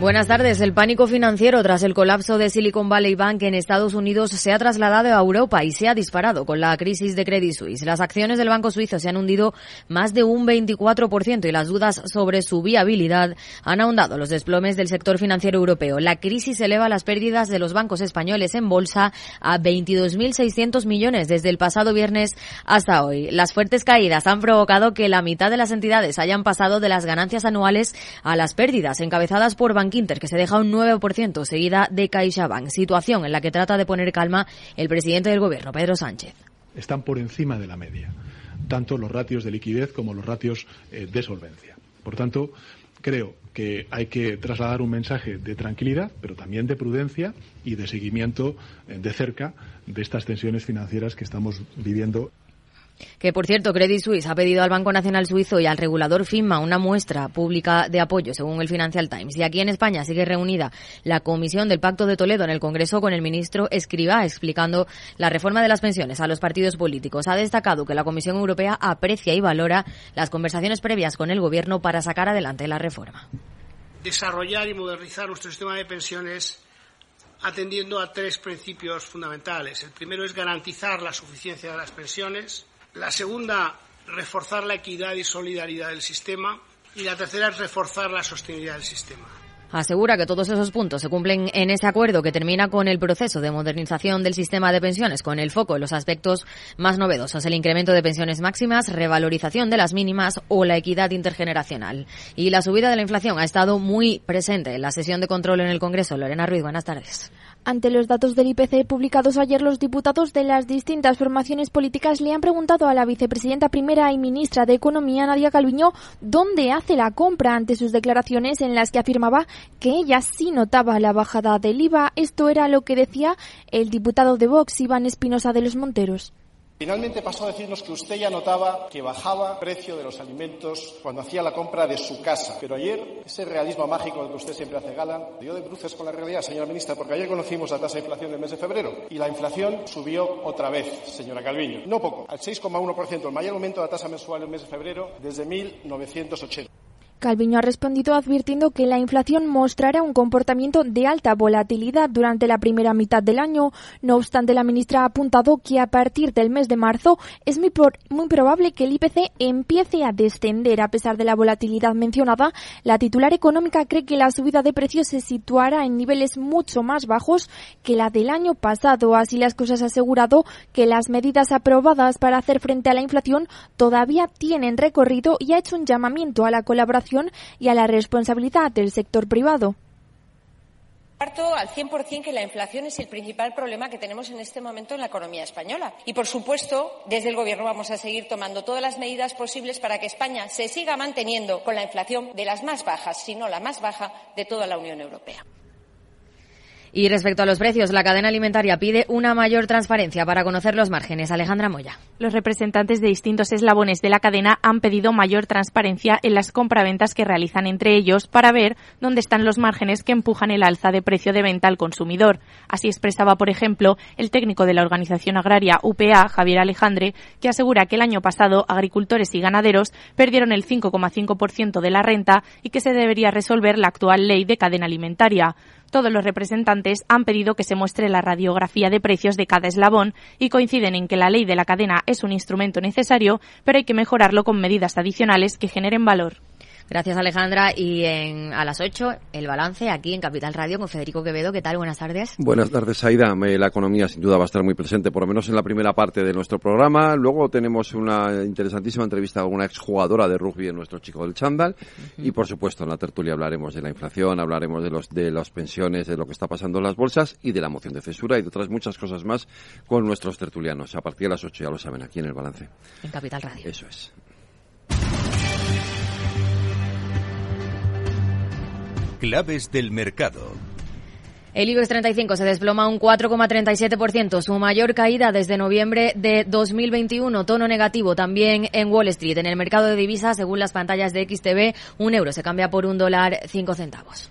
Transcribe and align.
Buenas 0.00 0.28
tardes. 0.28 0.60
El 0.60 0.74
pánico 0.74 1.08
financiero 1.08 1.60
tras 1.64 1.82
el 1.82 1.92
colapso 1.92 2.38
de 2.38 2.50
Silicon 2.50 2.88
Valley 2.88 3.16
Bank 3.16 3.42
en 3.42 3.54
Estados 3.54 3.94
Unidos 3.94 4.30
se 4.30 4.52
ha 4.52 4.58
trasladado 4.58 5.08
a 5.08 5.18
Europa 5.18 5.64
y 5.64 5.72
se 5.72 5.88
ha 5.88 5.94
disparado 5.96 6.46
con 6.46 6.60
la 6.60 6.76
crisis 6.76 7.16
de 7.16 7.24
Credit 7.24 7.52
Suisse. 7.52 7.84
Las 7.84 8.00
acciones 8.00 8.38
del 8.38 8.48
banco 8.48 8.70
suizo 8.70 9.00
se 9.00 9.08
han 9.08 9.16
hundido 9.16 9.54
más 9.88 10.14
de 10.14 10.22
un 10.22 10.46
24% 10.46 11.48
y 11.48 11.50
las 11.50 11.66
dudas 11.66 12.00
sobre 12.12 12.42
su 12.42 12.62
viabilidad 12.62 13.34
han 13.64 13.80
ahondado 13.80 14.18
los 14.18 14.28
desplomes 14.28 14.76
del 14.76 14.86
sector 14.86 15.18
financiero 15.18 15.58
europeo. 15.58 15.98
La 15.98 16.20
crisis 16.20 16.60
eleva 16.60 16.88
las 16.88 17.02
pérdidas 17.02 17.48
de 17.48 17.58
los 17.58 17.72
bancos 17.72 18.00
españoles 18.00 18.54
en 18.54 18.68
bolsa 18.68 19.12
a 19.40 19.58
22.600 19.58 20.86
millones 20.86 21.26
desde 21.26 21.48
el 21.48 21.58
pasado 21.58 21.92
viernes 21.92 22.36
hasta 22.64 23.04
hoy. 23.04 23.32
Las 23.32 23.52
fuertes 23.52 23.82
caídas 23.82 24.28
han 24.28 24.38
provocado 24.38 24.94
que 24.94 25.08
la 25.08 25.22
mitad 25.22 25.50
de 25.50 25.56
las 25.56 25.72
entidades 25.72 26.20
hayan 26.20 26.44
pasado 26.44 26.78
de 26.78 26.88
las 26.88 27.04
ganancias 27.04 27.44
anuales 27.44 27.96
a 28.22 28.36
las 28.36 28.54
pérdidas 28.54 29.00
encabezadas 29.00 29.56
por 29.56 29.74
bancos 29.74 29.87
Inter, 29.96 30.18
que 30.18 30.28
se 30.28 30.36
deja 30.36 30.58
un 30.58 30.72
9%, 30.72 31.44
seguida 31.44 31.88
de 31.90 32.08
CaixaBank, 32.08 32.68
situación 32.68 33.24
en 33.24 33.32
la 33.32 33.40
que 33.40 33.50
trata 33.50 33.76
de 33.76 33.86
poner 33.86 34.12
calma 34.12 34.46
el 34.76 34.88
presidente 34.88 35.30
del 35.30 35.40
Gobierno, 35.40 35.72
Pedro 35.72 35.96
Sánchez. 35.96 36.34
Están 36.74 37.02
por 37.02 37.18
encima 37.18 37.58
de 37.58 37.66
la 37.66 37.76
media, 37.76 38.12
tanto 38.68 38.98
los 38.98 39.10
ratios 39.10 39.44
de 39.44 39.50
liquidez 39.50 39.92
como 39.92 40.14
los 40.14 40.24
ratios 40.24 40.66
eh, 40.92 41.06
de 41.10 41.22
solvencia. 41.22 41.76
Por 42.02 42.16
tanto, 42.16 42.52
creo 43.00 43.34
que 43.52 43.86
hay 43.90 44.06
que 44.06 44.36
trasladar 44.36 44.82
un 44.82 44.90
mensaje 44.90 45.38
de 45.38 45.54
tranquilidad, 45.54 46.12
pero 46.20 46.34
también 46.34 46.66
de 46.66 46.76
prudencia 46.76 47.34
y 47.64 47.74
de 47.74 47.86
seguimiento 47.86 48.56
eh, 48.86 48.98
de 48.98 49.12
cerca 49.12 49.54
de 49.86 50.02
estas 50.02 50.24
tensiones 50.24 50.64
financieras 50.64 51.16
que 51.16 51.24
estamos 51.24 51.62
viviendo. 51.76 52.30
Que, 53.18 53.32
por 53.32 53.46
cierto, 53.46 53.72
Credit 53.72 54.00
Suisse 54.00 54.26
ha 54.26 54.34
pedido 54.34 54.62
al 54.62 54.70
Banco 54.70 54.92
Nacional 54.92 55.26
Suizo 55.26 55.60
y 55.60 55.66
al 55.66 55.76
regulador 55.76 56.24
FINMA 56.24 56.58
una 56.58 56.78
muestra 56.78 57.28
pública 57.28 57.88
de 57.88 58.00
apoyo, 58.00 58.34
según 58.34 58.60
el 58.60 58.68
Financial 58.68 59.08
Times. 59.08 59.36
Y 59.36 59.42
aquí 59.42 59.60
en 59.60 59.68
España 59.68 60.04
sigue 60.04 60.24
reunida 60.24 60.72
la 61.04 61.20
Comisión 61.20 61.68
del 61.68 61.80
Pacto 61.80 62.06
de 62.06 62.16
Toledo 62.16 62.44
en 62.44 62.50
el 62.50 62.60
Congreso 62.60 63.00
con 63.00 63.12
el 63.12 63.22
ministro 63.22 63.68
Escribá 63.70 64.24
explicando 64.24 64.86
la 65.16 65.30
reforma 65.30 65.62
de 65.62 65.68
las 65.68 65.80
pensiones 65.80 66.20
a 66.20 66.26
los 66.26 66.40
partidos 66.40 66.76
políticos. 66.76 67.28
Ha 67.28 67.36
destacado 67.36 67.84
que 67.84 67.94
la 67.94 68.04
Comisión 68.04 68.36
Europea 68.36 68.78
aprecia 68.80 69.34
y 69.34 69.40
valora 69.40 69.84
las 70.14 70.30
conversaciones 70.30 70.80
previas 70.80 71.16
con 71.16 71.30
el 71.30 71.40
Gobierno 71.40 71.80
para 71.80 72.02
sacar 72.02 72.28
adelante 72.28 72.68
la 72.68 72.78
reforma. 72.78 73.28
Desarrollar 74.02 74.68
y 74.68 74.74
modernizar 74.74 75.26
nuestro 75.26 75.50
sistema 75.50 75.76
de 75.76 75.84
pensiones 75.84 76.62
atendiendo 77.42 78.00
a 78.00 78.12
tres 78.12 78.38
principios 78.38 79.04
fundamentales. 79.04 79.82
El 79.84 79.90
primero 79.90 80.24
es 80.24 80.34
garantizar 80.34 81.02
la 81.02 81.12
suficiencia 81.12 81.70
de 81.70 81.76
las 81.76 81.90
pensiones. 81.90 82.66
La 82.94 83.10
segunda, 83.10 83.74
reforzar 84.06 84.64
la 84.64 84.74
equidad 84.74 85.14
y 85.14 85.24
solidaridad 85.24 85.88
del 85.90 86.02
sistema. 86.02 86.60
Y 86.94 87.02
la 87.02 87.16
tercera 87.16 87.48
es 87.48 87.58
reforzar 87.58 88.10
la 88.10 88.24
sostenibilidad 88.24 88.74
del 88.74 88.84
sistema. 88.84 89.26
Asegura 89.70 90.16
que 90.16 90.24
todos 90.24 90.48
esos 90.48 90.70
puntos 90.70 91.02
se 91.02 91.10
cumplen 91.10 91.50
en 91.52 91.68
ese 91.68 91.86
acuerdo 91.86 92.22
que 92.22 92.32
termina 92.32 92.68
con 92.68 92.88
el 92.88 92.98
proceso 92.98 93.42
de 93.42 93.50
modernización 93.50 94.22
del 94.22 94.32
sistema 94.32 94.72
de 94.72 94.80
pensiones, 94.80 95.22
con 95.22 95.38
el 95.38 95.50
foco 95.50 95.74
en 95.74 95.82
los 95.82 95.92
aspectos 95.92 96.46
más 96.78 96.96
novedosos, 96.96 97.44
el 97.44 97.52
incremento 97.52 97.92
de 97.92 98.02
pensiones 98.02 98.40
máximas, 98.40 98.90
revalorización 98.90 99.68
de 99.68 99.76
las 99.76 99.92
mínimas 99.92 100.40
o 100.48 100.64
la 100.64 100.78
equidad 100.78 101.10
intergeneracional. 101.10 102.06
Y 102.34 102.48
la 102.48 102.62
subida 102.62 102.88
de 102.88 102.96
la 102.96 103.02
inflación 103.02 103.38
ha 103.38 103.44
estado 103.44 103.78
muy 103.78 104.20
presente 104.20 104.74
en 104.74 104.80
la 104.80 104.90
sesión 104.90 105.20
de 105.20 105.28
control 105.28 105.60
en 105.60 105.68
el 105.68 105.80
Congreso. 105.80 106.16
Lorena 106.16 106.46
Ruiz, 106.46 106.62
buenas 106.62 106.86
tardes. 106.86 107.30
Ante 107.64 107.90
los 107.90 108.08
datos 108.08 108.34
del 108.34 108.46
IPC 108.46 108.86
publicados 108.86 109.36
ayer, 109.36 109.60
los 109.60 109.78
diputados 109.78 110.32
de 110.32 110.42
las 110.42 110.66
distintas 110.66 111.18
formaciones 111.18 111.68
políticas 111.68 112.20
le 112.20 112.32
han 112.32 112.40
preguntado 112.40 112.88
a 112.88 112.94
la 112.94 113.04
vicepresidenta 113.04 113.68
primera 113.68 114.10
y 114.12 114.18
ministra 114.18 114.64
de 114.64 114.74
Economía, 114.74 115.26
Nadia 115.26 115.50
Calviño, 115.50 115.92
dónde 116.20 116.72
hace 116.72 116.96
la 116.96 117.10
compra 117.10 117.54
ante 117.54 117.76
sus 117.76 117.92
declaraciones 117.92 118.62
en 118.62 118.74
las 118.74 118.90
que 118.90 118.98
afirmaba 118.98 119.46
que 119.80 119.90
ella 119.90 120.22
sí 120.22 120.50
notaba 120.50 120.98
la 120.98 121.12
bajada 121.12 121.58
del 121.58 121.80
IVA. 121.80 122.12
Esto 122.16 122.48
era 122.48 122.68
lo 122.68 122.82
que 122.82 122.96
decía 122.96 123.36
el 123.70 123.90
diputado 123.90 124.38
de 124.38 124.46
Vox, 124.46 124.80
Iván 124.80 125.04
Espinosa 125.04 125.52
de 125.52 125.60
los 125.60 125.76
Monteros. 125.76 126.32
Finalmente 126.78 127.22
pasó 127.22 127.42
a 127.42 127.48
decirnos 127.48 127.82
que 127.82 127.90
usted 127.90 128.14
ya 128.14 128.30
notaba 128.30 128.88
que 128.88 129.02
bajaba 129.02 129.54
el 129.54 129.58
precio 129.58 129.96
de 129.96 130.04
los 130.04 130.20
alimentos 130.20 130.94
cuando 131.02 131.22
hacía 131.22 131.42
la 131.42 131.52
compra 131.52 131.88
de 131.88 131.98
su 131.98 132.22
casa. 132.22 132.56
Pero 132.60 132.76
ayer, 132.76 133.22
ese 133.26 133.44
realismo 133.44 133.88
mágico 133.88 134.20
del 134.20 134.30
que 134.30 134.36
usted 134.36 134.52
siempre 134.52 134.78
hace 134.78 134.94
gala, 134.94 135.30
dio 135.40 135.54
de 135.54 135.62
bruces 135.62 135.92
con 135.96 136.06
la 136.06 136.12
realidad, 136.12 136.40
señora 136.40 136.66
ministra, 136.66 136.94
porque 136.94 137.14
ayer 137.14 137.26
conocimos 137.26 137.72
la 137.72 137.80
tasa 137.80 137.94
de 137.94 138.02
inflación 138.02 138.30
del 138.30 138.38
mes 138.38 138.52
de 138.52 138.58
febrero 138.58 138.92
y 139.10 139.16
la 139.18 139.26
inflación 139.26 139.88
subió 139.88 140.44
otra 140.44 140.70
vez, 140.70 140.86
señora 141.04 141.42
Calviño. 141.42 141.82
No 141.84 142.00
poco, 142.00 142.26
al 142.28 142.38
6,1%, 142.38 143.26
el 143.26 143.32
mayor 143.32 143.54
aumento 143.54 143.80
de 143.80 143.86
la 143.88 143.90
tasa 143.90 144.08
mensual 144.08 144.42
del 144.42 144.50
mes 144.50 144.60
de 144.60 144.68
febrero 144.68 145.10
desde 145.20 145.44
1980. 145.44 146.70
Calviño 147.18 147.58
ha 147.58 147.62
respondido 147.62 148.14
advirtiendo 148.14 148.70
que 148.70 148.86
la 148.86 148.98
inflación 148.98 149.48
mostrará 149.48 150.02
un 150.02 150.12
comportamiento 150.12 150.84
de 150.84 151.06
alta 151.08 151.34
volatilidad 151.34 152.08
durante 152.08 152.46
la 152.46 152.58
primera 152.58 152.94
mitad 152.94 153.24
del 153.24 153.40
año. 153.40 153.72
No 154.02 154.14
obstante, 154.14 154.54
la 154.54 154.62
ministra 154.62 155.02
ha 155.02 155.06
apuntado 155.06 155.58
que 155.58 155.80
a 155.80 155.88
partir 155.88 156.32
del 156.32 156.48
mes 156.48 156.68
de 156.68 156.76
marzo 156.76 157.18
es 157.44 157.58
muy, 157.58 157.72
muy 158.08 158.28
probable 158.28 158.70
que 158.70 158.84
el 158.84 158.92
IPC 158.92 159.32
empiece 159.40 160.04
a 160.04 160.12
descender. 160.12 160.80
A 160.80 160.88
pesar 160.88 161.16
de 161.16 161.24
la 161.24 161.34
volatilidad 161.34 161.94
mencionada, 161.94 162.52
la 162.84 162.98
titular 162.98 163.32
económica 163.32 163.84
cree 163.86 164.04
que 164.04 164.16
la 164.16 164.30
subida 164.30 164.62
de 164.62 164.72
precios 164.72 165.08
se 165.08 165.20
situará 165.20 165.84
en 165.84 165.96
niveles 165.96 166.38
mucho 166.38 166.84
más 166.84 167.06
bajos 167.06 167.50
que 167.82 167.96
la 167.96 168.10
del 168.10 168.30
año 168.30 168.54
pasado. 168.54 169.16
Así 169.16 169.38
las 169.38 169.54
cosas 169.54 169.82
ha 169.82 169.86
asegurado 169.86 170.44
que 170.72 170.86
las 170.86 171.08
medidas 171.08 171.50
aprobadas 171.50 172.18
para 172.18 172.38
hacer 172.38 172.60
frente 172.60 172.90
a 172.90 172.94
la 172.94 173.02
inflación 173.02 173.48
todavía 173.76 174.28
tienen 174.28 174.76
recorrido 174.76 175.36
y 175.40 175.52
ha 175.54 175.58
hecho 175.58 175.74
un 175.74 175.84
llamamiento 175.84 176.44
a 176.44 176.52
la 176.52 176.62
colaboración 176.62 177.07
y 177.58 177.68
a 177.68 177.74
la 177.74 177.86
responsabilidad 177.86 178.70
del 178.72 178.90
sector 178.90 179.28
privado. 179.28 179.74
Comparto 181.18 181.52
al 181.52 181.68
100% 181.68 182.22
que 182.22 182.32
la 182.32 182.44
inflación 182.44 182.86
es 182.86 182.96
el 183.00 183.08
principal 183.08 183.52
problema 183.52 183.90
que 183.90 183.98
tenemos 183.98 184.30
en 184.30 184.38
este 184.38 184.60
momento 184.60 184.94
en 184.94 185.00
la 185.00 185.08
economía 185.08 185.42
española. 185.42 185.92
Y, 186.04 186.12
por 186.12 186.28
supuesto, 186.28 187.02
desde 187.06 187.30
el 187.30 187.34
Gobierno 187.34 187.64
vamos 187.64 187.90
a 187.90 187.96
seguir 187.96 188.28
tomando 188.28 188.62
todas 188.62 188.80
las 188.80 188.98
medidas 188.98 189.34
posibles 189.34 189.80
para 189.80 189.98
que 189.98 190.06
España 190.06 190.48
se 190.48 190.68
siga 190.68 190.96
manteniendo 190.96 191.64
con 191.64 191.74
la 191.74 191.82
inflación 191.82 192.30
de 192.36 192.44
las 192.44 192.62
más 192.62 192.84
bajas, 192.84 193.20
si 193.20 193.34
no 193.34 193.48
la 193.48 193.58
más 193.58 193.80
baja, 193.80 194.12
de 194.36 194.44
toda 194.44 194.68
la 194.68 194.78
Unión 194.78 195.00
Europea. 195.00 195.44
Y 196.92 197.08
respecto 197.08 197.42
a 197.42 197.46
los 197.46 197.58
precios, 197.58 197.92
la 197.92 198.04
cadena 198.04 198.28
alimentaria 198.28 198.78
pide 198.78 199.04
una 199.08 199.34
mayor 199.34 199.66
transparencia 199.66 200.24
para 200.24 200.44
conocer 200.44 200.74
los 200.74 200.90
márgenes. 200.90 201.30
Alejandra 201.30 201.68
Moya. 201.68 201.98
Los 202.18 202.32
representantes 202.32 203.00
de 203.00 203.08
distintos 203.08 203.52
eslabones 203.52 204.00
de 204.00 204.08
la 204.08 204.20
cadena 204.20 204.58
han 204.62 204.80
pedido 204.80 205.12
mayor 205.12 205.46
transparencia 205.46 206.18
en 206.22 206.34
las 206.34 206.50
compraventas 206.50 207.14
que 207.14 207.24
realizan 207.24 207.66
entre 207.66 207.96
ellos 207.96 208.26
para 208.26 208.52
ver 208.52 208.76
dónde 209.00 209.20
están 209.20 209.44
los 209.44 209.58
márgenes 209.58 210.02
que 210.02 210.12
empujan 210.12 210.50
el 210.50 210.62
alza 210.62 210.90
de 210.90 211.02
precio 211.02 211.32
de 211.32 211.42
venta 211.42 211.68
al 211.68 211.76
consumidor. 211.76 212.40
Así 212.68 212.88
expresaba, 212.88 213.36
por 213.36 213.50
ejemplo, 213.50 213.96
el 214.16 214.30
técnico 214.30 214.66
de 214.66 214.74
la 214.74 214.82
organización 214.82 215.36
agraria 215.36 215.78
UPA, 215.82 216.28
Javier 216.28 216.58
Alejandre, 216.58 217.14
que 217.40 217.48
asegura 217.48 217.86
que 217.86 217.96
el 217.96 218.02
año 218.02 218.20
pasado 218.20 218.64
agricultores 218.68 219.34
y 219.34 219.40
ganaderos 219.40 219.92
perdieron 220.16 220.52
el 220.52 220.66
5,5% 220.66 221.80
de 221.80 221.90
la 221.90 222.02
renta 222.02 222.42
y 222.62 222.70
que 222.70 222.80
se 222.80 222.92
debería 222.92 223.30
resolver 223.30 223.78
la 223.78 223.88
actual 223.88 224.26
ley 224.26 224.44
de 224.44 224.56
cadena 224.56 224.86
alimentaria. 224.86 225.54
Todos 225.90 226.12
los 226.12 226.22
representantes 226.22 226.77
han 227.08 227.24
pedido 227.24 227.54
que 227.54 227.64
se 227.64 227.74
muestre 227.74 228.08
la 228.08 228.20
radiografía 228.20 228.90
de 228.90 229.00
precios 229.00 229.36
de 229.36 229.46
cada 229.46 229.68
eslabón 229.68 230.14
y 230.38 230.48
coinciden 230.48 230.94
en 230.94 231.08
que 231.08 231.16
la 231.16 231.30
ley 231.30 231.44
de 231.44 231.56
la 231.56 231.64
cadena 231.64 232.02
es 232.06 232.24
un 232.24 232.32
instrumento 232.32 232.80
necesario, 232.80 233.40
pero 233.64 233.78
hay 233.78 233.84
que 233.84 233.94
mejorarlo 233.94 234.44
con 234.44 234.60
medidas 234.60 234.98
adicionales 234.98 235.58
que 235.58 235.68
generen 235.68 236.04
valor. 236.04 236.47
Gracias, 236.90 237.18
Alejandra. 237.18 237.72
Y 237.76 238.04
en, 238.04 238.52
a 238.54 238.64
las 238.64 238.80
8, 238.80 239.10
el 239.32 239.46
balance 239.46 239.90
aquí 239.90 240.14
en 240.14 240.20
Capital 240.20 240.54
Radio 240.54 240.78
con 240.78 240.88
Federico 240.88 241.22
Quevedo. 241.22 241.52
¿Qué 241.52 241.60
tal? 241.60 241.76
Buenas 241.76 241.98
tardes. 241.98 242.34
Buenas 242.38 242.70
tardes, 242.70 243.04
Aida. 243.04 243.34
La 243.34 243.66
economía 243.66 244.08
sin 244.08 244.22
duda 244.22 244.38
va 244.38 244.44
a 244.44 244.46
estar 244.46 244.62
muy 244.62 244.74
presente, 244.74 245.10
por 245.10 245.22
lo 245.22 245.26
menos 245.26 245.48
en 245.48 245.54
la 245.54 245.62
primera 245.62 245.92
parte 245.92 246.24
de 246.24 246.32
nuestro 246.32 246.58
programa. 246.58 247.14
Luego 247.14 247.50
tenemos 247.50 247.92
una 247.92 248.42
interesantísima 248.42 249.04
entrevista 249.04 249.42
con 249.42 249.52
una 249.52 249.66
exjugadora 249.66 250.26
de 250.28 250.38
rugby 250.38 250.68
en 250.68 250.76
nuestro 250.76 250.98
chico 250.98 251.24
del 251.24 251.34
chándal. 251.34 251.76
Y, 252.16 252.32
por 252.32 252.46
supuesto, 252.46 252.84
en 252.84 252.90
la 252.90 252.96
tertulia 252.96 253.34
hablaremos 253.34 253.74
de 253.74 253.82
la 253.82 253.90
inflación, 253.90 254.40
hablaremos 254.40 254.82
de, 254.82 254.90
los, 254.90 255.08
de 255.10 255.30
las 255.30 255.50
pensiones, 255.50 256.06
de 256.06 256.16
lo 256.16 256.24
que 256.24 256.32
está 256.32 256.46
pasando 256.46 256.78
en 256.78 256.84
las 256.84 256.96
bolsas 256.96 257.36
y 257.42 257.52
de 257.52 257.60
la 257.60 257.68
moción 257.68 257.92
de 257.92 258.00
censura 258.00 258.38
y 258.38 258.42
de 258.42 258.48
otras 258.48 258.70
muchas 258.70 258.96
cosas 258.96 259.24
más 259.24 259.46
con 259.86 260.06
nuestros 260.06 260.38
tertulianos. 260.38 260.94
A 260.94 261.02
partir 261.02 261.26
de 261.26 261.30
las 261.30 261.44
8, 261.44 261.64
ya 261.64 261.70
lo 261.70 261.78
saben, 261.78 262.02
aquí 262.02 262.20
en 262.20 262.26
el 262.26 262.32
balance. 262.32 262.66
En 263.02 263.10
Capital 263.10 263.42
Radio. 263.42 263.68
Eso 263.68 263.86
es. 263.86 264.10
Claves 269.18 269.72
del 269.72 269.90
mercado. 269.90 270.52
El 271.52 271.68
IBEX 271.70 271.88
35 271.88 272.36
se 272.36 272.44
desploma 272.44 272.86
un 272.86 273.00
4,37%, 273.00 274.42
su 274.42 274.56
mayor 274.60 274.94
caída 274.94 275.32
desde 275.32 275.56
noviembre 275.56 276.12
de 276.14 276.44
2021, 276.44 277.44
tono 277.44 277.66
negativo 277.66 278.14
también 278.14 278.68
en 278.72 278.92
Wall 278.92 279.08
Street. 279.08 279.38
En 279.38 279.46
el 279.46 279.56
mercado 279.56 279.86
de 279.86 279.96
divisas, 279.96 280.36
según 280.36 280.60
las 280.60 280.72
pantallas 280.72 281.12
de 281.12 281.26
XTV, 281.28 281.74
un 281.98 282.14
euro 282.14 282.32
se 282.32 282.44
cambia 282.44 282.70
por 282.70 282.86
un 282.86 282.96
dólar 282.96 283.40
cinco 283.48 283.74
centavos. 283.74 284.30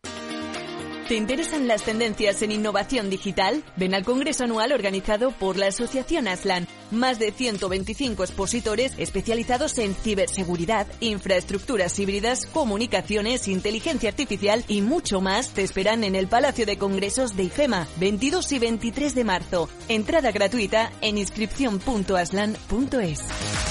¿Te 1.11 1.17
interesan 1.17 1.67
las 1.67 1.83
tendencias 1.83 2.41
en 2.41 2.53
innovación 2.53 3.09
digital? 3.09 3.65
Ven 3.75 3.93
al 3.93 4.05
Congreso 4.05 4.45
Anual 4.45 4.71
organizado 4.71 5.31
por 5.31 5.57
la 5.57 5.67
Asociación 5.67 6.29
Aslan. 6.29 6.69
Más 6.89 7.19
de 7.19 7.33
125 7.33 8.23
expositores 8.23 8.93
especializados 8.97 9.77
en 9.77 9.93
ciberseguridad, 9.93 10.87
infraestructuras 11.01 11.99
híbridas, 11.99 12.45
comunicaciones, 12.45 13.49
inteligencia 13.49 14.07
artificial 14.07 14.63
y 14.69 14.79
mucho 14.79 15.19
más 15.19 15.49
te 15.49 15.63
esperan 15.63 16.05
en 16.05 16.15
el 16.15 16.29
Palacio 16.29 16.65
de 16.65 16.77
Congresos 16.77 17.35
de 17.35 17.43
IFEMA, 17.43 17.89
22 17.97 18.49
y 18.53 18.59
23 18.59 19.13
de 19.13 19.23
marzo. 19.25 19.67
Entrada 19.89 20.31
gratuita 20.31 20.93
en 21.01 21.17
inscripción.aslan.es. 21.17 23.70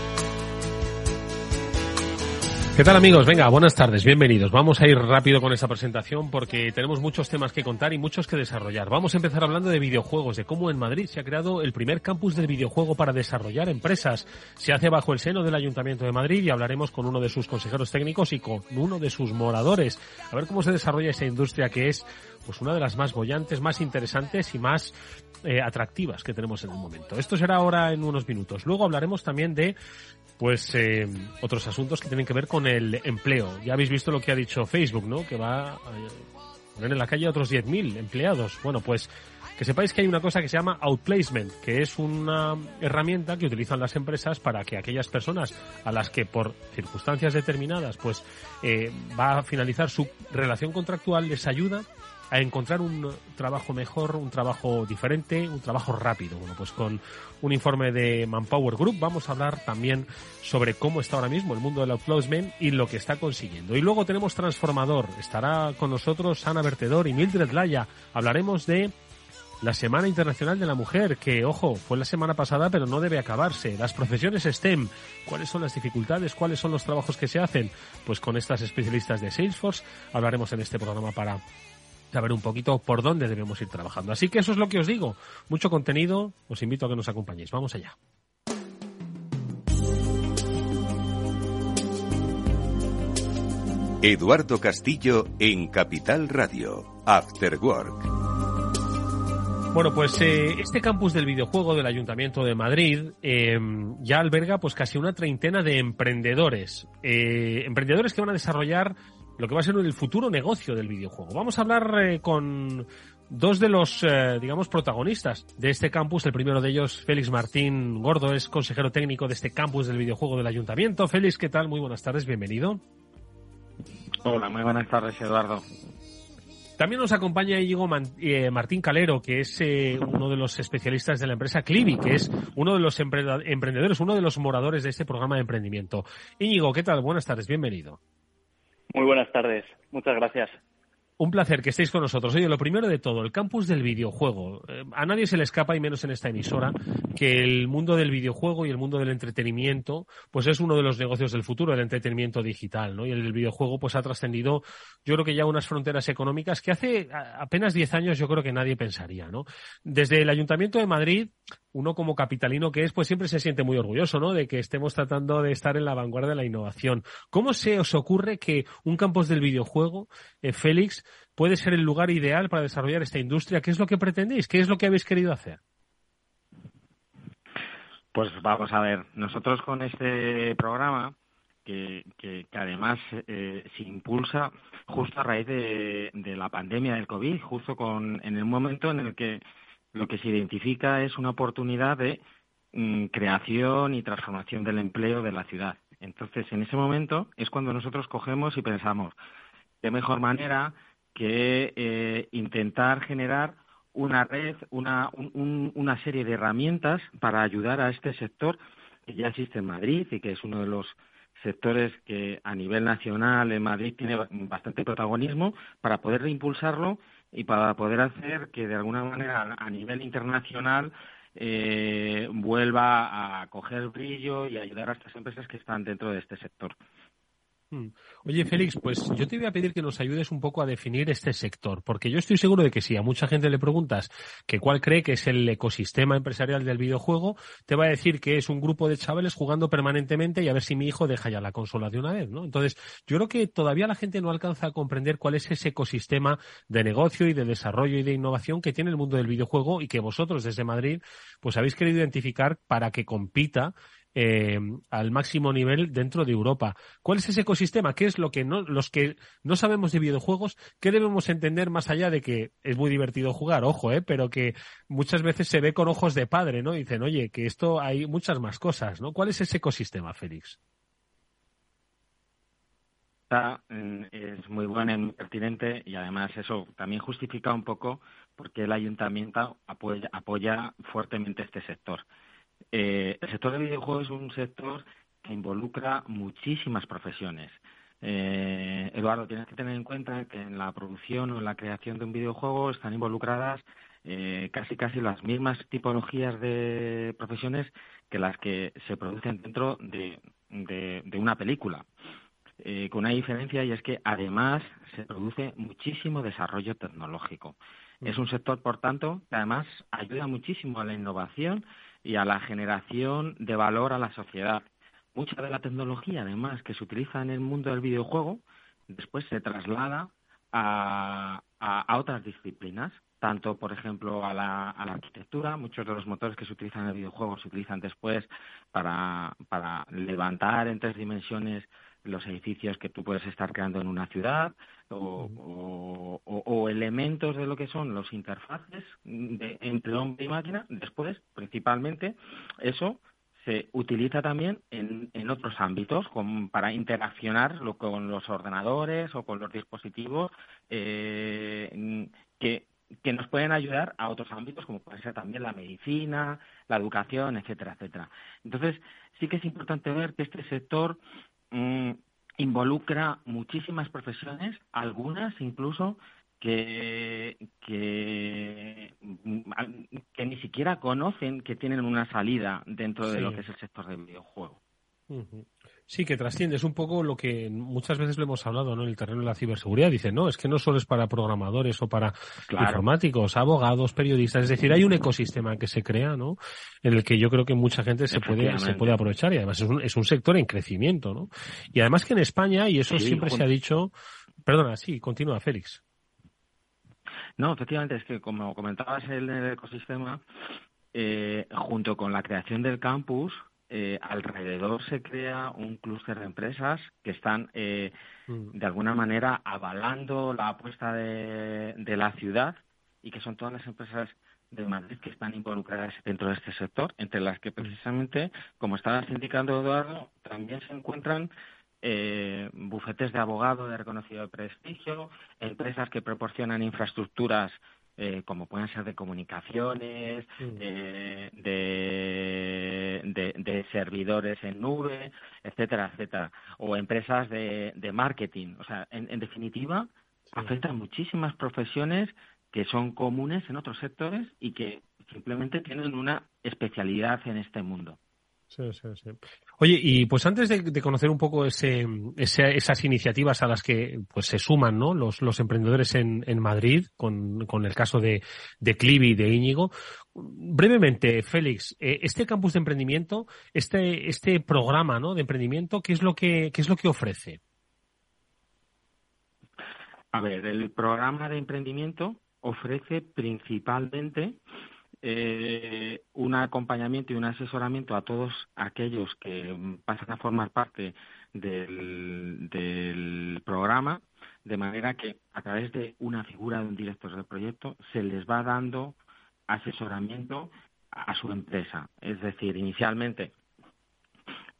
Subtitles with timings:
[2.77, 3.25] ¿Qué tal amigos?
[3.25, 4.49] Venga, buenas tardes, bienvenidos.
[4.49, 8.27] Vamos a ir rápido con esta presentación porque tenemos muchos temas que contar y muchos
[8.27, 8.89] que desarrollar.
[8.89, 12.01] Vamos a empezar hablando de videojuegos, de cómo en Madrid se ha creado el primer
[12.01, 14.25] campus del videojuego para desarrollar empresas.
[14.55, 17.45] Se hace bajo el seno del Ayuntamiento de Madrid y hablaremos con uno de sus
[17.45, 19.99] consejeros técnicos y con uno de sus moradores.
[20.31, 22.05] A ver cómo se desarrolla esa industria que es
[22.45, 24.93] pues una de las más bollantes, más interesantes y más
[25.43, 27.17] eh, atractivas que tenemos en el momento.
[27.17, 28.65] Esto será ahora en unos minutos.
[28.65, 29.75] Luego hablaremos también de
[30.41, 31.07] pues eh,
[31.43, 33.61] otros asuntos que tienen que ver con el empleo.
[33.63, 35.23] Ya habéis visto lo que ha dicho Facebook, ¿no?
[35.27, 35.79] Que va a
[36.73, 38.57] poner en la calle a otros 10.000 empleados.
[38.63, 39.07] Bueno, pues
[39.55, 43.45] que sepáis que hay una cosa que se llama outplacement, que es una herramienta que
[43.45, 45.53] utilizan las empresas para que aquellas personas
[45.85, 48.23] a las que por circunstancias determinadas pues
[48.63, 51.83] eh, va a finalizar su relación contractual les ayuda
[52.31, 56.37] a encontrar un trabajo mejor, un trabajo diferente, un trabajo rápido.
[56.39, 56.99] Bueno, pues con
[57.41, 60.07] un informe de Manpower Group vamos a hablar también
[60.41, 63.75] sobre cómo está ahora mismo el mundo del outplacement y lo que está consiguiendo.
[63.75, 65.09] Y luego tenemos Transformador.
[65.19, 67.85] Estará con nosotros Ana Vertedor y Mildred Laya.
[68.13, 68.91] Hablaremos de
[69.61, 73.19] la Semana Internacional de la Mujer, que, ojo, fue la semana pasada, pero no debe
[73.19, 73.77] acabarse.
[73.77, 74.87] Las profesiones STEM,
[75.25, 76.33] ¿cuáles son las dificultades?
[76.33, 77.69] ¿Cuáles son los trabajos que se hacen?
[78.05, 81.39] Pues con estas especialistas de Salesforce hablaremos en este programa para
[82.11, 84.11] saber un poquito por dónde debemos ir trabajando.
[84.11, 85.15] Así que eso es lo que os digo.
[85.49, 87.51] Mucho contenido, os invito a que nos acompañéis.
[87.51, 87.97] Vamos allá.
[94.03, 98.21] Eduardo Castillo en Capital Radio, After Work.
[99.73, 103.57] Bueno, pues eh, este campus del videojuego del Ayuntamiento de Madrid eh,
[104.01, 108.95] ya alberga pues casi una treintena de emprendedores, eh, emprendedores que van a desarrollar
[109.41, 111.33] lo que va a ser el futuro negocio del videojuego.
[111.33, 112.85] Vamos a hablar eh, con
[113.27, 116.27] dos de los, eh, digamos, protagonistas de este campus.
[116.27, 120.37] El primero de ellos, Félix Martín Gordo, es consejero técnico de este campus del videojuego
[120.37, 121.07] del ayuntamiento.
[121.07, 121.67] Félix, ¿qué tal?
[121.67, 122.79] Muy buenas tardes, bienvenido.
[124.23, 125.59] Hola, muy buenas tardes, Eduardo.
[126.77, 127.89] También nos acompaña Íñigo
[128.19, 132.31] eh, Martín Calero, que es uno de los especialistas de la empresa Clivi, que es
[132.55, 136.05] uno de los emprendedores, uno de los moradores de este programa de emprendimiento.
[136.37, 137.01] Íñigo, ¿qué tal?
[137.01, 137.99] Buenas tardes, bienvenido.
[138.93, 139.65] Muy buenas tardes.
[139.91, 140.49] Muchas gracias.
[141.17, 142.33] Un placer que estéis con nosotros.
[142.33, 144.63] Oye, lo primero de todo, el campus del videojuego.
[144.67, 146.71] Eh, a nadie se le escapa, y menos en esta emisora,
[147.15, 150.97] que el mundo del videojuego y el mundo del entretenimiento, pues es uno de los
[150.97, 153.05] negocios del futuro, el entretenimiento digital, ¿no?
[153.05, 154.63] Y el videojuego, pues ha trascendido,
[155.05, 158.51] yo creo que ya unas fronteras económicas que hace apenas 10 años yo creo que
[158.51, 159.45] nadie pensaría, ¿no?
[159.83, 161.29] Desde el Ayuntamiento de Madrid,
[161.73, 164.33] uno como capitalino que es, pues siempre se siente muy orgulloso, ¿no?
[164.33, 167.03] De que estemos tratando de estar en la vanguardia de la innovación.
[167.29, 170.07] ¿Cómo se os ocurre que un campus del videojuego,
[170.41, 171.03] eh, Félix,
[171.35, 173.61] puede ser el lugar ideal para desarrollar esta industria?
[173.61, 174.47] ¿Qué es lo que pretendéis?
[174.47, 175.59] ¿Qué es lo que habéis querido hacer?
[178.13, 181.13] Pues vamos a ver, nosotros con este programa,
[181.63, 184.51] que, que, además eh, se impulsa
[184.87, 188.99] justo a raíz de, de, la pandemia del COVID, justo con, en el momento en
[188.99, 189.39] el que
[189.93, 192.19] lo que se identifica es una oportunidad de
[192.73, 195.77] mm, creación y transformación del empleo de la ciudad.
[195.99, 199.13] Entonces, en ese momento es cuando nosotros cogemos y pensamos,
[199.81, 200.73] qué mejor manera
[201.13, 203.55] que eh, intentar generar
[203.93, 208.57] una red, una, una serie de herramientas para ayudar a este sector
[209.05, 210.87] que ya existe en Madrid y que es uno de los
[211.43, 216.99] sectores que a nivel nacional en Madrid tiene bastante protagonismo para poder impulsarlo
[217.31, 220.91] y para poder hacer que de alguna manera a nivel internacional
[221.35, 226.37] eh, vuelva a coger brillo y ayudar a estas empresas que están dentro de este
[226.37, 226.75] sector.
[227.71, 227.87] Hmm.
[228.25, 231.09] Oye, Félix, pues yo te voy a pedir que nos ayudes un poco a definir
[231.09, 234.09] este sector, porque yo estoy seguro de que si a mucha gente le preguntas
[234.45, 238.35] que cuál cree que es el ecosistema empresarial del videojuego, te va a decir que
[238.35, 241.39] es un grupo de chavales jugando permanentemente y a ver si mi hijo deja ya
[241.39, 242.43] la consola de una vez, ¿no?
[242.43, 242.75] Entonces,
[243.07, 246.83] yo creo que todavía la gente no alcanza a comprender cuál es ese ecosistema de
[246.83, 250.01] negocio y de desarrollo y de innovación que tiene el mundo del videojuego y que
[250.01, 251.01] vosotros desde Madrid,
[251.39, 253.73] pues habéis querido identificar para que compita
[254.13, 256.75] eh, al máximo nivel dentro de Europa.
[257.01, 257.93] ¿Cuál es ese ecosistema?
[257.93, 261.89] ¿Qué es lo que no, los que no sabemos de videojuegos, qué debemos entender más
[261.89, 264.55] allá de que es muy divertido jugar, ojo, eh, pero que
[264.87, 266.73] muchas veces se ve con ojos de padre, ¿no?
[266.73, 269.13] Dicen, oye, que esto hay muchas más cosas, ¿no?
[269.13, 270.59] ¿Cuál es ese ecosistema, Félix?
[274.11, 278.01] es muy bueno y muy pertinente y además eso también justifica un poco
[278.35, 282.01] porque el ayuntamiento apoya fuertemente este sector.
[282.71, 284.83] Eh, el sector de videojuegos es un sector
[285.21, 287.51] que involucra muchísimas profesiones.
[288.01, 291.99] Eh, Eduardo, tienes que tener en cuenta que en la producción o en la creación
[291.99, 293.61] de un videojuego están involucradas
[294.03, 297.71] eh, casi casi las mismas tipologías de profesiones
[298.09, 300.19] que las que se producen dentro de,
[301.13, 301.85] una película.
[302.89, 304.63] con una diferencia y es que además
[304.95, 307.55] se produce muchísimo desarrollo tecnológico.
[308.01, 311.63] Es un sector, por tanto, que además ayuda muchísimo a la innovación
[312.03, 314.63] y a la generación de valor a la sociedad.
[315.13, 318.39] Mucha de la tecnología, además, que se utiliza en el mundo del videojuego,
[318.87, 320.09] después se traslada
[320.51, 321.41] a,
[321.97, 325.57] otras disciplinas, tanto, por ejemplo, a la, arquitectura.
[325.57, 328.27] Muchos de los motores que se utilizan en el videojuego se utilizan después
[328.71, 331.63] para, para levantar en tres dimensiones
[332.03, 334.53] los edificios que tú puedes estar creando en una ciudad
[334.89, 340.65] o, elementos de lo que son los interfaces de, entre hombre y máquina.
[340.69, 342.15] Después, principalmente,
[342.59, 342.99] eso
[343.45, 349.39] se utiliza también en, en otros ámbitos como para interaccionar con los ordenadores o con
[349.39, 350.31] los dispositivos
[350.69, 352.07] eh,
[352.39, 352.65] que,
[353.03, 357.37] que nos pueden ayudar a otros ámbitos como puede ser también la medicina, la educación,
[357.37, 358.09] etcétera, etcétera.
[358.43, 358.79] Entonces,
[359.19, 360.97] sí que es importante ver que este sector
[361.51, 361.91] Mm,
[362.37, 365.97] involucra muchísimas profesiones, algunas incluso
[366.39, 369.41] que, que, mm,
[370.13, 373.85] que, ni siquiera conocen que tienen una salida dentro de lo que es el sector
[373.87, 374.59] del videojuego.
[375.91, 376.55] Sí, que trasciende.
[376.55, 378.83] Es un poco lo que muchas veces lo hemos hablado ¿no?
[378.83, 379.91] en el terreno de la ciberseguridad.
[379.91, 382.13] Dice, no, es que no solo es para programadores o para
[382.49, 384.43] informáticos, abogados, periodistas.
[384.43, 386.37] Es decir, hay un ecosistema que se crea, ¿no?
[386.81, 389.59] En el que yo creo que mucha gente se puede, se puede aprovechar y además
[389.59, 391.27] es un, es un sector en crecimiento, ¿no?
[391.73, 393.91] Y además que en España, y eso siempre se ha dicho,
[394.45, 395.83] perdona, sí, continúa, Félix.
[397.35, 400.21] No, efectivamente, es que como comentabas el, el ecosistema,
[400.93, 403.33] eh, junto con la creación del campus,
[403.73, 407.93] eh, alrededor se crea un clúster de empresas que están eh,
[408.27, 408.57] mm.
[408.59, 412.57] de alguna manera avalando la apuesta de, la ciudad
[413.01, 414.09] y que son todas las empresas
[414.49, 417.53] de Madrid que están involucradas dentro de este sector, entre las que mm.
[417.53, 421.29] precisamente, como estabas indicando Eduardo, también se encuentran
[421.81, 425.09] eh, bufetes de abogado de reconocido prestigio,
[425.39, 427.53] empresas que proporcionan infraestructuras
[428.03, 430.57] eh, como pueden ser de comunicaciones, mm.
[430.59, 431.29] eh,
[433.03, 435.11] de, servidores en nube,
[435.43, 438.55] etcétera, etcétera, o empresas de, marketing.
[438.59, 439.87] O sea, en, definitiva,
[440.33, 442.09] afectan muchísimas profesiones
[442.51, 444.81] que son comunes en otros sectores y que
[445.11, 447.99] simplemente tienen una especialidad en este mundo.
[448.51, 449.09] Sí, sí, sí.
[449.59, 451.85] Oye, y pues antes de, conocer un poco ese,
[452.17, 454.93] esas iniciativas a las que pues se suman ¿no?
[454.93, 458.21] los, emprendedores en, en Madrid, con, con, el caso de,
[458.59, 459.71] de Clivi y de Íñigo,
[460.13, 465.13] brevemente, Félix, eh, este campus de emprendimiento, este, este programa ¿no?
[465.13, 467.39] de emprendimiento, ¿qué es lo que, qué es lo que ofrece?
[470.11, 474.35] A ver, el programa de emprendimiento ofrece principalmente
[475.03, 480.93] eh, un acompañamiento y un asesoramiento a todos aquellos que pasan a formar parte
[481.33, 482.49] del,
[483.43, 484.01] programa,
[484.43, 488.29] de manera que a través de una figura de un director del proyecto se les
[488.29, 488.93] va dando
[489.47, 490.51] asesoramiento
[490.91, 491.89] a su empresa.
[492.01, 493.31] Es decir, inicialmente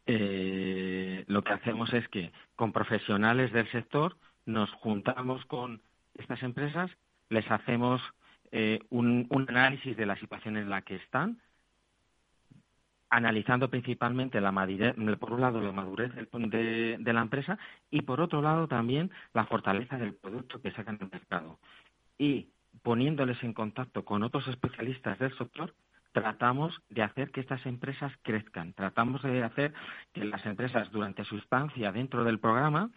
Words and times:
eh, 0.08 1.24
lo 1.28 1.44
que 1.44 1.54
hacemos 1.54 1.94
es 1.94 2.08
que 2.10 2.32
con 2.56 2.72
profesionales 2.72 3.52
del 3.52 3.70
sector 3.72 4.18
nos 4.46 4.72
juntamos 4.72 5.46
con 5.46 5.82
estas 6.16 6.42
empresas, 6.42 6.90
les 7.30 7.50
hacemos 7.52 8.02
eh, 8.52 8.80
un, 8.90 9.28
análisis 9.48 9.96
de 9.96 10.06
la 10.06 10.16
situación 10.18 10.58
en 10.58 10.70
la 10.70 10.82
que 10.82 10.96
están, 10.96 11.42
analizando 13.10 13.70
principalmente 13.70 14.40
la 14.40 14.52
madurez, 14.52 14.96
por 15.20 15.34
un 15.34 15.42
lado 15.42 15.62
la 15.62 15.72
madurez 15.72 16.14
de, 16.16 16.98
de, 17.00 17.14
la 17.14 17.22
empresa 17.22 17.58
y 17.90 18.02
por 18.04 18.22
otro 18.22 18.42
lado 18.42 18.68
también 18.68 19.12
la 19.34 19.46
fortaleza 19.46 19.98
del 19.98 20.14
producto 20.14 20.62
que 20.62 20.72
sacan 20.72 20.98
del 20.98 21.10
mercado. 21.12 21.60
Y 22.18 22.48
poniéndoles 22.84 23.44
en 23.44 23.54
contacto 23.54 24.06
con 24.06 24.24
otros 24.24 24.48
especialistas 24.48 25.20
del 25.20 25.38
sector, 25.38 25.74
tratamos 26.12 26.82
de 26.90 27.04
hacer 27.04 27.32
que 27.32 27.42
estas 27.42 27.66
empresas 27.66 28.12
crezcan. 28.22 28.74
Tratamos 28.74 29.22
de 29.24 29.44
hacer 29.44 29.74
que 30.14 30.26
las 30.26 30.46
empresas 30.46 30.92
durante 30.92 31.24
su 31.26 31.38
estancia 31.38 31.92
dentro 31.92 32.24
del 32.24 32.40
programa 32.40 32.90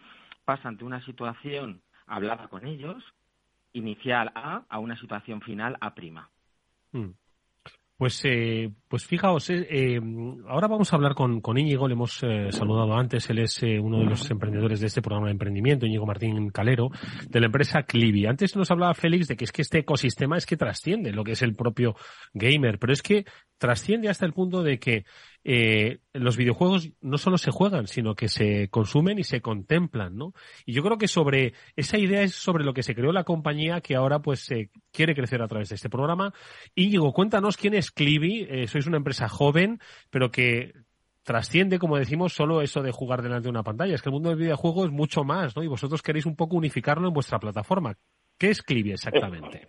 pasan 0.43 0.77
de 0.77 0.85
una 0.85 1.01
situación 1.05 1.81
hablada 2.07 2.47
con 2.47 2.65
ellos, 2.65 3.03
inicial 3.75 4.31
A, 4.33 4.65
a 4.67 4.79
una 4.79 4.95
situación 4.97 5.41
final 5.41 5.77
A 5.79 5.93
prima. 5.93 6.29
Mm. 6.91 7.11
Pues, 7.97 8.21
eh, 8.25 8.69
pues 8.89 9.05
fijaos, 9.05 9.49
eh, 9.49 9.67
eh, 9.69 10.01
ahora 10.49 10.67
vamos 10.67 10.91
a 10.91 10.97
hablar 10.97 11.15
con, 11.15 11.39
con 11.39 11.57
Íñigo, 11.57 11.87
le 11.87 11.93
hemos 11.93 12.21
eh, 12.23 12.51
saludado 12.51 12.93
antes, 12.93 13.29
él 13.29 13.39
es 13.39 13.63
eh, 13.63 13.79
uno 13.79 13.99
de 13.99 14.05
los 14.05 14.29
emprendedores 14.29 14.81
de 14.81 14.87
este 14.87 15.01
programa 15.01 15.27
de 15.27 15.31
emprendimiento, 15.31 15.85
Íñigo 15.85 16.05
Martín 16.05 16.49
Calero, 16.49 16.89
de 17.29 17.39
la 17.39 17.45
empresa 17.45 17.83
Clivi. 17.83 18.25
Antes 18.25 18.53
nos 18.57 18.69
hablaba 18.69 18.93
Félix 18.95 19.29
de 19.29 19.37
que 19.37 19.45
es 19.45 19.53
que 19.53 19.61
este 19.61 19.79
ecosistema 19.79 20.35
es 20.35 20.45
que 20.45 20.57
trasciende 20.57 21.13
lo 21.13 21.23
que 21.23 21.31
es 21.31 21.41
el 21.41 21.55
propio 21.55 21.95
gamer, 22.33 22.79
pero 22.79 22.91
es 22.91 23.01
que 23.01 23.23
trasciende 23.57 24.09
hasta 24.09 24.25
el 24.25 24.33
punto 24.33 24.61
de 24.61 24.77
que 24.77 25.05
eh, 25.47 25.99
los 26.11 26.37
videojuegos 26.37 26.89
no 27.01 27.19
solo 27.19 27.37
se 27.37 27.51
juegan, 27.51 27.85
sino 27.85 28.15
que 28.15 28.29
se 28.29 28.67
consumen 28.69 29.19
y 29.19 29.23
se 29.23 29.41
contemplan, 29.41 30.17
¿no? 30.17 30.33
Y 30.65 30.73
yo 30.73 30.81
creo 30.81 30.97
que 30.97 31.07
sobre 31.07 31.53
esa 31.75 31.99
idea 31.99 32.23
es 32.23 32.33
sobre 32.33 32.65
lo 32.65 32.73
que 32.73 32.81
se 32.81 32.95
creó 32.95 33.11
la 33.11 33.23
compañía 33.23 33.79
que 33.79 33.95
ahora 33.95 34.19
pues 34.19 34.39
se 34.39 34.71
quiere 34.91 35.13
crecer 35.13 35.43
a 35.43 35.47
través 35.47 35.69
de 35.69 35.75
este 35.75 35.87
programa. 35.87 36.33
Íñigo, 36.73 37.13
cuéntanos 37.13 37.57
quién 37.57 37.75
es 37.75 37.91
Clivi. 37.91 38.47
Eh, 38.49 38.65
sois 38.67 38.87
una 38.87 38.97
empresa 38.97 39.29
joven, 39.29 39.79
pero 40.09 40.31
que 40.31 40.73
trasciende, 41.21 41.77
como 41.77 41.97
decimos, 41.97 42.33
solo 42.33 42.63
eso 42.63 42.81
de 42.81 42.91
jugar 42.91 43.21
delante 43.21 43.43
de 43.43 43.51
una 43.51 43.63
pantalla. 43.63 43.93
Es 43.93 44.01
que 44.01 44.09
el 44.09 44.13
mundo 44.13 44.29
del 44.29 44.39
videojuego 44.39 44.85
es 44.85 44.91
mucho 44.91 45.23
más, 45.23 45.55
¿no? 45.55 45.61
Y 45.61 45.67
vosotros 45.67 46.01
queréis 46.01 46.25
un 46.25 46.35
poco 46.35 46.55
unificarlo 46.55 47.07
en 47.07 47.13
vuestra 47.13 47.37
plataforma. 47.37 47.95
¿Qué 48.39 48.49
es 48.49 48.63
Clivi 48.63 48.93
exactamente? 48.93 49.67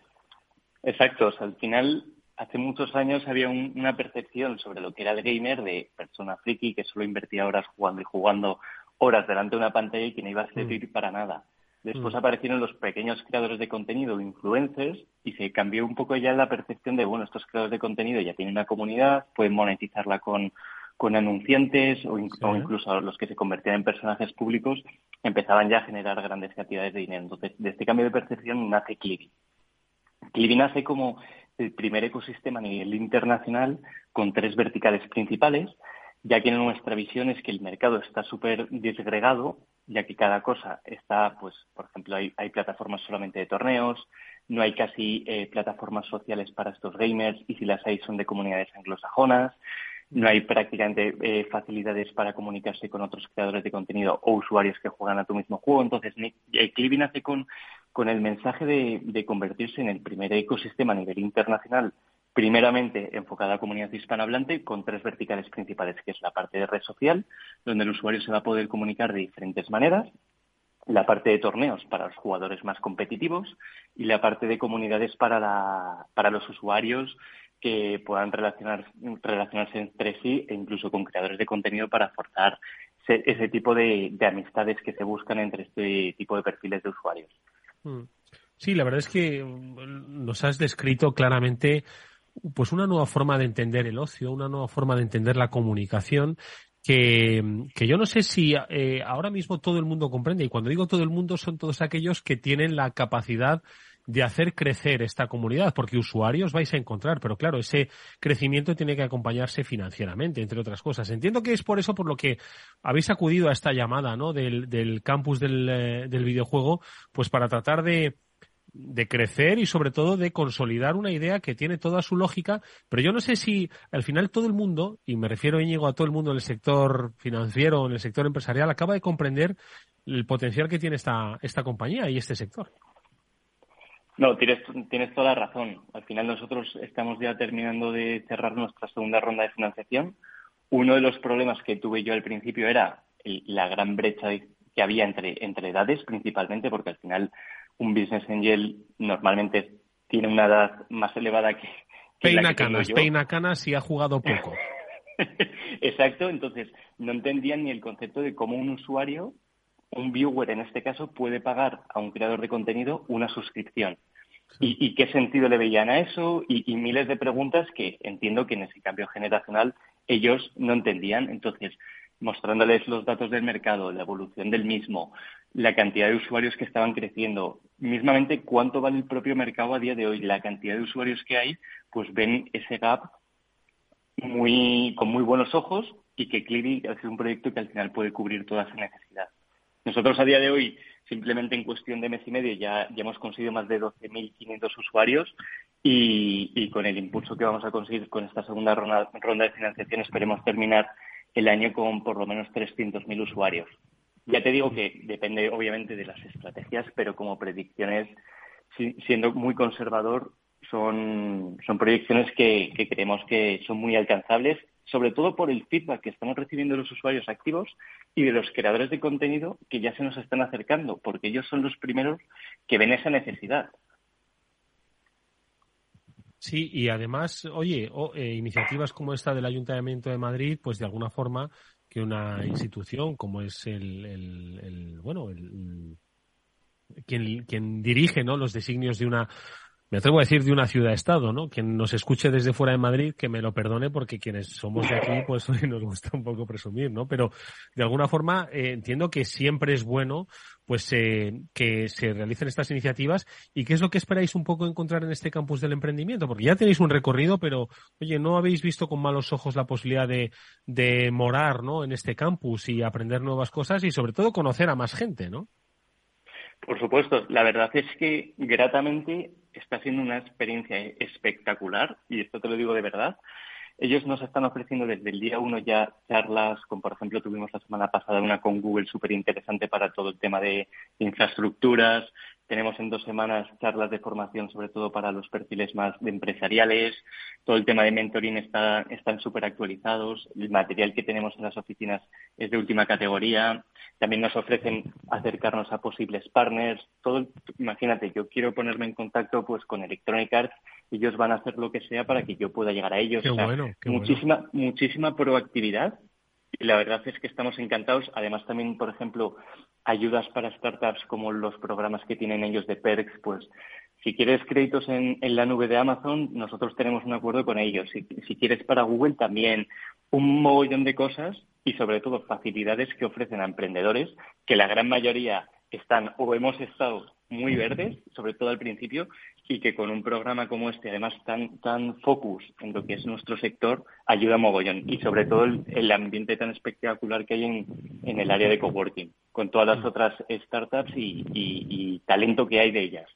Exacto. 0.83 1.28
Al 1.38 1.54
final 1.56 2.15
hace 2.37 2.59
muchos 2.59 2.95
años 2.95 3.26
había 3.26 3.49
una 3.49 3.97
percepción 3.97 4.59
sobre 4.59 4.81
lo 4.81 4.93
que 4.93 5.02
era 5.02 5.12
el 5.12 5.23
gamer 5.23 5.62
de 5.62 5.90
persona 5.97 6.37
friki 6.37 6.75
que 6.75 6.85
solo 6.85 7.05
invertía 7.05 7.47
horas 7.47 7.66
jugando 7.76 8.02
y 8.02 8.05
jugando 8.05 8.61
horas 8.99 9.26
delante 9.26 9.57
de 9.57 9.59
una 9.59 9.73
pantalla 9.73 10.05
y 10.05 10.12
que 10.12 10.23
no 10.23 10.31
iba 10.31 10.43
a 10.43 10.52
servir 10.52 10.88
mm. 10.88 10.93
para 10.93 11.11
nada. 11.11 11.45
Después 11.83 12.14
mm. 12.14 12.16
aparecieron 12.16 12.61
los 12.61 12.73
pequeños 12.75 13.23
creadores 13.28 13.59
de 13.59 13.69
contenido, 13.69 14.21
influencers, 14.21 14.99
y 15.25 15.33
se 15.33 15.52
cambió 15.52 15.85
un 15.85 15.95
poco 15.95 16.16
ya 16.16 16.33
la 16.33 16.49
percepción 16.49 16.97
de, 16.97 17.05
bueno, 17.05 17.25
estos 17.25 17.47
creadores 17.47 17.71
de 17.71 17.78
contenido 17.78 18.21
ya 18.21 18.35
tienen 18.35 18.55
una 18.55 18.64
comunidad, 18.64 19.26
pueden 19.35 19.55
monetizarla 19.55 20.19
con, 20.19 20.52
con 20.97 21.14
anunciantes 21.14 22.05
o, 22.07 22.19
incluso 22.19 23.00
los 23.00 23.16
que 23.19 23.26
se 23.26 23.37
convertían 23.37 23.76
en 23.76 23.85
personajes 23.85 24.33
públicos 24.33 24.83
empezaban 25.23 25.69
ya 25.69 25.78
a 25.78 25.85
generar 25.85 26.21
grandes 26.21 26.55
cantidades 26.55 26.95
de 26.95 27.00
dinero. 27.00 27.23
Entonces, 27.23 27.52
de 27.59 27.71
este 27.71 27.87
cambio 27.87 28.05
de 28.07 28.11
percepción 28.11 28.69
nace 28.69 28.97
Clivi. 28.97 29.31
Clivi 30.33 30.57
nace 30.57 30.83
como 30.83 31.19
el 31.59 31.73
primer 31.73 32.05
ecosistema 32.05 32.59
a 32.61 32.63
nivel 32.63 32.95
internacional 32.95 33.79
con 34.13 34.33
tres 34.33 34.57
verticales 34.57 35.07
principales, 35.09 35.71
ya 36.23 36.41
que 36.41 36.51
nuestra 36.51 36.95
visión 36.95 37.31
es 37.31 37.43
que 37.43 37.51
el 37.51 37.61
mercado 37.61 37.99
está 37.99 38.23
súper 38.25 38.69
disgregado, 38.71 39.59
ya 39.87 40.05
que 40.05 40.17
cada 40.17 40.43
cosa 40.43 40.81
está, 40.85 41.37
pues, 41.41 41.55
por 41.75 41.87
ejemplo, 41.87 42.17
hay, 42.17 42.51
plataformas 42.51 43.01
solamente 43.03 43.39
de 43.39 43.47
torneos, 43.47 44.09
no 44.49 44.63
hay 44.63 44.75
casi 44.75 45.25
eh, 45.27 45.49
plataformas 45.51 46.07
sociales 46.07 46.51
para 46.51 46.71
estos 46.71 46.97
gamers 46.97 47.39
y 47.47 47.55
si 47.55 47.65
las 47.65 47.85
hay 47.87 47.99
son 47.99 48.17
de 48.17 48.27
comunidades 48.27 48.69
anglosajonas, 48.75 49.55
no 50.11 50.29
hay 50.29 50.41
prácticamente 50.43 51.17
eh, 51.21 51.49
facilidades 51.51 52.13
para 52.13 52.33
comunicarse 52.33 52.89
con 52.89 53.03
otros 53.03 53.27
creadores 53.35 53.65
de 53.65 53.73
contenido 53.73 54.19
o 54.23 54.35
usuarios 54.35 54.79
que 54.81 54.89
juegan 54.89 55.19
a 55.19 55.25
tu 55.25 55.35
mismo 55.35 55.59
juego. 55.59 55.83
Entonces, 55.83 56.15
Clivin 56.75 57.03
hace 57.03 57.23
con 57.23 57.47
con 57.97 58.11
el 58.11 58.21
mensaje 58.21 58.67
de, 58.67 59.25
convertirse 59.25 59.81
en 59.81 59.88
el 59.88 60.03
primer 60.03 60.31
ecosistema 60.35 60.93
a 60.93 60.97
nivel 60.97 61.19
internacional, 61.19 61.95
primeramente 62.35 63.17
enfocado 63.17 63.50
a 63.50 63.55
la 63.55 63.59
comunidad 63.59 63.91
hispanohablante, 63.91 64.62
con 64.65 64.85
tres 64.85 65.03
verticales 65.03 65.49
principales, 65.49 65.97
que 66.05 66.11
es 66.11 66.20
la 66.20 66.31
parte 66.31 66.59
de 66.59 66.66
red 66.66 66.83
social, 66.83 67.25
donde 67.64 67.85
el 67.85 67.90
usuario 67.92 68.20
se 68.20 68.31
va 68.31 68.38
a 68.38 68.42
poder 68.42 68.68
comunicar 68.68 69.14
de 69.14 69.20
diferentes 69.20 69.70
maneras, 69.70 70.12
la 70.85 71.07
parte 71.07 71.31
de 71.31 71.38
torneos 71.38 71.83
para 71.87 72.09
los 72.09 72.16
jugadores 72.16 72.62
más 72.64 72.79
competitivos 72.81 73.57
y 73.94 74.05
la 74.05 74.20
parte 74.20 74.47
de 74.47 74.59
comunidades 74.59 75.16
para, 75.16 76.05
para 76.12 76.29
los 76.29 76.47
usuarios 76.51 77.16
que 77.62 78.03
puedan 78.05 78.31
relacionar, 78.31 78.92
relacionarse 79.23 79.79
entre 79.79 80.20
sí 80.20 80.44
e 80.51 80.55
incluso 80.55 80.90
con 80.90 81.05
creadores 81.05 81.38
de 81.38 81.47
contenido 81.47 81.88
para 81.88 82.11
forzar 82.11 82.59
ese, 83.09 83.49
tipo 83.49 83.75
de 83.75 84.14
amistades 84.20 84.77
que 84.83 84.92
se 84.92 85.03
buscan 85.03 85.38
entre 85.38 85.62
este 85.62 86.14
tipo 86.18 86.37
de 86.37 86.42
perfiles 86.42 86.83
de 86.83 86.90
usuarios. 86.90 87.31
Mm. 87.87 88.09
Sí, 88.57 88.75
la 88.75 88.85
verdad 88.85 88.99
es 88.99 89.09
que 89.09 89.44
mm, 89.44 90.25
nos 90.25 90.44
has 90.44 90.59
descrito 90.59 91.12
claramente 91.12 91.85
pues 92.55 92.72
una 92.72 92.87
nueva 92.87 93.07
forma 93.07 93.38
de 93.38 93.44
entender 93.44 93.87
el 93.87 93.99
ocio, 93.99 94.31
una 94.31 94.49
nueva 94.49 94.68
forma 94.68 94.96
de 94.96 95.03
entender 95.03 95.37
la 95.37 95.49
comunicación 95.49 96.37
que, 96.83 97.42
que 97.75 97.87
yo 97.87 97.96
no 97.96 98.07
sé 98.07 98.22
si 98.22 98.55
eh, 98.68 99.03
ahora 99.05 99.31
mismo 99.31 99.59
todo 99.59 99.79
el 99.79 99.85
mundo 99.85 100.11
comprende 100.11 100.44
y 100.44 100.49
cuando 100.49 100.70
digo 100.70 100.87
todo 100.87 101.03
el 101.03 101.09
mundo 101.09 101.37
son 101.37 101.59
todos 101.59 101.81
aquellos 101.81 102.22
que 102.22 102.37
tienen 102.37 102.77
la 102.77 102.90
capacidad 102.90 103.62
de 104.07 104.23
hacer 104.23 104.55
crecer 104.55 105.03
esta 105.03 105.27
comunidad, 105.27 105.75
porque 105.75 105.99
usuarios 105.99 106.53
vais 106.53 106.73
a 106.73 106.77
encontrar, 106.77 107.21
pero 107.21 107.37
claro, 107.37 107.59
ese 107.59 107.90
crecimiento 108.21 108.75
tiene 108.77 108.97
que 108.97 109.03
acompañarse 109.03 109.64
financieramente, 109.64 110.40
entre 110.40 110.61
otras 110.61 110.81
cosas. 110.81 111.11
Entiendo 111.11 111.42
que 111.42 111.53
es 111.53 111.62
por 111.62 111.79
eso 111.79 111.95
por 111.95 112.07
lo 112.07 112.16
que 112.16 112.38
habéis 112.83 113.11
acudido 113.11 113.49
a 113.49 113.53
esta 113.53 113.73
llamada, 113.73 114.16
¿no? 114.16 114.33
Del, 114.33 114.69
del 114.69 115.03
campus 115.03 115.40
del, 115.40 115.69
eh, 115.69 116.07
del 116.09 116.25
videojuego, 116.25 116.81
pues 117.12 117.29
para 117.29 117.49
tratar 117.49 117.83
de, 117.83 118.16
de 118.73 119.09
crecer 119.09 119.59
y 119.59 119.66
sobre 119.66 119.90
todo 119.90 120.16
de 120.16 120.33
consolidar 120.33 120.97
una 120.97 121.11
idea 121.11 121.40
que 121.40 121.55
tiene 121.55 121.79
toda 121.79 122.03
su 122.03 122.16
lógica, 122.16 122.62
pero 122.88 123.03
yo 123.03 123.12
no 123.12 123.21
sé 123.21 123.37
si 123.37 123.71
al 123.90 124.03
final 124.03 124.31
todo 124.31 124.47
el 124.47 124.53
mundo, 124.53 125.01
y 125.07 125.16
me 125.16 125.29
refiero 125.29 125.61
Íñigo 125.61 125.87
a 125.87 125.95
todo 125.95 126.07
el 126.07 126.12
mundo 126.12 126.31
en 126.31 126.37
el 126.37 126.42
sector 126.42 127.12
financiero, 127.19 127.87
en 127.87 127.92
el 127.92 128.01
sector 128.01 128.27
empresarial, 128.27 128.71
acaba 128.71 128.95
de 128.95 129.01
comprender 129.01 129.57
el 130.05 130.27
potencial 130.27 130.69
que 130.69 130.79
tiene 130.79 130.97
esta, 130.97 131.38
esta 131.42 131.64
compañía 131.64 132.09
y 132.09 132.19
este 132.19 132.37
sector. 132.37 132.71
No, 134.18 134.37
tienes, 134.37 134.61
tienes 134.88 135.14
toda 135.14 135.35
la 135.35 135.46
razón. 135.46 135.83
Al 135.92 136.05
final 136.05 136.26
nosotros 136.26 136.74
estamos 136.83 137.18
ya 137.20 137.37
terminando 137.37 137.92
de 137.92 138.24
cerrar 138.29 138.57
nuestra 138.57 138.88
segunda 138.88 139.20
ronda 139.20 139.42
de 139.42 139.50
financiación. 139.50 140.16
Uno 140.70 140.94
de 140.94 141.00
los 141.00 141.18
problemas 141.18 141.62
que 141.62 141.76
tuve 141.76 142.02
yo 142.02 142.12
al 142.12 142.22
principio 142.22 142.66
era 142.68 143.05
la 143.24 143.68
gran 143.68 143.96
brecha 143.96 144.29
que 144.74 144.83
había 144.83 145.05
entre, 145.05 145.37
entre 145.44 145.70
edades, 145.70 146.02
principalmente, 146.05 146.70
porque 146.70 146.90
al 146.90 146.96
final 146.98 147.31
un 147.79 147.94
business 147.94 148.29
angel 148.29 148.76
normalmente 148.98 149.72
tiene 150.09 150.29
una 150.29 150.46
edad 150.46 150.87
más 150.88 151.16
elevada 151.16 151.55
que, 151.55 151.68
peina 152.20 152.42
la 152.42 152.48
que 152.50 152.55
canas, 152.55 152.92
peina 152.92 153.26
canas 153.26 153.66
y 153.66 153.74
ha 153.74 153.81
jugado 153.81 154.20
poco. 154.20 154.55
Exacto, 155.81 156.29
entonces 156.29 156.68
no 156.98 157.12
entendían 157.12 157.64
ni 157.64 157.70
el 157.70 157.81
concepto 157.81 158.20
de 158.20 158.35
cómo 158.35 158.57
un 158.57 158.70
usuario 158.70 159.35
un 159.90 160.12
viewer 160.12 160.51
en 160.51 160.61
este 160.61 160.83
caso 160.83 161.12
puede 161.12 161.40
pagar 161.40 161.81
a 161.88 162.01
un 162.01 162.11
creador 162.11 162.40
de 162.40 162.49
contenido 162.49 163.05
una 163.09 163.29
suscripción. 163.29 163.99
¿Y, 164.59 164.94
qué 164.94 165.09
sentido 165.09 165.49
le 165.49 165.59
veían 165.59 165.90
a 165.90 165.99
eso? 165.99 166.42
Y, 166.49 166.75
miles 166.77 167.09
de 167.09 167.16
preguntas 167.16 167.68
que 167.75 167.99
entiendo 168.01 168.46
que 168.46 168.55
en 168.55 168.62
ese 168.62 168.81
cambio 168.81 169.07
generacional 169.09 169.75
ellos 170.07 170.51
no 170.57 170.72
entendían. 170.72 171.29
Entonces, 171.29 171.77
mostrándoles 172.20 172.87
los 172.88 173.05
datos 173.05 173.31
del 173.31 173.42
mercado, 173.42 173.92
la 173.92 174.03
evolución 174.03 174.51
del 174.51 174.64
mismo, 174.64 175.12
la 175.53 175.75
cantidad 175.75 176.09
de 176.09 176.16
usuarios 176.16 176.57
que 176.57 176.64
estaban 176.64 176.94
creciendo, 176.94 177.61
mismamente 177.79 178.42
cuánto 178.42 178.81
vale 178.81 178.99
el 178.99 179.05
propio 179.05 179.37
mercado 179.37 179.75
a 179.75 179.79
día 179.79 179.94
de 179.94 180.07
hoy, 180.07 180.20
la 180.20 180.40
cantidad 180.40 180.77
de 180.77 180.83
usuarios 180.83 181.22
que 181.25 181.37
hay, 181.37 181.57
pues 181.90 182.12
ven 182.14 182.49
ese 182.55 182.79
gap 182.79 183.11
muy, 184.16 184.94
con 184.96 185.09
muy 185.09 185.22
buenos 185.22 185.55
ojos 185.55 185.94
y 186.14 186.29
que 186.29 186.44
Clivi 186.44 186.83
es 186.85 187.05
un 187.05 187.18
proyecto 187.18 187.53
que 187.53 187.61
al 187.61 187.68
final 187.68 187.92
puede 187.92 188.12
cubrir 188.12 188.46
toda 188.46 188.62
esa 188.62 188.75
necesidad. 188.75 189.29
Nosotros 189.87 190.18
a 190.18 190.25
día 190.25 190.40
de 190.40 190.51
hoy, 190.51 190.77
simplemente 191.09 191.55
en 191.55 191.62
cuestión 191.62 192.01
de 192.01 192.09
mes 192.09 192.20
y 192.27 192.33
medio, 192.33 192.53
ya, 192.55 192.88
ya 192.90 193.03
hemos 193.03 193.20
conseguido 193.20 193.53
más 193.53 193.68
de 193.68 193.81
12.500 193.81 194.79
usuarios 194.79 195.33
y, 195.81 196.68
con 196.70 196.87
el 196.87 196.99
impulso 196.99 197.37
que 197.37 197.44
vamos 197.44 197.64
a 197.64 197.70
conseguir 197.70 198.09
con 198.09 198.25
esta 198.25 198.44
segunda 198.44 198.75
ronda, 198.75 199.09
de 199.12 199.51
financiación 199.53 200.01
esperemos 200.01 200.42
terminar 200.44 200.90
el 201.35 201.46
año 201.46 201.72
con 201.72 202.03
por 202.03 202.18
lo 202.18 202.27
menos 202.27 202.49
300.000 202.49 203.22
usuarios. 203.22 203.68
Ya 204.27 204.42
te 204.42 204.51
digo 204.51 204.72
que 204.75 205.03
depende 205.05 205.51
obviamente 205.51 205.94
de 205.94 206.05
las 206.05 206.18
estrategias, 206.25 206.85
pero 206.96 207.14
como 207.14 207.38
predicciones, 207.38 208.09
siendo 209.07 209.33
muy 209.35 209.55
conservador, 209.55 210.33
son, 210.68 211.59
son 211.64 211.79
proyecciones 211.79 212.33
que, 212.33 212.72
que 212.77 212.88
creemos 212.88 213.25
que 213.27 213.62
son 213.68 213.77
muy 213.77 213.94
alcanzables 213.94 214.59
sobre 214.87 215.12
todo 215.12 215.37
por 215.37 215.51
el 215.51 215.66
feedback 215.66 216.01
que 216.03 216.11
estamos 216.11 216.37
recibiendo 216.37 216.75
de 216.75 216.83
los 216.83 216.92
usuarios 216.92 217.29
activos 217.29 217.68
y 218.14 218.22
de 218.22 218.33
los 218.33 218.46
creadores 218.55 218.90
de 218.90 219.01
contenido 219.01 219.59
que 219.68 219.81
ya 219.81 219.94
se 219.96 220.03
nos 220.03 220.16
están 220.16 220.42
acercando, 220.42 220.99
porque 220.99 221.29
ellos 221.29 221.46
son 221.49 221.62
los 221.62 221.77
primeros 221.77 222.20
que 222.66 222.79
ven 222.79 222.92
esa 222.92 223.11
necesidad. 223.11 223.70
Sí, 226.38 226.70
y 226.72 226.88
además, 226.88 227.44
oye, 227.46 227.90
eh, 228.14 228.35
iniciativas 228.35 228.92
como 228.92 229.12
esta 229.12 229.35
del 229.35 229.46
Ayuntamiento 229.46 230.11
de 230.11 230.18
Madrid, 230.18 230.59
pues 230.62 230.79
de 230.79 230.85
alguna 230.85 231.11
forma 231.11 231.51
que 231.88 232.01
una 232.01 232.44
institución 232.46 233.16
como 233.16 233.40
es 233.42 233.66
el, 233.66 235.01
bueno, 235.03 235.31
el, 235.31 235.96
quien, 237.07 237.44
quien 237.44 237.83
dirige 237.83 238.22
¿no? 238.22 238.37
los 238.37 238.53
designios 238.53 238.99
de 238.99 239.07
una 239.07 239.29
me 239.90 239.99
atrevo 239.99 240.18
a 240.18 240.22
decir 240.22 240.42
de 240.42 240.53
una 240.53 240.66
ciudad-estado, 240.66 241.33
¿no? 241.33 241.49
Quien 241.49 241.77
nos 241.77 241.94
escuche 241.94 242.31
desde 242.31 242.53
fuera 242.53 242.72
de 242.72 242.79
Madrid, 242.79 243.14
que 243.16 243.29
me 243.29 243.40
lo 243.40 243.53
perdone, 243.53 243.88
porque 243.88 244.18
quienes 244.18 244.49
somos 244.49 244.88
de 244.88 244.96
aquí, 244.96 245.22
pues 245.27 245.49
nos 245.68 245.83
gusta 245.83 246.11
un 246.12 246.25
poco 246.25 246.44
presumir, 246.44 246.90
¿no? 246.90 247.07
Pero 247.07 247.31
de 247.75 247.85
alguna 247.85 248.09
forma 248.09 248.49
eh, 248.53 248.72
entiendo 248.72 249.11
que 249.11 249.25
siempre 249.25 249.75
es 249.75 249.85
bueno, 249.85 250.27
pues, 250.64 250.92
eh, 250.92 251.40
que 251.55 251.88
se 251.88 252.12
realicen 252.12 252.49
estas 252.49 252.70
iniciativas. 252.72 253.27
¿Y 253.55 253.64
qué 253.64 253.75
es 253.75 253.81
lo 253.81 253.88
que 253.88 253.99
esperáis 253.99 254.35
un 254.35 254.42
poco 254.42 254.66
encontrar 254.66 255.05
en 255.05 255.12
este 255.12 255.31
campus 255.31 255.61
del 255.61 255.72
emprendimiento? 255.72 256.27
Porque 256.27 256.44
ya 256.44 256.57
tenéis 256.57 256.81
un 256.81 256.90
recorrido, 256.90 257.38
pero, 257.38 257.68
oye, 258.01 258.18
¿no 258.18 258.37
habéis 258.37 258.62
visto 258.62 258.88
con 258.88 259.01
malos 259.01 259.33
ojos 259.33 259.55
la 259.55 259.66
posibilidad 259.66 260.09
de 260.09 261.11
morar, 261.12 261.62
¿no? 261.62 261.85
En 261.85 261.92
este 261.92 262.16
campus 262.16 262.68
y 262.68 262.83
aprender 262.83 263.22
nuevas 263.22 263.53
cosas 263.53 263.85
y 263.85 263.92
sobre 263.92 264.12
todo 264.12 264.33
conocer 264.33 264.68
a 264.68 264.75
más 264.75 264.94
gente, 264.94 265.31
¿no? 265.31 265.46
Por 266.61 266.81
supuesto, 266.81 267.27
la 267.29 267.42
verdad 267.42 267.70
es 267.75 267.85
que 267.99 268.35
gratamente 268.37 269.31
está 269.61 269.81
siendo 269.81 270.03
una 270.03 270.19
experiencia 270.19 270.79
espectacular, 270.99 271.99
y 272.09 272.21
esto 272.21 272.40
te 272.40 272.49
lo 272.49 272.57
digo 272.57 272.75
de 272.75 272.83
verdad. 272.83 273.19
Ellos 273.79 274.07
nos 274.07 274.23
están 274.23 274.45
ofreciendo 274.47 274.87
desde 274.87 275.11
el 275.11 275.21
día 275.21 275.38
uno 275.38 275.59
ya 275.59 275.92
charlas, 276.09 276.59
como 276.66 276.81
por 276.81 276.92
ejemplo 276.92 277.21
tuvimos 277.21 277.53
la 277.53 277.61
semana 277.61 277.90
pasada 277.90 278.23
una 278.23 278.40
con 278.40 278.62
Google 278.62 278.87
súper 278.87 279.12
interesante 279.12 279.69
para 279.69 279.92
todo 279.92 280.11
el 280.11 280.19
tema 280.19 280.40
de 280.40 280.69
infraestructuras, 280.99 282.11
tenemos 282.46 282.78
en 282.78 282.90
dos 282.90 283.02
semanas 283.04 283.48
charlas 283.61 283.90
de 283.90 283.98
formación, 283.98 284.50
sobre 284.50 284.68
todo 284.68 284.92
para 284.92 285.12
los 285.12 285.28
perfiles 285.28 285.74
más 285.74 285.94
de 286.00 286.11
empresariales. 286.11 286.94
Todo 287.44 287.56
el 287.56 287.64
tema 287.64 287.82
de 287.82 287.92
mentoring 287.92 288.37
está, 288.37 288.82
están 288.90 289.20
súper 289.20 289.44
actualizados. 289.44 290.28
El 290.37 290.50
material 290.50 290.94
que 290.94 291.02
tenemos 291.02 291.35
en 291.37 291.42
las 291.42 291.56
oficinas 291.56 292.02
es 292.37 292.50
de 292.50 292.59
última 292.59 292.87
categoría. 292.87 293.64
También 293.98 294.22
nos 294.22 294.37
ofrecen 294.37 294.85
acercarnos 295.11 295.72
a 295.72 295.78
posibles 295.78 296.28
partners. 296.28 296.87
Todo, 297.02 297.26
imagínate, 297.59 298.12
yo 298.14 298.28
quiero 298.28 298.52
ponerme 298.54 298.87
en 298.87 298.94
contacto 298.94 299.44
pues 299.44 299.64
con 299.64 299.82
Electronic 299.82 300.32
Arts 300.32 300.54
ellos 300.90 301.16
van 301.16 301.32
a 301.32 301.37
hacer 301.37 301.59
lo 301.59 301.72
que 301.72 301.80
sea 301.80 302.04
para 302.04 302.22
que 302.22 302.37
yo 302.37 302.52
pueda 302.52 302.72
llegar 302.72 302.92
a 302.92 302.98
ellos. 302.98 303.24
muchísima, 303.87 304.46
muchísima 304.52 305.16
proactividad 305.16 305.98
y 306.59 306.64
la 306.64 306.77
verdad 306.77 307.03
es 307.07 307.19
que 307.21 307.27
estamos 307.27 307.59
encantados. 307.59 308.11
Además, 308.14 308.45
también, 308.47 308.79
por 308.79 308.90
ejemplo, 308.90 309.37
ayudas 309.85 310.27
para 310.29 310.55
startups 310.57 311.05
como 311.07 311.33
los 311.33 311.57
programas 311.59 312.05
que 312.07 312.16
tienen 312.16 312.45
ellos 312.45 312.66
de 312.66 312.77
Perks, 312.77 313.12
pues 313.23 313.49
si 314.03 314.14
quieres 314.14 314.40
créditos 314.47 314.88
en, 314.88 315.19
la 315.21 315.47
nube 315.47 315.69
de 315.69 315.77
Amazon, 315.77 316.31
nosotros 316.33 316.77
tenemos 316.77 317.05
un 317.05 317.14
acuerdo 317.14 317.45
con 317.45 317.59
ellos. 317.59 317.88
Si, 317.92 318.07
si, 318.27 318.37
quieres 318.37 318.62
para 318.64 318.83
Google, 318.83 319.14
también 319.14 319.66
un 320.11 320.42
mogollón 320.42 320.85
de 320.85 320.95
cosas 320.95 321.37
y 321.64 321.73
sobre 321.73 322.01
todo 322.01 322.23
facilidades 322.23 322.88
que 322.95 323.05
ofrecen 323.05 323.40
a 323.40 323.45
emprendedores, 323.45 324.09
que 324.47 324.55
la 324.55 324.69
gran 324.69 324.88
mayoría 324.88 325.49
están 325.71 326.12
o 326.19 326.35
hemos 326.35 326.61
estado 326.61 327.07
muy 327.29 327.57
verdes, 327.57 327.99
sobre 328.14 328.35
todo 328.35 328.51
al 328.51 328.59
principio, 328.59 329.09
y 329.48 329.61
que 329.61 329.74
con 329.74 329.90
un 329.90 330.02
programa 330.02 330.48
como 330.48 330.70
este, 330.70 330.90
además 330.90 331.14
tan, 331.24 331.59
tan 331.61 332.00
focus 332.00 332.44
en 332.61 332.72
lo 332.72 332.85
que 332.85 332.94
es 332.94 333.06
nuestro 333.06 333.37
sector, 333.37 333.85
ayuda 334.06 334.38
mogollón. 334.38 334.82
Y 334.87 334.98
sobre 334.98 335.24
todo 335.26 335.44
el, 335.44 335.92
ambiente 335.92 336.37
tan 336.37 336.50
espectacular 336.50 337.26
que 337.26 337.35
hay 337.35 337.44
en, 337.44 337.66
en, 338.02 338.20
el 338.20 338.30
área 338.30 338.48
de 338.48 338.59
coworking, 338.59 339.12
con 339.32 339.50
todas 339.50 339.76
las 339.76 339.85
otras 339.85 340.14
startups 340.28 340.92
y 340.96 342.00
talento 342.06 342.46
que 342.46 342.61
hay 342.61 342.70
de 342.70 342.82
ellas. 342.82 343.09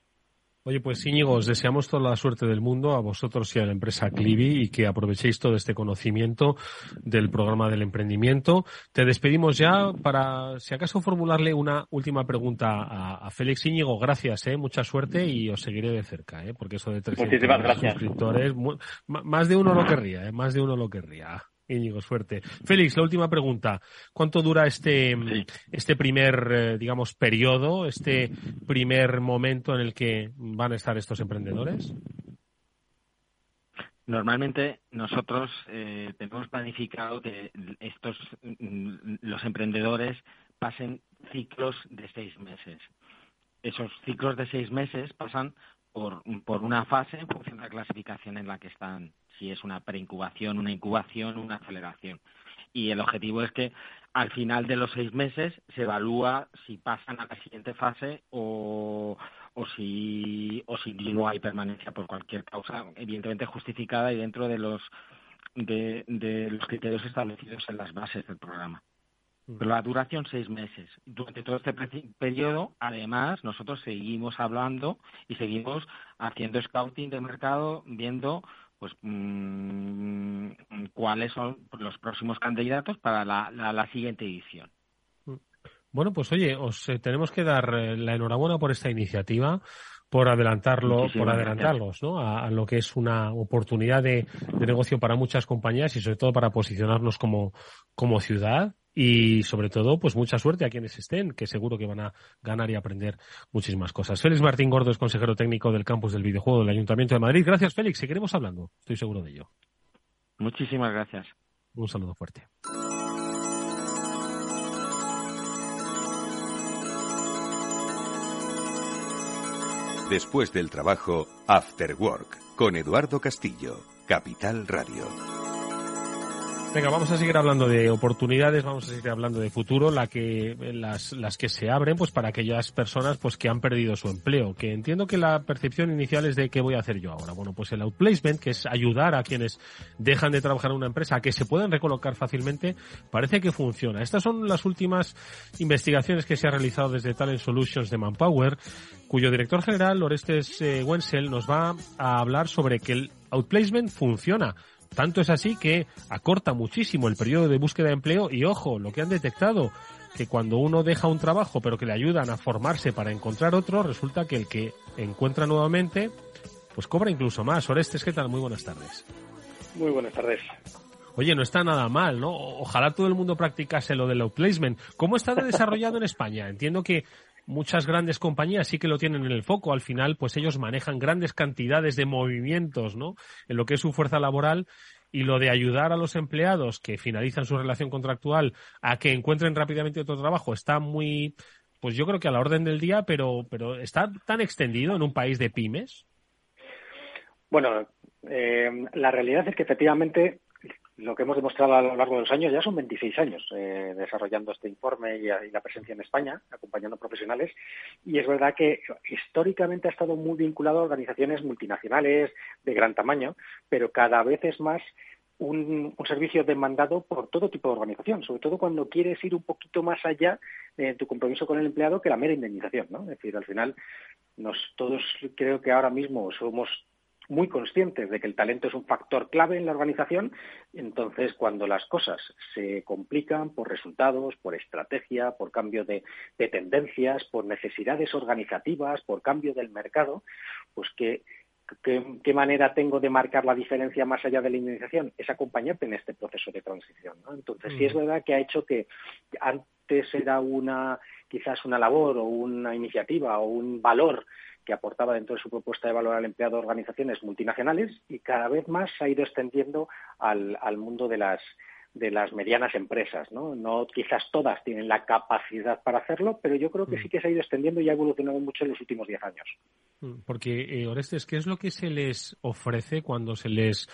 Oye, 0.63 0.81
pues 0.81 1.07
Íñigo, 1.07 1.33
os 1.33 1.47
deseamos 1.47 1.89
toda 1.89 2.11
la 2.11 2.17
suerte 2.17 2.47
del 2.47 2.61
mundo 2.61 2.93
a 2.93 3.01
vosotros 3.01 3.57
y 3.57 3.61
a 3.61 3.65
la 3.65 3.73
empresa 3.73 4.11
Clivi 4.11 4.65
y 4.65 4.69
que 4.69 4.87
aprovechéis 4.87 5.39
todo 5.39 5.55
este 5.55 5.73
conocimiento 5.73 6.57
del 7.01 7.31
programa 7.31 7.71
del 7.71 7.81
emprendimiento. 7.81 8.67
Te 8.93 9.07
despedimos 9.07 9.57
ya 9.57 9.93
para, 10.03 10.61
si 10.61 10.75
acaso, 10.75 11.01
formularle 11.01 11.55
una 11.55 11.87
última 11.89 12.27
pregunta 12.27 12.83
a, 12.83 13.31
Félix 13.31 13.65
Íñigo. 13.65 13.99
Gracias, 13.99 14.47
¿eh? 14.49 14.59
mucha 14.59 14.85
suerte 14.85 15.27
y 15.27 15.49
os 15.49 15.63
seguiré 15.63 15.93
de 15.93 16.03
cerca, 16.03 16.45
¿eh? 16.45 16.53
porque 16.53 16.77
eso 16.77 16.91
de 16.91 17.01
300 17.01 17.79
suscriptores, 17.81 18.55
más 19.07 19.49
de 19.49 19.57
uno 19.57 19.73
lo 19.73 19.87
querría, 19.87 20.25
¿eh? 20.27 20.33
más 20.33 20.53
de 20.53 20.61
uno 20.61 20.77
lo 20.77 20.91
querría. 20.91 21.43
Íñigo, 21.71 22.01
suerte. 22.01 22.41
Félix, 22.65 22.97
la 22.97 23.03
última 23.05 23.29
pregunta. 23.29 23.81
¿Cuánto 24.13 24.43
dura 24.43 24.67
este, 24.67 25.17
este 25.71 25.97
primer, 25.97 26.53
eh, 26.53 26.79
digamos, 26.79 27.15
periodo, 27.15 27.87
este 27.87 28.31
primer 28.67 29.21
momento 29.21 29.75
en 29.75 29.81
el 29.81 29.95
que 29.95 30.31
van 30.37 30.73
a 30.73 30.77
estar 30.77 30.97
estos 30.97 31.21
emprendedores? 31.21 31.95
Normalmente 34.07 34.81
nosotros 34.91 35.51
eh, 35.69 36.13
tenemos 36.19 36.49
planificado 36.49 37.23
que 37.23 37.53
estos 37.79 38.17
mm, 38.43 39.19
los 39.21 39.45
emprendedores 39.45 40.19
pasen 40.59 41.01
ciclos 41.31 41.77
de 41.91 42.09
seis 42.13 42.37
meses. 42.41 42.81
Esos 43.63 43.93
ciclos 44.05 44.37
de 44.37 44.51
seis 44.51 44.71
meses 44.73 45.13
pasan 45.13 45.55
por, 45.93 46.23
por 46.45 46.63
una 46.63 46.85
fase 46.85 47.19
en 47.19 47.27
función 47.27 47.57
de 47.57 47.65
la 47.65 47.69
clasificación 47.69 48.39
en 48.39 48.47
la 48.47 48.59
que 48.59 48.69
están 48.69 49.13
si 49.39 49.51
es 49.51 49.65
una 49.65 49.81
preincubación, 49.81 50.59
una 50.59 50.71
incubación, 50.71 51.39
una 51.39 51.57
aceleración. 51.57 52.21
Y 52.73 52.91
el 52.91 53.01
objetivo 53.01 53.43
es 53.43 53.51
que 53.53 53.73
al 54.13 54.31
final 54.33 54.67
de 54.67 54.77
los 54.77 54.91
seis 54.93 55.13
meses 55.13 55.53
se 55.75 55.83
evalúa 55.83 56.49
si 56.67 56.77
pasan 56.77 57.19
a 57.21 57.27
la 57.27 57.43
siguiente 57.43 57.75
fase 57.75 58.23
o, 58.31 59.17
o 59.55 59.67
si 59.77 60.63
o 60.67 60.77
si 60.79 60.93
no 60.93 61.27
hay 61.27 61.41
permanencia 61.41 61.93
por 61.93 62.07
cualquier 62.07 62.45
causa, 62.45 62.85
evidentemente 62.97 63.47
justificada 63.47 64.13
y 64.13 64.17
dentro 64.17 64.47
de 64.47 64.59
los 64.59 64.83
de, 65.55 66.05
de 66.07 66.51
los 66.51 66.67
criterios 66.67 67.05
establecidos 67.05 67.65
en 67.69 67.77
las 67.77 67.93
bases 67.93 68.27
del 68.27 68.39
programa. 68.39 68.83
Mm. 69.47 69.59
Pero 69.59 69.71
la 69.71 69.83
duración 69.83 70.27
seis 70.31 70.49
meses. 70.49 70.89
Durante 71.05 71.43
todo 71.43 71.57
este 71.57 71.73
periodo, 72.19 72.73
además, 72.79 73.43
nosotros 73.45 73.81
seguimos 73.85 74.39
hablando 74.39 74.99
y 75.29 75.35
seguimos 75.37 75.87
haciendo 76.19 76.61
scouting 76.63 77.11
de 77.11 77.21
mercado, 77.21 77.83
viendo 77.87 78.43
pues 78.81 78.95
mmm, 79.03 80.53
cuáles 80.95 81.33
son 81.33 81.59
los 81.79 81.99
próximos 81.99 82.39
candidatos 82.39 82.97
para 82.99 83.25
la, 83.25 83.89
siguiente 83.93 84.25
edición. 84.25 84.71
Bueno, 85.93 86.13
pues 86.13 86.33
oye, 86.33 86.57
os 86.57 86.89
eh, 86.89 86.99
tenemos 86.99 87.31
que 87.31 87.45
dar 87.45 87.75
eh, 87.75 87.97
la 87.97 88.15
enhorabuena 88.15 88.59
por 88.59 88.71
esta 88.71 88.91
iniciativa, 88.91 89.61
por 90.09 90.29
adelantarlo, 90.29 91.09
por 91.13 91.29
adelantarlos, 91.29 92.03
¿no? 92.03 92.21
A, 92.21 92.49
lo 92.51 92.65
que 92.65 92.77
es 92.77 92.97
una 92.97 93.33
oportunidad 93.33 94.03
de, 94.03 94.27
de, 94.59 94.67
negocio 94.67 94.99
para 94.99 95.15
muchas 95.15 95.47
compañías 95.47 95.95
y 95.97 96.01
sobre 96.01 96.17
todo 96.17 96.33
para 96.33 96.51
posicionarnos 96.51 97.19
como, 97.19 97.53
como 97.95 98.21
ciudad 98.21 98.75
y 98.95 99.43
sobre 99.43 99.71
todo, 99.71 99.99
pues 99.99 100.17
mucha 100.17 100.39
suerte 100.39 100.65
a 100.65 100.71
quienes 100.71 100.99
estén, 100.99 101.33
que 101.33 101.47
seguro 101.47 101.79
que 101.79 101.87
van 101.87 102.01
a 102.01 102.13
ganar 102.43 102.71
y 102.71 102.75
aprender 102.75 103.19
muchísimas 103.53 103.93
cosas. 103.93 104.21
Félix 104.21 104.41
Martín 104.41 104.71
Gordo 104.71 104.91
es 104.91 104.99
consejero 104.99 105.37
técnico 105.37 105.73
del 105.73 105.85
campus 105.85 106.13
del 106.13 106.23
videojuego 106.23 106.61
del 106.61 106.71
Ayuntamiento 106.71 107.15
de 107.15 107.21
Madrid. 107.21 107.45
Gracias, 107.45 107.75
Félix. 107.75 107.99
Seguiremos 107.99 108.35
hablando. 108.35 108.71
Estoy 108.81 108.97
seguro 108.97 109.23
de 109.23 109.31
ello. 109.31 109.51
Muchísimas 110.39 110.93
gracias. 110.93 111.27
Un 111.75 111.89
saludo 111.89 112.15
fuerte. 112.15 112.49
Después 120.11 120.53
del 120.53 120.71
trabajo, 120.71 121.29
After 121.47 121.95
Work, 121.95 122.57
con 122.57 122.75
Eduardo 122.75 123.21
Castillo, 123.21 123.85
Capital 124.09 124.67
Radio. 124.67 125.07
Venga, 126.73 126.89
vamos 126.89 127.11
a 127.11 127.17
seguir 127.17 127.37
hablando 127.37 127.67
de 127.67 127.91
oportunidades, 127.91 128.63
vamos 128.63 128.85
a 128.85 128.91
seguir 128.95 129.11
hablando 129.11 129.41
de 129.41 129.51
futuro, 129.51 129.91
la 129.91 130.07
que, 130.07 130.57
las, 130.73 131.13
las 131.13 131.37
que 131.37 131.49
se 131.49 131.69
abren 131.69 131.97
pues 131.97 132.13
para 132.13 132.29
aquellas 132.29 132.71
personas 132.71 133.19
pues 133.19 133.37
que 133.37 133.49
han 133.49 133.61
perdido 133.61 133.97
su 133.97 134.09
empleo, 134.09 134.55
que 134.55 134.73
entiendo 134.73 135.09
que 135.09 135.19
la 135.19 135.43
percepción 135.43 135.91
inicial 135.91 136.27
es 136.27 136.37
de 136.37 136.49
qué 136.49 136.61
voy 136.61 136.75
a 136.75 136.79
hacer 136.79 137.01
yo 137.01 137.11
ahora. 137.11 137.33
Bueno, 137.33 137.55
pues 137.55 137.73
el 137.73 137.83
outplacement, 137.83 138.39
que 138.39 138.51
es 138.51 138.67
ayudar 138.67 139.17
a 139.17 139.25
quienes 139.25 139.59
dejan 139.99 140.31
de 140.31 140.41
trabajar 140.41 140.71
en 140.71 140.77
una 140.77 140.87
empresa 140.87 141.17
a 141.17 141.21
que 141.21 141.33
se 141.33 141.45
puedan 141.45 141.73
recolocar 141.73 142.15
fácilmente, 142.15 142.77
parece 143.11 143.41
que 143.41 143.51
funciona. 143.51 144.01
Estas 144.01 144.23
son 144.23 144.47
las 144.47 144.65
últimas 144.65 145.17
investigaciones 145.59 146.25
que 146.25 146.37
se 146.37 146.47
ha 146.47 146.53
realizado 146.53 146.91
desde 146.91 147.15
Talent 147.15 147.41
Solutions 147.41 147.91
de 147.91 147.99
Manpower, 147.99 148.57
cuyo 149.09 149.33
director 149.33 149.61
general, 149.61 150.01
Orestes 150.05 150.61
eh, 150.61 150.85
Wenzel, 150.85 151.31
nos 151.31 151.51
va 151.51 151.75
a 151.99 152.21
hablar 152.21 152.47
sobre 152.47 152.79
que 152.79 152.93
el 152.93 153.11
outplacement 153.31 153.91
funciona 153.91 154.55
tanto 154.95 155.21
es 155.21 155.31
así 155.31 155.57
que 155.57 155.87
acorta 156.09 156.53
muchísimo 156.53 157.09
el 157.09 157.17
periodo 157.17 157.49
de 157.49 157.59
búsqueda 157.59 157.89
de 157.89 157.95
empleo 157.95 158.31
y 158.31 158.45
ojo, 158.45 158.79
lo 158.79 158.93
que 158.93 159.03
han 159.03 159.09
detectado, 159.09 159.71
que 160.17 160.27
cuando 160.27 160.59
uno 160.59 160.83
deja 160.83 161.09
un 161.09 161.19
trabajo 161.19 161.61
pero 161.61 161.79
que 161.79 161.87
le 161.87 161.93
ayudan 161.93 162.31
a 162.31 162.37
formarse 162.37 162.93
para 162.93 163.13
encontrar 163.13 163.55
otro, 163.55 163.83
resulta 163.83 164.27
que 164.27 164.37
el 164.37 164.49
que 164.49 164.73
encuentra 164.97 165.47
nuevamente, 165.47 166.11
pues 166.75 166.87
cobra 166.87 167.11
incluso 167.11 167.45
más. 167.45 167.69
Orestes, 167.71 168.05
¿qué 168.05 168.13
tal? 168.13 168.29
Muy 168.29 168.41
buenas 168.41 168.65
tardes. 168.65 169.05
Muy 169.77 169.91
buenas 169.91 170.13
tardes. 170.13 170.41
Oye, 171.17 171.35
no 171.35 171.43
está 171.43 171.63
nada 171.65 171.89
mal, 171.89 172.21
¿no? 172.21 172.31
Ojalá 172.33 172.93
todo 172.93 173.07
el 173.07 173.15
mundo 173.15 173.37
practicase 173.37 173.95
lo 173.95 174.07
del 174.07 174.21
outplacement. 174.23 174.79
¿Cómo 174.97 175.17
está 175.17 175.35
desarrollado 175.35 175.97
en 175.97 176.05
España? 176.05 176.49
Entiendo 176.49 176.83
que 176.83 177.05
muchas 177.47 177.87
grandes 177.87 178.19
compañías 178.19 178.69
sí 178.69 178.79
que 178.79 178.89
lo 178.89 178.99
tienen 178.99 179.25
en 179.25 179.33
el 179.33 179.43
foco. 179.43 179.73
Al 179.73 179.81
final, 179.81 180.17
pues 180.17 180.37
ellos 180.37 180.59
manejan 180.59 180.99
grandes 180.99 181.33
cantidades 181.33 181.97
de 181.97 182.07
movimientos, 182.07 182.97
¿no? 182.97 183.15
En 183.49 183.57
lo 183.57 183.65
que 183.65 183.75
es 183.75 183.81
su 183.81 183.93
fuerza 183.93 184.19
laboral 184.19 184.67
y 185.13 185.25
lo 185.25 185.39
de 185.39 185.51
ayudar 185.51 185.93
a 185.93 185.97
los 185.97 186.17
empleados 186.17 186.79
que 186.79 186.99
finalizan 186.99 187.45
su 187.45 187.57
relación 187.57 187.91
contractual 187.91 188.53
a 188.81 188.99
que 188.99 189.13
encuentren 189.13 189.55
rápidamente 189.55 190.01
otro 190.01 190.21
trabajo 190.21 190.53
está 190.53 190.79
muy, 190.79 191.35
pues 191.81 191.97
yo 191.97 192.07
creo 192.07 192.21
que 192.21 192.29
a 192.29 192.31
la 192.31 192.41
orden 192.41 192.65
del 192.65 192.81
día, 192.81 193.03
pero, 193.03 193.47
pero 193.51 193.77
está 193.81 194.11
tan 194.27 194.41
extendido 194.41 194.95
en 194.95 195.03
un 195.03 195.13
país 195.13 195.39
de 195.39 195.51
pymes. 195.51 196.07
Bueno, 197.51 197.89
eh, 198.29 198.71
la 198.95 199.11
realidad 199.11 199.49
es 199.49 199.57
que 199.57 199.65
efectivamente 199.65 200.39
lo 201.01 201.15
que 201.15 201.23
hemos 201.23 201.37
demostrado 201.37 201.75
a 201.75 201.83
lo 201.83 201.97
largo 201.97 202.17
de 202.17 202.21
los 202.23 202.31
años 202.31 202.53
ya 202.53 202.63
son 202.63 202.77
26 202.77 203.19
años 203.19 203.47
eh, 203.57 203.95
desarrollando 203.97 204.53
este 204.53 204.69
informe 204.69 205.17
y, 205.17 205.51
la 205.51 205.61
presencia 205.61 205.95
en 205.95 206.01
España, 206.01 206.41
acompañando 206.51 206.97
profesionales. 206.97 207.53
Y 208.05 208.19
es 208.19 208.27
verdad 208.27 208.55
que 208.57 208.83
históricamente 209.09 209.89
ha 209.89 209.93
estado 209.93 210.17
muy 210.17 210.37
vinculado 210.37 210.81
a 210.81 210.85
organizaciones 210.85 211.43
multinacionales 211.43 212.31
de 212.65 212.75
gran 212.75 212.95
tamaño, 212.95 213.37
pero 213.69 213.91
cada 213.91 214.23
vez 214.23 214.45
es 214.45 214.61
más 214.61 214.83
un, 215.39 215.95
servicio 216.07 216.45
demandado 216.45 217.03
por 217.03 217.29
todo 217.29 217.49
tipo 217.49 217.69
de 217.69 217.75
organización, 217.75 218.23
sobre 218.23 218.41
todo 218.41 218.59
cuando 218.59 218.89
quieres 218.89 219.23
ir 219.25 219.35
un 219.35 219.43
poquito 219.43 219.83
más 219.83 220.05
allá 220.05 220.39
de 220.77 220.95
tu 220.95 221.07
compromiso 221.07 221.47
con 221.47 221.59
el 221.59 221.67
empleado 221.67 222.01
que 222.01 222.11
la 222.11 222.17
mera 222.17 222.35
indemnización. 222.35 222.89
¿no? 222.91 223.03
Es 223.03 223.09
decir, 223.09 223.37
al 223.37 223.45
final, 223.45 223.75
nos, 224.37 224.57
todos 224.77 225.03
creo 225.35 225.61
que 225.61 225.73
ahora 225.73 225.91
mismo 225.91 226.31
somos 226.33 226.69
muy 227.31 227.49
conscientes 227.49 228.11
de 228.11 228.21
que 228.21 228.27
el 228.27 228.35
talento 228.35 228.69
es 228.69 228.75
un 228.75 228.85
factor 228.85 229.31
clave 229.31 229.57
en 229.57 229.65
la 229.65 229.73
organización, 229.73 230.33
entonces 230.73 231.33
cuando 231.35 231.67
las 231.67 231.87
cosas 231.87 232.21
se 232.55 232.83
complican 232.83 233.51
por 233.51 233.69
resultados, 233.69 234.35
por 234.43 234.55
estrategia, 234.55 235.33
por 235.33 235.53
cambio 235.53 235.85
de, 235.85 236.03
tendencias, 236.51 237.25
por 237.25 237.45
necesidades 237.45 238.15
organizativas, 238.15 239.01
por 239.03 239.23
cambio 239.23 239.55
del 239.55 239.71
mercado, 239.71 240.25
pues 240.75 240.89
que 240.97 241.23
¿Qué, 241.83 242.35
manera 242.35 242.75
tengo 242.75 243.01
de 243.01 243.11
marcar 243.11 243.45
la 243.45 243.55
diferencia 243.55 244.05
más 244.05 244.25
allá 244.25 244.41
de 244.41 244.51
la 244.51 244.57
indemnización? 244.57 245.13
Es 245.17 245.29
acompañarte 245.31 245.87
en 245.87 245.95
este 245.95 246.15
proceso 246.15 246.51
de 246.51 246.63
transición. 246.63 247.17
Entonces, 247.33 247.73
sí 247.79 247.85
es 247.85 247.95
mm. 247.95 247.99
verdad 247.99 248.25
que 248.25 248.35
ha 248.35 248.41
hecho 248.41 248.65
que 248.65 248.87
antes 249.41 250.15
era 250.15 250.41
una 250.41 250.99
quizás 251.29 251.65
una 251.65 251.79
labor 251.79 252.19
o 252.19 252.25
una 252.25 252.75
iniciativa 252.75 253.39
o 253.39 253.47
un 253.47 253.81
valor 253.81 254.27
que 254.65 254.73
aportaba 254.73 255.15
dentro 255.15 255.37
de 255.37 255.41
su 255.41 255.49
propuesta 255.49 255.89
de 255.89 255.95
valor 255.95 256.15
al 256.15 256.25
empleado 256.25 256.59
organizaciones 256.59 257.23
multinacionales 257.23 257.91
y 258.09 258.19
cada 258.19 258.49
vez 258.49 258.69
más 258.69 258.91
se 258.99 259.05
ha 259.05 259.09
ido 259.09 259.23
extendiendo 259.23 259.89
al, 260.19 260.77
mundo 260.77 261.09
de 261.09 261.19
las 261.19 261.41
de 261.95 262.11
las 262.11 262.33
medianas 262.33 262.75
empresas, 262.75 263.31
¿no? 263.33 263.55
No 263.55 263.87
quizás 263.93 264.23
todas 264.33 264.63
tienen 264.65 264.89
la 264.89 265.05
capacidad 265.05 265.83
para 265.83 265.99
hacerlo, 265.99 266.39
pero 266.43 266.55
yo 266.55 266.71
creo 266.71 266.87
que 266.87 266.97
mm. 266.97 267.03
sí 267.03 267.09
que 267.09 267.21
se 267.21 267.29
ha 267.29 267.31
ido 267.31 267.41
extendiendo 267.41 267.81
y 267.81 267.89
ha 267.89 267.95
evolucionado 267.95 268.39
mucho 268.39 268.65
en 268.65 268.71
los 268.71 268.81
últimos 268.81 269.09
diez 269.09 269.23
años. 269.23 269.47
Mm, 270.01 270.21
porque, 270.25 270.83
eh, 270.83 270.87
Orestes, 270.87 271.27
¿qué 271.27 271.37
es 271.37 271.47
lo 271.47 271.57
que 271.57 271.71
se 271.71 271.91
les 271.91 272.37
ofrece 272.43 273.03
cuando 273.03 273.35
se 273.35 273.49
les 273.49 273.89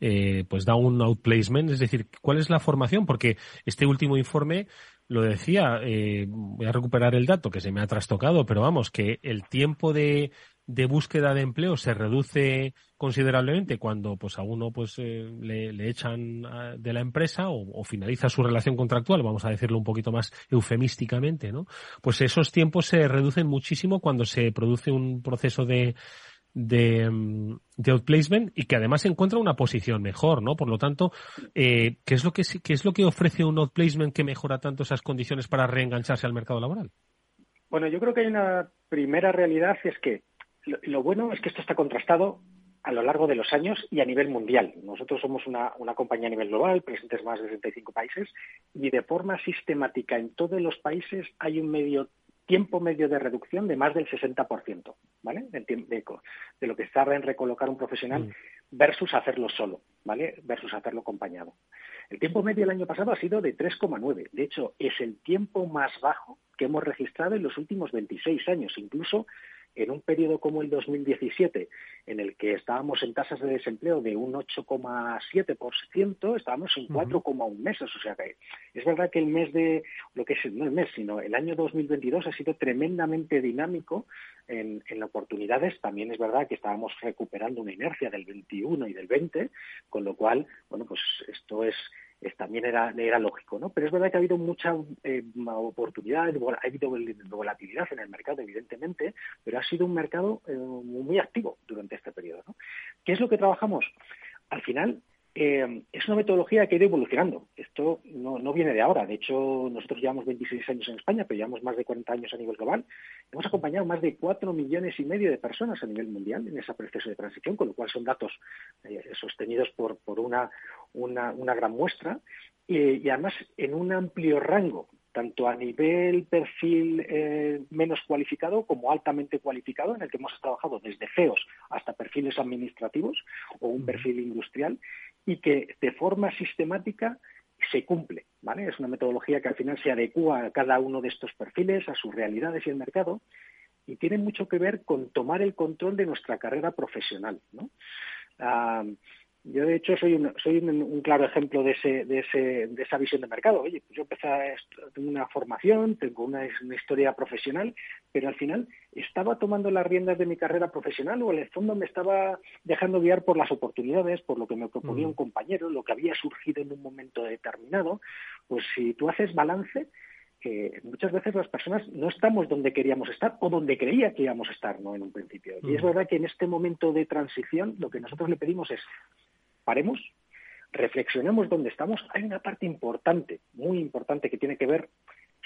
eh, 0.00 0.44
pues 0.48 0.64
da 0.64 0.74
un 0.74 1.00
outplacement? 1.02 1.70
Es 1.70 1.78
decir, 1.78 2.08
¿cuál 2.22 2.38
es 2.38 2.50
la 2.50 2.60
formación? 2.60 3.06
Porque 3.06 3.36
este 3.64 3.86
último 3.86 4.16
informe 4.16 4.66
lo 5.08 5.22
decía, 5.22 5.80
eh, 5.82 6.26
voy 6.28 6.66
a 6.66 6.72
recuperar 6.72 7.14
el 7.14 7.26
dato 7.26 7.50
que 7.50 7.60
se 7.60 7.72
me 7.72 7.80
ha 7.80 7.86
trastocado, 7.86 8.44
pero 8.44 8.60
vamos, 8.60 8.90
que 8.90 9.18
el 9.22 9.48
tiempo 9.48 9.92
de, 9.92 10.32
de 10.68 10.84
búsqueda 10.84 11.32
de 11.32 11.40
empleo 11.40 11.78
se 11.78 11.94
reduce 11.94 12.74
considerablemente 12.98 13.78
cuando 13.78 14.18
pues 14.18 14.38
a 14.38 14.42
uno 14.42 14.70
pues 14.70 14.94
eh, 14.98 15.26
le, 15.40 15.88
echan 15.88 16.44
ah, 16.44 16.74
de 16.78 16.92
la 16.92 17.00
empresa 17.00 17.48
o, 17.48 17.82
finaliza 17.84 18.28
su 18.28 18.42
relación 18.42 18.76
contractual, 18.76 19.22
vamos 19.22 19.46
a 19.46 19.50
decirlo 19.50 19.78
un 19.78 19.84
poquito 19.84 20.12
más 20.12 20.30
eufemísticamente, 20.50 21.52
¿no? 21.52 21.66
Pues 22.02 22.20
esos 22.20 22.52
tiempos 22.52 22.86
se 22.86 23.08
reducen 23.08 23.46
muchísimo 23.46 24.00
cuando 24.00 24.26
se 24.26 24.52
produce 24.52 24.90
un 24.90 25.22
proceso 25.22 25.64
de, 25.64 25.94
de, 26.58 27.08
mm, 27.08 27.60
de, 27.76 27.92
outplacement 27.92 28.50
y 28.56 28.64
que 28.64 28.74
además 28.74 29.06
encuentra 29.06 29.38
una 29.38 29.54
posición 29.54 30.02
mejor, 30.02 30.42
¿no? 30.42 30.56
Por 30.56 30.68
lo 30.68 30.76
tanto, 30.76 31.12
eh, 31.54 31.98
¿qué 32.04 32.14
es 32.14 32.24
lo 32.24 32.32
que 32.32 32.42
qué 32.62 32.72
es 32.72 32.84
lo 32.84 32.92
que 32.92 33.04
ofrece 33.04 33.44
un 33.44 33.58
outplacement 33.58 34.12
que 34.12 34.24
mejora 34.24 34.58
tanto 34.58 34.82
esas 34.82 35.00
condiciones 35.00 35.46
para 35.46 35.68
reengancharse 35.68 36.26
al 36.26 36.32
mercado 36.32 36.60
laboral? 36.60 36.90
Bueno, 37.70 37.86
yo 37.86 38.00
creo 38.00 38.12
que 38.12 38.22
hay 38.22 38.26
una 38.26 38.68
primera 38.88 39.30
realidad 39.30 39.76
es 39.84 39.96
que 40.00 40.22
lo, 40.64 41.02
bueno 41.02 41.32
es 41.32 41.40
que 41.40 41.48
esto 41.48 41.60
está 41.60 41.76
contrastado 41.76 42.40
a 42.82 42.92
lo 42.92 43.02
largo 43.02 43.28
de 43.28 43.36
los 43.36 43.52
años 43.52 43.78
y 43.90 44.00
a 44.00 44.04
nivel 44.04 44.28
mundial. 44.28 44.74
Nosotros 44.82 45.20
somos 45.20 45.46
una, 45.46 45.72
una, 45.78 45.94
compañía 45.94 46.26
a 46.26 46.30
nivel 46.30 46.48
global, 46.48 46.82
presentes 46.82 47.20
en 47.20 47.26
más 47.26 47.40
de 47.40 47.48
65 47.48 47.92
países, 47.92 48.28
y 48.74 48.90
de 48.90 49.02
forma 49.02 49.38
sistemática 49.44 50.18
en 50.18 50.34
todos 50.34 50.60
los 50.60 50.76
países 50.78 51.26
hay 51.38 51.60
un 51.60 51.70
medio 51.70 52.08
tiempo 52.48 52.80
medio 52.80 53.08
de 53.08 53.18
reducción 53.18 53.68
de 53.68 53.76
más 53.76 53.94
del 53.94 54.08
60%, 54.08 54.94
¿vale? 55.22 55.44
De, 55.50 55.60
de, 55.60 56.04
de 56.60 56.66
lo 56.66 56.74
que 56.74 56.86
tarda 56.86 57.14
en 57.14 57.22
recolocar 57.22 57.68
un 57.68 57.76
profesional 57.76 58.22
mm. 58.22 58.32
versus 58.70 59.12
hacerlo 59.12 59.48
solo, 59.50 59.82
¿vale? 60.04 60.40
Versus 60.42 60.72
hacerlo 60.72 61.02
acompañado. 61.02 61.52
El 62.08 62.18
tiempo 62.18 62.42
medio 62.42 62.64
el 62.64 62.70
año 62.70 62.86
pasado 62.86 63.12
ha 63.12 63.20
sido 63.20 63.42
de 63.42 63.54
3,9. 63.54 64.30
De 64.32 64.42
hecho, 64.42 64.74
es 64.78 64.94
el 64.98 65.18
tiempo 65.20 65.66
más 65.66 65.92
bajo 66.00 66.38
que 66.56 66.64
hemos 66.64 66.82
registrado 66.82 67.34
en 67.34 67.42
los 67.42 67.56
últimos 67.58 67.92
26 67.92 68.48
años. 68.48 68.72
Incluso 68.78 69.26
en 69.82 69.90
un 69.90 70.00
periodo 70.00 70.38
como 70.38 70.62
el 70.62 70.70
2017, 70.70 71.68
en 72.06 72.20
el 72.20 72.36
que 72.36 72.54
estábamos 72.54 73.02
en 73.02 73.14
tasas 73.14 73.40
de 73.40 73.48
desempleo 73.48 74.00
de 74.00 74.16
un 74.16 74.32
8,7%, 74.32 76.36
estábamos 76.36 76.76
en 76.76 76.88
4,1 76.88 77.58
meses. 77.58 77.88
O 77.94 78.00
sea 78.00 78.16
que 78.16 78.36
es 78.74 78.84
verdad 78.84 79.10
que 79.10 79.20
el 79.20 79.26
mes 79.26 79.52
de, 79.52 79.84
lo 80.14 80.24
que 80.24 80.34
es, 80.34 80.52
no 80.52 80.64
el 80.64 80.72
mes, 80.72 80.88
sino 80.94 81.20
el 81.20 81.34
año 81.34 81.54
2022 81.54 82.26
ha 82.26 82.32
sido 82.32 82.54
tremendamente 82.54 83.40
dinámico 83.40 84.06
en, 84.48 84.82
en 84.88 85.02
oportunidades. 85.02 85.80
También 85.80 86.10
es 86.10 86.18
verdad 86.18 86.48
que 86.48 86.56
estábamos 86.56 86.92
recuperando 87.00 87.60
una 87.60 87.72
inercia 87.72 88.10
del 88.10 88.24
21 88.24 88.88
y 88.88 88.92
del 88.92 89.06
20, 89.06 89.50
con 89.88 90.04
lo 90.04 90.16
cual, 90.16 90.46
bueno, 90.68 90.86
pues 90.86 91.00
esto 91.28 91.62
es 91.62 91.76
también 92.36 92.64
era, 92.64 92.94
era 92.96 93.18
lógico, 93.18 93.58
¿no? 93.58 93.70
Pero 93.70 93.86
es 93.86 93.92
verdad 93.92 94.10
que 94.10 94.16
ha 94.16 94.18
habido 94.18 94.38
mucha 94.38 94.74
eh, 95.04 95.22
oportunidad, 95.46 96.24
ha 96.24 96.66
habido 96.66 96.90
volatilidad 97.28 97.88
en 97.92 98.00
el 98.00 98.08
mercado, 98.08 98.42
evidentemente, 98.42 99.14
pero 99.44 99.58
ha 99.58 99.64
sido 99.64 99.86
un 99.86 99.94
mercado 99.94 100.42
eh, 100.46 100.52
muy 100.56 101.18
activo 101.18 101.58
durante 101.66 101.96
este 101.96 102.12
periodo, 102.12 102.42
¿no? 102.46 102.56
¿Qué 103.04 103.12
es 103.12 103.20
lo 103.20 103.28
que 103.28 103.38
trabajamos? 103.38 103.84
Al 104.50 104.62
final, 104.62 105.02
eh, 105.40 105.84
es 105.92 106.04
una 106.08 106.16
metodología 106.16 106.66
que 106.66 106.74
ha 106.74 106.78
ido 106.78 106.88
evolucionando. 106.88 107.46
Esto 107.54 108.00
no, 108.04 108.52
viene 108.52 108.74
de 108.74 108.80
ahora. 108.80 109.06
De 109.06 109.14
hecho, 109.14 109.68
nosotros 109.70 110.00
llevamos 110.00 110.26
26 110.26 110.68
años 110.68 110.88
en 110.88 110.96
España, 110.96 111.24
pero 111.28 111.38
llevamos 111.38 111.62
más 111.62 111.76
de 111.76 111.84
40 111.84 112.12
años 112.12 112.34
a 112.34 112.36
nivel 112.36 112.56
global. 112.56 112.84
Hemos 113.30 113.46
acompañado 113.46 113.86
más 113.86 114.02
de 114.02 114.16
4 114.16 114.52
millones 114.52 114.98
y 114.98 115.04
medio 115.04 115.30
de 115.30 115.38
personas 115.38 115.80
a 115.80 115.86
nivel 115.86 116.08
mundial 116.08 116.48
en 116.48 116.58
ese 116.58 116.74
proceso 116.74 117.08
de 117.08 117.14
transición, 117.14 117.54
con 117.54 117.68
lo 117.68 117.74
cual 117.74 117.88
son 117.88 118.02
datos 118.02 118.32
eh, 118.82 119.00
sostenidos 119.14 119.68
por, 119.76 119.96
una, 120.18 120.50
gran 120.94 121.72
muestra 121.72 122.20
y 122.66 123.08
además 123.08 123.34
en 123.56 123.74
un 123.74 123.92
amplio 123.92 124.40
rango 124.40 124.88
tanto 125.18 125.48
a 125.48 125.56
nivel 125.56 126.26
perfil 126.26 127.04
eh, 127.08 127.60
menos 127.70 127.98
cualificado 128.06 128.64
como 128.64 128.92
altamente 128.92 129.40
cualificado, 129.40 129.96
en 129.96 130.02
el 130.02 130.10
que 130.10 130.16
hemos 130.16 130.32
trabajado 130.40 130.78
desde 130.78 131.08
CEOs 131.14 131.44
hasta 131.70 131.92
perfiles 131.92 132.38
administrativos 132.38 133.18
o 133.58 133.66
un 133.66 133.84
perfil 133.84 134.20
industrial, 134.20 134.78
y 135.26 135.38
que 135.38 135.74
de 135.80 135.92
forma 135.92 136.30
sistemática 136.36 137.18
se 137.72 137.84
cumple, 137.84 138.26
¿vale? 138.42 138.68
Es 138.68 138.78
una 138.78 138.86
metodología 138.86 139.40
que 139.40 139.48
al 139.48 139.56
final 139.56 139.82
se 139.82 139.90
adecua 139.90 140.46
a 140.46 140.50
cada 140.52 140.78
uno 140.78 141.00
de 141.00 141.08
estos 141.08 141.32
perfiles, 141.34 141.88
a 141.88 141.94
sus 141.94 142.14
realidades 142.14 142.64
y 142.66 142.70
el 142.70 142.76
mercado, 142.76 143.20
y 143.86 143.96
tiene 143.96 144.18
mucho 144.18 144.46
que 144.46 144.58
ver 144.58 144.84
con 144.84 145.10
tomar 145.10 145.42
el 145.42 145.56
control 145.56 145.96
de 145.96 146.06
nuestra 146.06 146.38
carrera 146.38 146.70
profesional, 146.70 147.40
¿no? 147.50 147.70
Ah, 148.38 148.84
yo, 149.44 149.64
de 149.64 149.76
hecho, 149.76 149.96
soy 149.96 150.14
un, 150.14 150.34
soy 150.42 150.58
un, 150.58 151.00
claro 151.00 151.24
ejemplo 151.24 151.62
de, 151.62 151.70
ese, 151.70 152.04
de, 152.04 152.18
ese, 152.18 152.66
de 152.66 152.82
esa 152.82 152.98
visión 152.98 153.20
de 153.20 153.28
mercado. 153.28 153.62
Oye, 153.62 153.82
pues 153.86 153.96
yo 153.96 154.02
empecé, 154.02 154.28
tengo 154.94 155.08
una 155.08 155.26
formación, 155.28 155.96
tengo 155.96 156.24
una, 156.24 156.46
una, 156.62 156.74
historia 156.74 157.12
profesional, 157.12 157.74
pero 158.12 158.28
al 158.28 158.34
final 158.34 158.68
estaba 158.92 159.38
tomando 159.38 159.70
las 159.70 159.86
riendas 159.86 160.18
de 160.18 160.26
mi 160.26 160.36
carrera 160.36 160.70
profesional 160.70 161.22
o 161.22 161.32
en 161.32 161.38
el 161.38 161.48
fondo 161.50 161.74
me 161.74 161.86
estaba 161.86 162.38
dejando 162.64 163.00
guiar 163.00 163.24
por 163.24 163.36
las 163.36 163.50
oportunidades, 163.50 164.20
por 164.22 164.38
lo 164.38 164.46
que 164.46 164.56
me 164.56 164.68
proponía 164.68 165.06
mm. 165.06 165.10
un 165.10 165.14
compañero, 165.14 165.70
lo 165.70 165.82
que 165.82 165.92
había 165.92 166.14
surgido 166.14 166.62
en 166.62 166.72
un 166.72 166.82
momento 166.82 167.22
determinado. 167.22 168.00
Pues 168.48 168.64
si 168.74 168.92
tú 168.94 169.08
haces 169.08 169.34
balance, 169.34 169.88
que 170.40 170.80
muchas 170.84 171.12
veces 171.12 171.34
las 171.34 171.48
personas 171.48 171.86
no 171.88 172.08
estamos 172.08 172.48
donde 172.48 172.72
queríamos 172.72 173.08
estar 173.08 173.36
o 173.40 173.50
donde 173.50 173.76
creía 173.76 174.14
que 174.14 174.22
íbamos 174.22 174.48
a 174.48 174.52
estar 174.52 174.80
¿no? 174.80 174.94
en 174.94 175.02
un 175.02 175.12
principio. 175.12 175.56
Y 175.62 175.74
es 175.74 175.82
mm. 175.82 175.86
verdad 175.86 176.08
que 176.08 176.16
en 176.16 176.24
este 176.24 176.46
momento 176.46 176.92
de 176.92 177.06
transición 177.06 177.76
lo 177.78 177.90
que 177.90 178.00
nosotros 178.00 178.28
le 178.28 178.36
pedimos 178.36 178.70
es 178.70 178.80
paremos, 179.64 180.00
reflexionemos 180.72 181.48
dónde 181.48 181.70
estamos. 181.70 182.00
Hay 182.14 182.22
una 182.22 182.38
parte 182.38 182.66
importante, 182.66 183.40
muy 183.54 183.78
importante, 183.78 184.30
que 184.30 184.38
tiene 184.38 184.56
que 184.56 184.66
ver, 184.66 184.88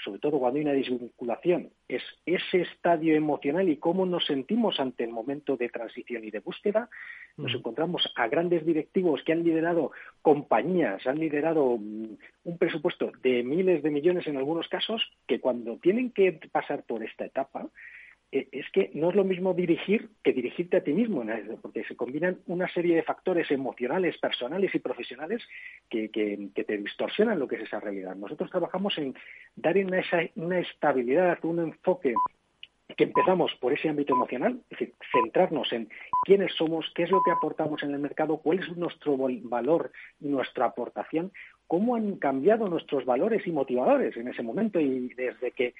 sobre 0.03 0.19
todo 0.19 0.39
cuando 0.39 0.57
hay 0.57 0.65
una 0.65 0.73
desvinculación, 0.73 1.69
es 1.87 2.03
ese 2.25 2.61
estadio 2.61 3.15
emocional 3.15 3.69
y 3.69 3.77
cómo 3.77 4.05
nos 4.05 4.25
sentimos 4.25 4.79
ante 4.79 5.03
el 5.03 5.11
momento 5.11 5.57
de 5.57 5.69
transición 5.69 6.23
y 6.23 6.31
de 6.31 6.39
búsqueda. 6.39 6.89
Nos 7.37 7.53
encontramos 7.53 8.11
a 8.15 8.27
grandes 8.27 8.65
directivos 8.65 9.23
que 9.23 9.31
han 9.31 9.43
liderado 9.43 9.91
compañías, 10.21 11.05
han 11.07 11.19
liderado 11.19 11.77
mm, 11.77 12.17
un 12.43 12.57
presupuesto 12.57 13.11
de 13.21 13.43
miles 13.43 13.81
de 13.81 13.91
millones 13.91 14.27
en 14.27 14.37
algunos 14.37 14.67
casos, 14.67 15.01
que 15.27 15.39
cuando 15.39 15.77
tienen 15.77 16.11
que 16.11 16.39
pasar 16.51 16.83
por 16.83 17.03
esta 17.03 17.25
etapa, 17.25 17.69
es 18.33 18.69
que 18.71 18.89
no 18.95 19.09
es 19.09 19.15
lo 19.15 19.23
mismo 19.23 19.53
dirigir 19.53 20.09
que 20.23 20.33
dirigirte 20.33 20.77
a 20.77 20.83
ti 20.83 20.91
mismo, 20.91 21.23
porque 21.61 21.83
se 21.83 21.95
combinan 21.95 22.39
una 22.47 22.67
serie 22.67 22.95
de 22.95 23.03
factores 23.03 23.51
emocionales, 23.51 24.17
personales 24.17 24.73
y 24.73 24.79
profesionales 24.79 25.43
que, 25.89 26.09
te 26.09 26.77
distorsionan 26.77 27.37
lo 27.37 27.47
que 27.47 27.57
es 27.57 27.63
esa 27.63 27.79
realidad. 27.79 28.15
Nosotros 28.15 28.49
trabajamos 28.49 28.97
en 28.97 29.13
dar 29.55 29.77
una, 29.77 30.01
una 30.35 30.59
estabilidad, 30.59 31.45
un 31.45 31.59
enfoque 31.59 32.15
que 32.97 33.03
empezamos 33.03 33.53
por 33.59 33.73
ese 33.73 33.89
ámbito 33.89 34.13
emocional, 34.13 34.59
es 34.69 34.79
decir, 34.79 34.93
centrarnos 35.11 35.71
en 35.71 35.89
quiénes 36.25 36.53
somos, 36.55 36.91
qué 36.95 37.03
es 37.03 37.11
lo 37.11 37.21
que 37.23 37.31
aportamos 37.31 37.83
en 37.83 37.91
el 37.91 37.99
mercado, 37.99 38.37
cuál 38.37 38.59
es 38.59 38.75
nuestro 38.75 39.17
valor 39.17 39.91
nuestra 40.19 40.65
aportación, 40.65 41.31
cómo 41.67 41.95
han 41.95 42.17
cambiado 42.17 42.67
nuestros 42.67 43.05
valores 43.05 43.45
y 43.45 43.51
motivadores 43.51 44.17
en 44.17 44.27
ese 44.27 44.43
momento 44.43 44.79
y 44.79 45.09
desde 45.15 45.51
que 45.51 45.73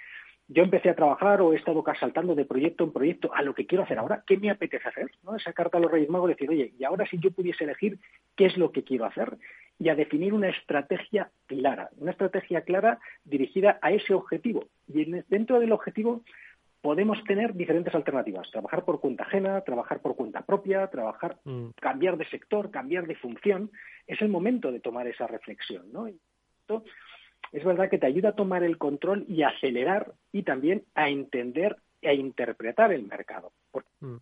yo 0.53 0.63
empecé 0.63 0.89
a 0.89 0.95
trabajar 0.95 1.41
o 1.41 1.51
he 1.51 1.55
estado 1.55 1.83
saltando 1.99 2.35
de 2.35 2.45
proyecto 2.45 2.83
en 2.83 2.91
proyecto 2.91 3.33
a 3.33 3.41
lo 3.41 3.55
que 3.55 3.65
quiero 3.65 3.83
hacer 3.83 3.97
ahora, 3.97 4.23
¿qué 4.25 4.37
me 4.37 4.51
apetece 4.51 4.87
hacer? 4.87 5.09
¿no? 5.23 5.35
Esa 5.35 5.53
carta 5.53 5.77
a 5.77 5.81
los 5.81 5.91
Reyes 5.91 6.09
Magos, 6.09 6.29
decir, 6.29 6.49
oye, 6.49 6.73
y 6.77 6.83
ahora 6.83 7.07
si 7.07 7.17
yo 7.17 7.31
pudiese 7.31 7.63
elegir 7.63 7.99
qué 8.35 8.45
es 8.45 8.57
lo 8.57 8.71
que 8.71 8.83
quiero 8.83 9.05
hacer 9.05 9.37
y 9.79 9.89
a 9.89 9.95
definir 9.95 10.33
una 10.33 10.49
estrategia 10.49 11.31
clara, 11.47 11.89
una 11.97 12.11
estrategia 12.11 12.61
clara 12.61 12.99
dirigida 13.23 13.79
a 13.81 13.91
ese 13.91 14.13
objetivo. 14.13 14.67
Y 14.87 15.05
dentro 15.27 15.59
del 15.59 15.71
objetivo 15.71 16.21
podemos 16.81 17.23
tener 17.23 17.53
diferentes 17.53 17.95
alternativas. 17.95 18.51
Trabajar 18.51 18.85
por 18.85 18.99
cuenta 18.99 19.23
ajena, 19.23 19.61
trabajar 19.61 20.01
por 20.01 20.15
cuenta 20.15 20.41
propia, 20.41 20.87
trabajar, 20.87 21.39
mm. 21.45 21.69
cambiar 21.79 22.17
de 22.17 22.27
sector, 22.29 22.69
cambiar 22.69 23.07
de 23.07 23.15
función. 23.15 23.71
Es 24.05 24.21
el 24.21 24.29
momento 24.29 24.71
de 24.71 24.81
tomar 24.81 25.07
esa 25.07 25.25
reflexión, 25.25 25.91
¿no? 25.91 26.07
Esto 26.07 26.83
es 27.53 27.63
verdad 27.63 27.89
que 27.89 27.99
te 27.99 28.07
ayuda 28.07 28.29
a 28.29 28.35
tomar 28.35 28.63
el 28.63 28.77
control 28.77 29.25
y 29.29 29.43
acelerar 29.43 30.13
y 30.31 30.43
también 30.43 30.83
a 30.95 31.09
entender 31.09 31.77
e 32.01 32.13
interpretar 32.15 32.91
el 32.91 33.03
mercado. 33.03 33.53
Mm. 34.01 34.17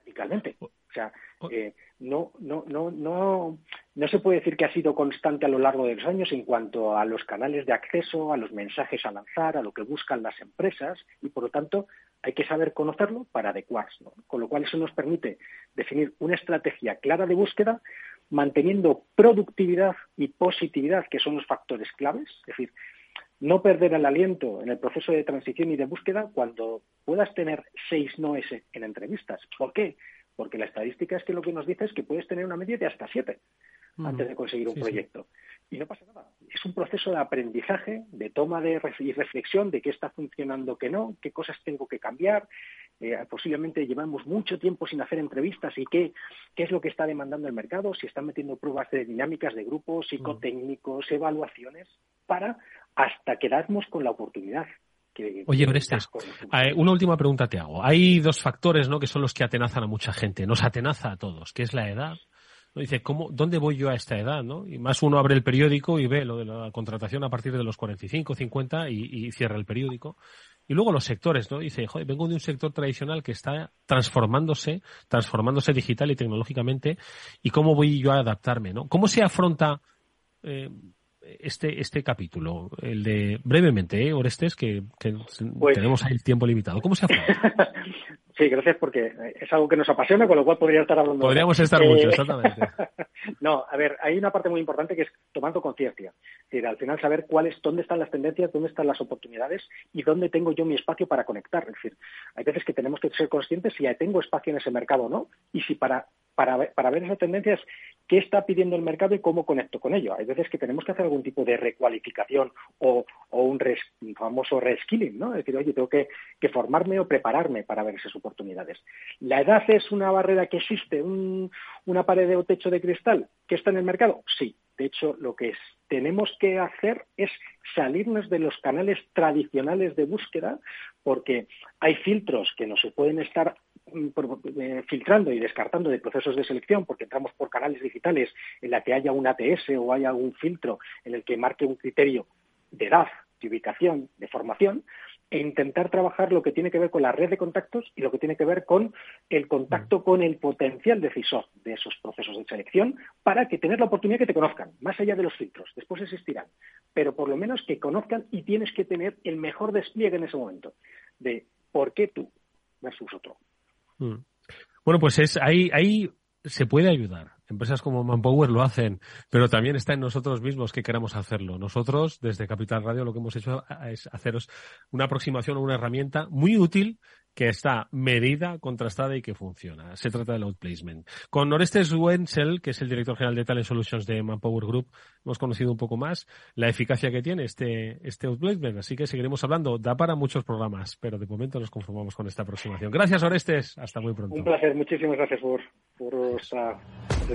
Radicalmente. 0.00 0.56
O 0.60 0.92
sea, 0.92 1.12
eh, 1.50 1.74
no, 2.00 2.32
no, 2.40 2.64
no, 2.66 2.90
no, 2.90 3.58
no 3.94 4.08
se 4.08 4.18
puede 4.18 4.38
decir 4.38 4.56
que 4.56 4.64
ha 4.64 4.72
sido 4.72 4.94
constante 4.94 5.46
a 5.46 5.48
lo 5.48 5.58
largo 5.58 5.86
de 5.86 5.94
los 5.94 6.04
años 6.04 6.32
en 6.32 6.44
cuanto 6.44 6.96
a 6.96 7.04
los 7.04 7.24
canales 7.24 7.64
de 7.64 7.72
acceso, 7.72 8.32
a 8.32 8.36
los 8.36 8.50
mensajes 8.52 9.04
a 9.06 9.12
lanzar, 9.12 9.56
a 9.56 9.62
lo 9.62 9.72
que 9.72 9.82
buscan 9.82 10.22
las 10.22 10.38
empresas 10.40 10.98
y, 11.22 11.28
por 11.28 11.44
lo 11.44 11.48
tanto, 11.48 11.86
hay 12.22 12.32
que 12.32 12.44
saber 12.44 12.72
conocerlo 12.72 13.26
para 13.30 13.50
adecuarse. 13.50 14.04
Con 14.26 14.40
lo 14.40 14.48
cual, 14.48 14.64
eso 14.64 14.76
nos 14.76 14.92
permite 14.92 15.38
definir 15.74 16.12
una 16.18 16.34
estrategia 16.34 16.96
clara 16.96 17.26
de 17.26 17.34
búsqueda, 17.34 17.80
manteniendo 18.30 19.04
productividad 19.14 19.96
y 20.16 20.28
positividad, 20.28 21.06
que 21.10 21.18
son 21.18 21.36
los 21.36 21.46
factores 21.46 21.90
claves, 21.92 22.28
es 22.42 22.46
decir, 22.46 22.72
no 23.40 23.62
perder 23.62 23.94
el 23.94 24.06
aliento 24.06 24.62
en 24.62 24.68
el 24.68 24.78
proceso 24.78 25.12
de 25.12 25.24
transición 25.24 25.70
y 25.72 25.76
de 25.76 25.86
búsqueda 25.86 26.30
cuando 26.32 26.82
puedas 27.04 27.34
tener 27.34 27.64
seis 27.88 28.18
noes 28.18 28.46
en 28.72 28.84
entrevistas. 28.84 29.40
¿Por 29.58 29.72
qué? 29.72 29.96
Porque 30.36 30.58
la 30.58 30.66
estadística 30.66 31.16
es 31.16 31.24
que 31.24 31.32
lo 31.32 31.42
que 31.42 31.52
nos 31.52 31.66
dice 31.66 31.86
es 31.86 31.92
que 31.92 32.02
puedes 32.02 32.26
tener 32.26 32.44
una 32.44 32.56
media 32.56 32.76
de 32.76 32.86
hasta 32.86 33.08
siete 33.08 33.40
antes 33.98 34.28
de 34.28 34.34
conseguir 34.34 34.68
un 34.68 34.74
proyecto. 34.74 35.26
Y 35.70 35.78
no 35.78 35.86
pasa 35.86 36.04
nada. 36.06 36.26
Es 36.52 36.64
un 36.64 36.74
proceso 36.74 37.10
de 37.12 37.18
aprendizaje, 37.18 38.02
de 38.10 38.30
toma 38.30 38.60
de 38.60 38.80
y 38.98 39.12
reflexión 39.12 39.70
de 39.70 39.80
qué 39.80 39.90
está 39.90 40.10
funcionando, 40.10 40.76
qué 40.76 40.90
no, 40.90 41.16
qué 41.22 41.30
cosas 41.30 41.56
tengo 41.64 41.86
que 41.86 42.00
cambiar. 42.00 42.48
Eh, 42.98 43.16
posiblemente 43.30 43.86
llevamos 43.86 44.26
mucho 44.26 44.58
tiempo 44.58 44.86
sin 44.86 45.00
hacer 45.00 45.18
entrevistas 45.18 45.72
y 45.78 45.84
qué, 45.86 46.12
qué 46.56 46.64
es 46.64 46.70
lo 46.70 46.80
que 46.80 46.88
está 46.88 47.06
demandando 47.06 47.46
el 47.46 47.54
mercado, 47.54 47.94
si 47.94 48.06
están 48.06 48.26
metiendo 48.26 48.56
pruebas 48.56 48.90
de 48.90 49.04
dinámicas 49.04 49.54
de 49.54 49.64
grupos, 49.64 50.08
psicotécnicos, 50.08 51.10
evaluaciones, 51.10 51.88
para 52.26 52.58
hasta 52.96 53.36
quedarnos 53.36 53.86
con 53.86 54.02
la 54.02 54.10
oportunidad 54.10 54.66
Oye, 55.46 55.66
Orestes, 55.66 56.08
una 56.76 56.92
última 56.92 57.16
pregunta 57.16 57.46
te 57.46 57.58
hago. 57.58 57.84
Hay 57.84 58.20
dos 58.20 58.40
factores 58.40 58.88
¿no? 58.88 58.98
que 58.98 59.06
son 59.06 59.22
los 59.22 59.34
que 59.34 59.44
atenazan 59.44 59.84
a 59.84 59.86
mucha 59.86 60.12
gente. 60.12 60.46
Nos 60.46 60.62
atenaza 60.62 61.12
a 61.12 61.16
todos, 61.16 61.52
que 61.52 61.62
es 61.62 61.74
la 61.74 61.90
edad. 61.90 62.14
Dice, 62.74 63.02
¿cómo, 63.02 63.28
¿dónde 63.32 63.58
voy 63.58 63.76
yo 63.76 63.90
a 63.90 63.94
esta 63.94 64.16
edad? 64.16 64.44
¿no? 64.44 64.66
Y 64.66 64.78
más 64.78 65.02
uno 65.02 65.18
abre 65.18 65.34
el 65.34 65.42
periódico 65.42 65.98
y 65.98 66.06
ve 66.06 66.24
lo 66.24 66.36
de 66.36 66.44
la 66.44 66.70
contratación 66.70 67.24
a 67.24 67.28
partir 67.28 67.52
de 67.52 67.64
los 67.64 67.76
45, 67.76 68.34
50 68.34 68.90
y, 68.90 69.26
y 69.26 69.32
cierra 69.32 69.56
el 69.56 69.64
periódico. 69.64 70.16
Y 70.68 70.74
luego 70.74 70.92
los 70.92 71.02
sectores, 71.02 71.50
¿no? 71.50 71.58
Dice, 71.58 71.88
joder, 71.88 72.06
vengo 72.06 72.28
de 72.28 72.34
un 72.34 72.40
sector 72.40 72.72
tradicional 72.72 73.24
que 73.24 73.32
está 73.32 73.72
transformándose, 73.86 74.82
transformándose 75.08 75.72
digital 75.72 76.12
y 76.12 76.16
tecnológicamente, 76.16 76.96
y 77.42 77.50
cómo 77.50 77.74
voy 77.74 78.00
yo 78.00 78.12
a 78.12 78.20
adaptarme, 78.20 78.72
¿no? 78.72 78.86
¿Cómo 78.86 79.08
se 79.08 79.20
afronta 79.20 79.80
eh, 80.44 80.70
este, 81.22 81.80
este 81.80 82.02
capítulo, 82.02 82.70
el 82.82 83.02
de 83.02 83.38
brevemente, 83.44 84.02
¿eh, 84.06 84.12
Orestes, 84.12 84.56
que, 84.56 84.82
pues 85.58 85.74
tenemos 85.74 86.04
ahí 86.04 86.12
el 86.12 86.22
tiempo 86.22 86.46
limitado. 86.46 86.80
¿Cómo 86.80 86.94
se 86.94 87.06
hace? 87.06 87.14
sí, 88.38 88.48
gracias, 88.48 88.76
porque 88.78 89.12
es 89.34 89.52
algo 89.52 89.68
que 89.68 89.76
nos 89.76 89.88
apasiona, 89.88 90.26
con 90.26 90.36
lo 90.36 90.44
cual 90.44 90.58
podría 90.58 90.82
estar 90.82 90.98
hablando. 90.98 91.26
Podríamos 91.26 91.58
estar 91.60 91.82
mucho, 91.84 92.06
eh, 92.06 92.10
exactamente. 92.10 92.60
no, 93.40 93.64
a 93.70 93.76
ver, 93.76 93.96
hay 94.02 94.16
una 94.16 94.30
parte 94.30 94.48
muy 94.48 94.60
importante 94.60 94.96
que 94.96 95.02
es 95.02 95.12
tomando 95.32 95.60
conciencia. 95.60 96.12
Es 96.44 96.50
decir, 96.50 96.66
al 96.66 96.78
final 96.78 97.00
saber 97.00 97.26
cuáles, 97.28 97.60
dónde 97.62 97.82
están 97.82 97.98
las 97.98 98.10
tendencias, 98.10 98.52
dónde 98.52 98.68
están 98.68 98.86
las 98.86 99.00
oportunidades 99.00 99.68
y 99.92 100.02
dónde 100.02 100.30
tengo 100.30 100.52
yo 100.52 100.64
mi 100.64 100.74
espacio 100.74 101.06
para 101.06 101.24
conectar. 101.24 101.64
Es 101.64 101.74
decir, 101.74 101.96
hay 102.34 102.44
veces 102.44 102.64
que 102.64 102.72
tenemos 102.72 102.98
que 102.98 103.10
ser 103.10 103.28
conscientes 103.28 103.74
si 103.74 103.84
tengo 103.96 104.20
espacio 104.20 104.52
en 104.52 104.58
ese 104.58 104.70
mercado 104.70 105.04
o 105.04 105.08
no, 105.08 105.28
y 105.52 105.60
si 105.62 105.74
para 105.74 106.06
para, 106.34 106.72
para 106.72 106.90
ver 106.90 107.04
esas 107.04 107.18
tendencias, 107.18 107.60
qué 108.08 108.16
está 108.16 108.46
pidiendo 108.46 108.74
el 108.74 108.82
mercado 108.82 109.14
y 109.14 109.20
cómo 109.20 109.44
conecto 109.44 109.78
con 109.78 109.94
ello. 109.94 110.14
Hay 110.18 110.24
veces 110.24 110.48
que 110.48 110.56
tenemos 110.56 110.84
que 110.84 110.92
hacer 110.92 111.04
algún 111.10 111.22
tipo 111.24 111.44
de 111.44 111.56
recualificación 111.56 112.52
o, 112.78 113.04
un, 113.32 113.60
famoso 114.16 114.60
reskilling, 114.60 115.18
¿no? 115.18 115.30
Es 115.30 115.38
decir, 115.38 115.56
oye, 115.56 115.72
tengo 115.72 115.88
que, 115.88 116.08
formarme 116.52 117.00
o 117.00 117.08
prepararme 117.08 117.64
para 117.64 117.82
ver 117.82 117.96
esas 117.96 118.14
oportunidades. 118.14 118.78
¿La 119.20 119.40
edad 119.40 119.62
es 119.68 119.90
una 119.90 120.10
barrera 120.10 120.46
que 120.46 120.58
existe, 120.58 121.02
una 121.02 122.02
pared 122.04 122.36
o 122.36 122.44
techo 122.44 122.70
de 122.70 122.80
cristal 122.80 123.28
que 123.46 123.56
está 123.56 123.70
en 123.70 123.78
el 123.78 123.84
mercado? 123.84 124.22
Sí. 124.38 124.54
De 124.78 124.86
hecho, 124.86 125.14
lo 125.20 125.36
que 125.36 125.52
tenemos 125.88 126.34
que 126.40 126.58
hacer 126.58 127.04
es 127.18 127.30
salirnos 127.74 128.30
de 128.30 128.38
los 128.38 128.56
canales 128.62 128.98
tradicionales 129.12 129.94
de 129.94 130.06
búsqueda 130.06 130.58
porque 131.02 131.48
hay 131.80 131.96
filtros 131.96 132.50
que 132.56 132.66
no 132.66 132.76
se 132.78 132.90
pueden 132.90 133.20
estar 133.20 133.56
filtrando 134.88 135.32
y 135.32 135.38
descartando 135.38 135.90
de 135.90 135.98
procesos 135.98 136.36
de 136.36 136.44
selección 136.44 136.86
porque 136.86 137.04
entramos 137.04 137.32
por 137.34 137.50
canales 137.50 137.82
digitales 137.82 138.32
en 138.60 138.70
la 138.70 138.82
que 138.82 138.94
haya 138.94 139.12
un 139.12 139.26
ATS 139.26 139.70
o 139.78 139.92
haya 139.92 140.08
algún 140.08 140.34
filtro 140.34 140.78
en 141.04 141.14
el 141.14 141.24
que 141.24 141.36
marque 141.36 141.64
un 141.64 141.76
criterio 141.76 142.26
de 142.70 142.86
edad, 142.86 143.08
de 143.40 143.48
ubicación, 143.48 144.08
de 144.18 144.28
formación, 144.28 144.84
e 145.30 145.38
intentar 145.38 145.90
trabajar 145.90 146.32
lo 146.32 146.42
que 146.42 146.50
tiene 146.50 146.70
que 146.72 146.78
ver 146.78 146.90
con 146.90 147.02
la 147.02 147.12
red 147.12 147.30
de 147.30 147.38
contactos 147.38 147.92
y 147.94 148.02
lo 148.02 148.10
que 148.10 148.18
tiene 148.18 148.36
que 148.36 148.44
ver 148.44 148.64
con 148.64 148.92
el 149.28 149.46
contacto 149.46 150.00
mm. 150.00 150.02
con 150.02 150.22
el 150.22 150.36
potencial 150.38 151.00
decisor 151.00 151.46
de 151.64 151.74
esos 151.74 151.94
procesos 152.02 152.36
de 152.36 152.44
selección 152.44 152.96
para 153.22 153.46
que 153.46 153.58
tener 153.58 153.78
la 153.78 153.86
oportunidad 153.86 154.18
que 154.18 154.26
te 154.26 154.34
conozcan, 154.34 154.72
más 154.80 154.98
allá 154.98 155.14
de 155.14 155.22
los 155.22 155.34
filtros, 155.34 155.70
después 155.76 156.02
existirán, 156.02 156.46
pero 156.92 157.14
por 157.14 157.28
lo 157.28 157.36
menos 157.36 157.62
que 157.66 157.78
conozcan 157.78 158.26
y 158.32 158.42
tienes 158.42 158.72
que 158.72 158.84
tener 158.84 159.16
el 159.22 159.36
mejor 159.36 159.70
despliegue 159.72 160.16
en 160.16 160.24
ese 160.24 160.36
momento 160.36 160.74
de 161.20 161.46
por 161.70 161.94
qué 161.94 162.08
tú 162.08 162.30
versus 162.80 163.12
otro. 163.14 163.36
Mm. 164.00 164.24
Bueno, 164.84 164.98
pues 164.98 165.18
es 165.18 165.36
ahí, 165.36 165.70
ahí 165.72 166.10
se 166.44 166.66
puede 166.66 166.90
ayudar. 166.90 167.39
Empresas 167.50 167.82
como 167.82 168.04
Manpower 168.04 168.50
lo 168.50 168.62
hacen, 168.62 169.00
pero 169.28 169.48
también 169.48 169.76
está 169.76 169.94
en 169.94 170.00
nosotros 170.00 170.40
mismos 170.40 170.72
que 170.72 170.82
queramos 170.82 171.16
hacerlo. 171.16 171.58
Nosotros, 171.58 172.20
desde 172.20 172.46
Capital 172.46 172.82
Radio, 172.82 173.04
lo 173.04 173.12
que 173.12 173.18
hemos 173.18 173.36
hecho 173.36 173.64
es 173.86 174.08
haceros 174.12 174.48
una 174.90 175.04
aproximación 175.04 175.56
o 175.56 175.60
una 175.60 175.74
herramienta 175.74 176.28
muy 176.30 176.56
útil 176.56 176.98
que 177.34 177.48
está 177.48 177.88
medida, 177.92 178.58
contrastada 178.58 179.16
y 179.16 179.22
que 179.22 179.34
funciona. 179.34 179.96
Se 179.96 180.10
trata 180.10 180.32
del 180.32 180.42
outplacement. 180.42 181.08
Con 181.30 181.52
Orestes 181.52 181.92
Wenzel, 181.92 182.60
que 182.60 182.70
es 182.70 182.82
el 182.82 182.88
director 182.88 183.16
general 183.16 183.36
de 183.36 183.44
Talent 183.44 183.66
Solutions 183.66 184.06
de 184.06 184.22
Manpower 184.22 184.66
Group, 184.66 184.88
hemos 185.24 185.38
conocido 185.38 185.70
un 185.70 185.76
poco 185.76 185.96
más 185.96 186.26
la 186.54 186.68
eficacia 186.68 187.10
que 187.10 187.22
tiene 187.22 187.44
este, 187.44 188.06
este 188.06 188.26
outplacement. 188.26 188.78
Así 188.78 188.96
que 188.96 189.06
seguiremos 189.06 189.42
hablando. 189.44 189.78
Da 189.78 189.94
para 189.96 190.14
muchos 190.14 190.44
programas, 190.44 190.96
pero 191.00 191.18
de 191.18 191.26
momento 191.26 191.60
nos 191.60 191.70
conformamos 191.70 192.14
con 192.14 192.26
esta 192.26 192.42
aproximación. 192.42 192.90
Gracias, 192.90 193.22
Orestes. 193.22 193.78
Hasta 193.78 194.00
muy 194.00 194.12
pronto. 194.12 194.34
Un 194.34 194.44
placer. 194.44 194.74
Muchísimas 194.74 195.16
gracias 195.16 195.40
por, 195.40 195.60
por 195.96 196.40
esta 196.40 196.78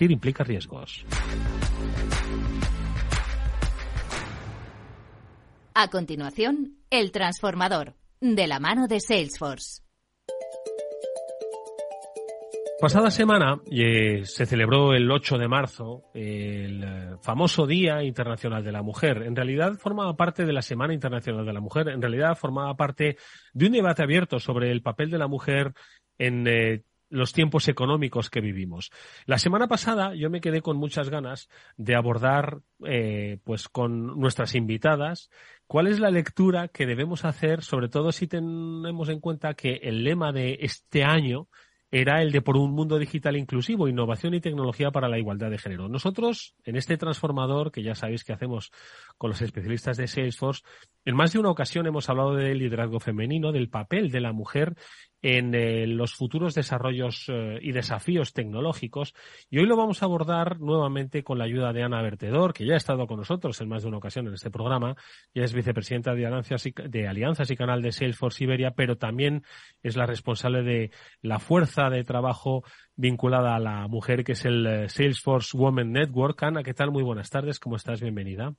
implica 0.00 0.44
riesgos. 0.44 1.04
A 5.74 5.88
continuación, 5.88 6.76
El 6.90 7.12
Transformador, 7.12 7.94
de 8.20 8.46
la 8.46 8.60
mano 8.60 8.88
de 8.88 9.00
Salesforce. 9.00 9.82
Pasada 12.82 13.12
semana 13.12 13.60
eh, 13.70 14.24
se 14.24 14.44
celebró 14.44 14.92
el 14.92 15.08
8 15.08 15.38
de 15.38 15.46
marzo 15.46 16.10
el 16.12 16.82
eh, 16.82 17.16
famoso 17.22 17.64
Día 17.64 18.02
Internacional 18.02 18.64
de 18.64 18.72
la 18.72 18.82
Mujer. 18.82 19.22
En 19.22 19.36
realidad 19.36 19.74
formaba 19.78 20.16
parte 20.16 20.44
de 20.44 20.52
la 20.52 20.62
Semana 20.62 20.92
Internacional 20.92 21.46
de 21.46 21.52
la 21.52 21.60
Mujer. 21.60 21.90
En 21.90 22.02
realidad 22.02 22.36
formaba 22.36 22.74
parte 22.74 23.18
de 23.52 23.66
un 23.66 23.72
debate 23.72 24.02
abierto 24.02 24.40
sobre 24.40 24.72
el 24.72 24.82
papel 24.82 25.10
de 25.10 25.18
la 25.18 25.28
mujer 25.28 25.72
en 26.18 26.44
eh, 26.48 26.82
los 27.12 27.32
tiempos 27.32 27.68
económicos 27.68 28.30
que 28.30 28.40
vivimos. 28.40 28.90
La 29.26 29.38
semana 29.38 29.68
pasada 29.68 30.14
yo 30.14 30.30
me 30.30 30.40
quedé 30.40 30.62
con 30.62 30.78
muchas 30.78 31.10
ganas 31.10 31.48
de 31.76 31.94
abordar, 31.94 32.60
eh, 32.86 33.38
pues 33.44 33.68
con 33.68 34.18
nuestras 34.18 34.54
invitadas, 34.54 35.30
cuál 35.66 35.88
es 35.88 36.00
la 36.00 36.10
lectura 36.10 36.68
que 36.68 36.86
debemos 36.86 37.24
hacer, 37.24 37.62
sobre 37.62 37.88
todo 37.88 38.12
si 38.12 38.26
tenemos 38.26 39.10
en 39.10 39.20
cuenta 39.20 39.54
que 39.54 39.80
el 39.82 40.04
lema 40.04 40.32
de 40.32 40.58
este 40.62 41.04
año 41.04 41.48
era 41.90 42.22
el 42.22 42.32
de 42.32 42.40
por 42.40 42.56
un 42.56 42.72
mundo 42.72 42.98
digital 42.98 43.36
inclusivo, 43.36 43.86
innovación 43.86 44.32
y 44.32 44.40
tecnología 44.40 44.90
para 44.90 45.10
la 45.10 45.18
igualdad 45.18 45.50
de 45.50 45.58
género. 45.58 45.90
Nosotros, 45.90 46.54
en 46.64 46.76
este 46.76 46.96
transformador, 46.96 47.70
que 47.70 47.82
ya 47.82 47.94
sabéis 47.94 48.24
que 48.24 48.32
hacemos 48.32 48.72
con 49.18 49.28
los 49.28 49.42
especialistas 49.42 49.98
de 49.98 50.06
Salesforce, 50.06 50.62
en 51.04 51.14
más 51.14 51.34
de 51.34 51.40
una 51.40 51.50
ocasión 51.50 51.86
hemos 51.86 52.08
hablado 52.08 52.34
del 52.34 52.58
liderazgo 52.58 52.98
femenino, 52.98 53.52
del 53.52 53.68
papel 53.68 54.10
de 54.10 54.20
la 54.20 54.32
mujer 54.32 54.74
en 55.22 55.54
eh, 55.54 55.86
los 55.86 56.14
futuros 56.14 56.54
desarrollos 56.54 57.26
eh, 57.28 57.58
y 57.62 57.72
desafíos 57.72 58.32
tecnológicos. 58.32 59.14
Y 59.48 59.58
hoy 59.58 59.66
lo 59.66 59.76
vamos 59.76 60.02
a 60.02 60.06
abordar 60.06 60.60
nuevamente 60.60 61.22
con 61.22 61.38
la 61.38 61.44
ayuda 61.44 61.72
de 61.72 61.84
Ana 61.84 62.02
Vertedor, 62.02 62.52
que 62.52 62.66
ya 62.66 62.74
ha 62.74 62.76
estado 62.76 63.06
con 63.06 63.18
nosotros 63.18 63.60
en 63.60 63.68
más 63.68 63.82
de 63.82 63.88
una 63.88 63.98
ocasión 63.98 64.26
en 64.26 64.34
este 64.34 64.50
programa. 64.50 64.96
Ella 65.32 65.44
es 65.44 65.54
vicepresidenta 65.54 66.14
de 66.14 66.26
Alianzas 66.26 66.66
y, 66.66 66.72
de 66.72 67.06
Alianzas 67.06 67.50
y 67.50 67.56
Canal 67.56 67.82
de 67.82 67.92
Salesforce 67.92 68.44
Iberia, 68.44 68.72
pero 68.72 68.96
también 68.96 69.44
es 69.82 69.96
la 69.96 70.06
responsable 70.06 70.62
de 70.62 70.90
la 71.22 71.38
fuerza 71.38 71.88
de 71.88 72.02
trabajo 72.02 72.64
vinculada 72.96 73.54
a 73.54 73.60
la 73.60 73.86
mujer, 73.88 74.24
que 74.24 74.32
es 74.32 74.44
el 74.44 74.66
eh, 74.66 74.88
Salesforce 74.88 75.56
Women 75.56 75.92
Network. 75.92 76.42
Ana, 76.42 76.62
¿qué 76.64 76.74
tal? 76.74 76.90
Muy 76.90 77.04
buenas 77.04 77.30
tardes. 77.30 77.60
¿Cómo 77.60 77.76
estás? 77.76 78.00
Bienvenida. 78.00 78.54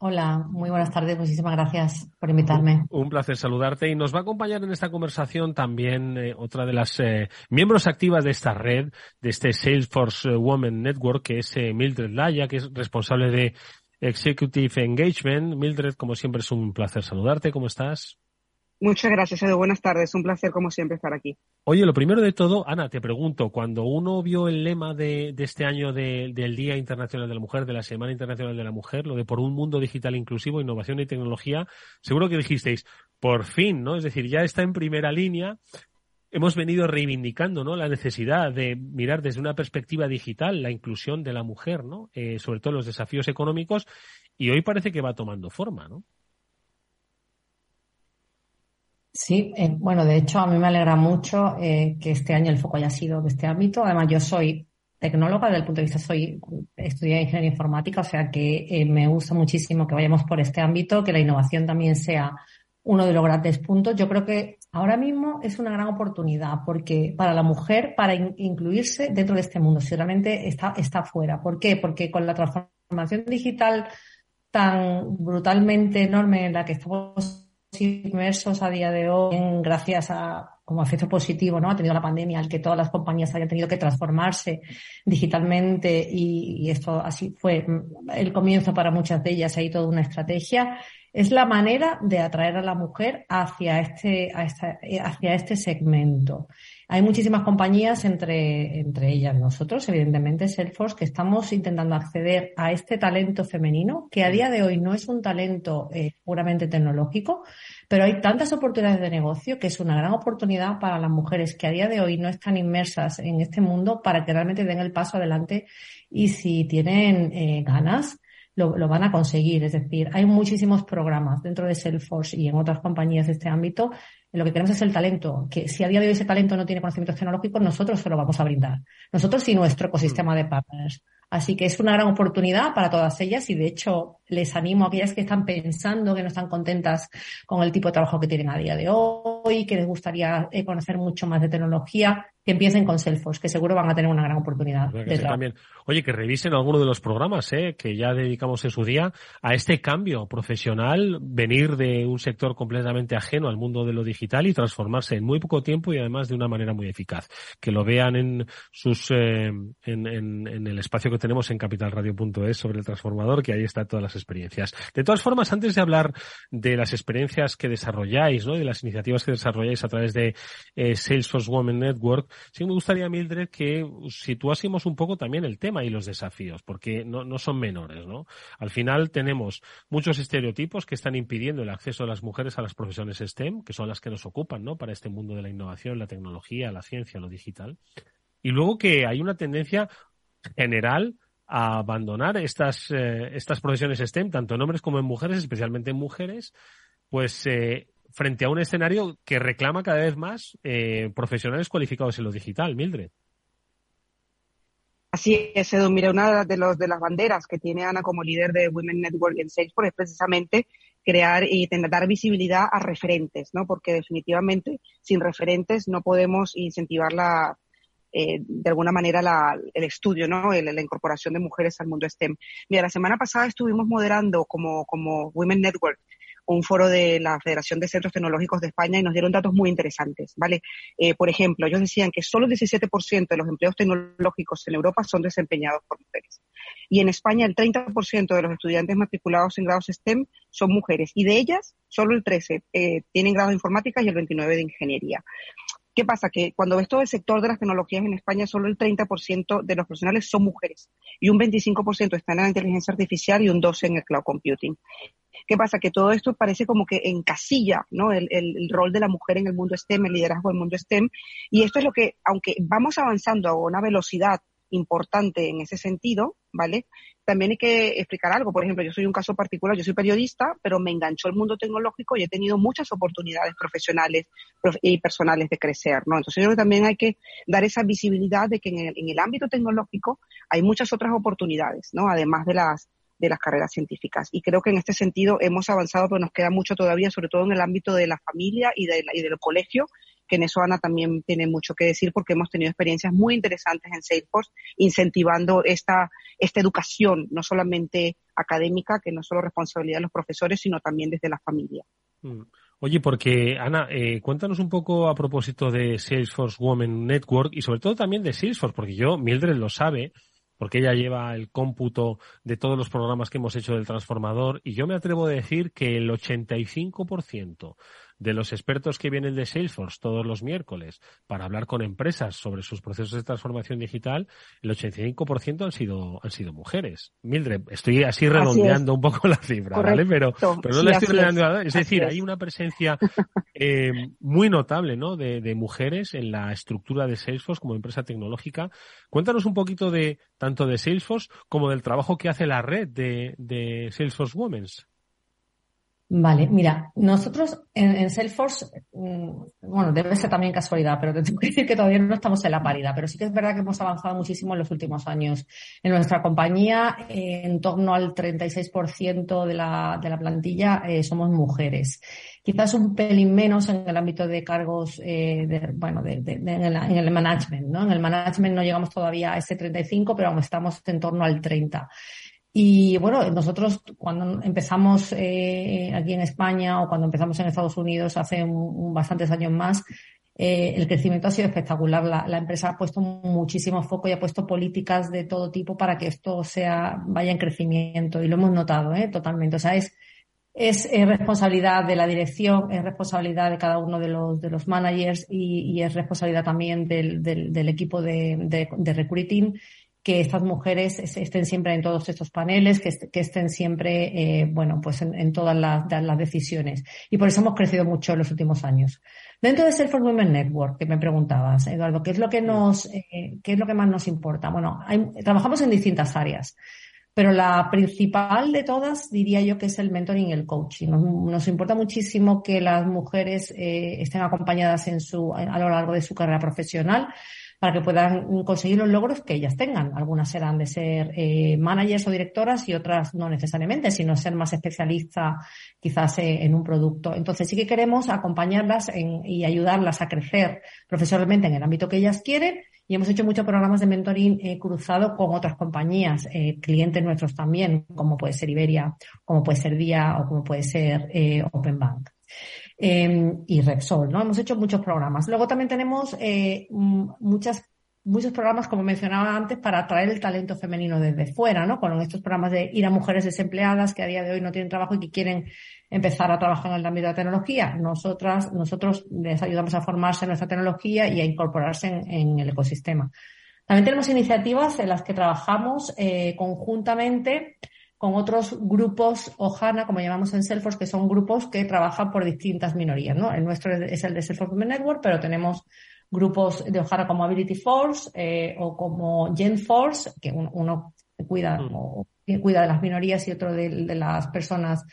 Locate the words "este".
9.30-9.52, 25.36-25.64, 52.12-52.34, 53.28-53.48, 60.40-60.60, 69.40-69.58, 93.80-94.30, 95.34-95.56, 102.70-102.98, 113.40-113.60, 123.32-123.48, 149.52-149.82, 184.92-185.08, 284.78-284.92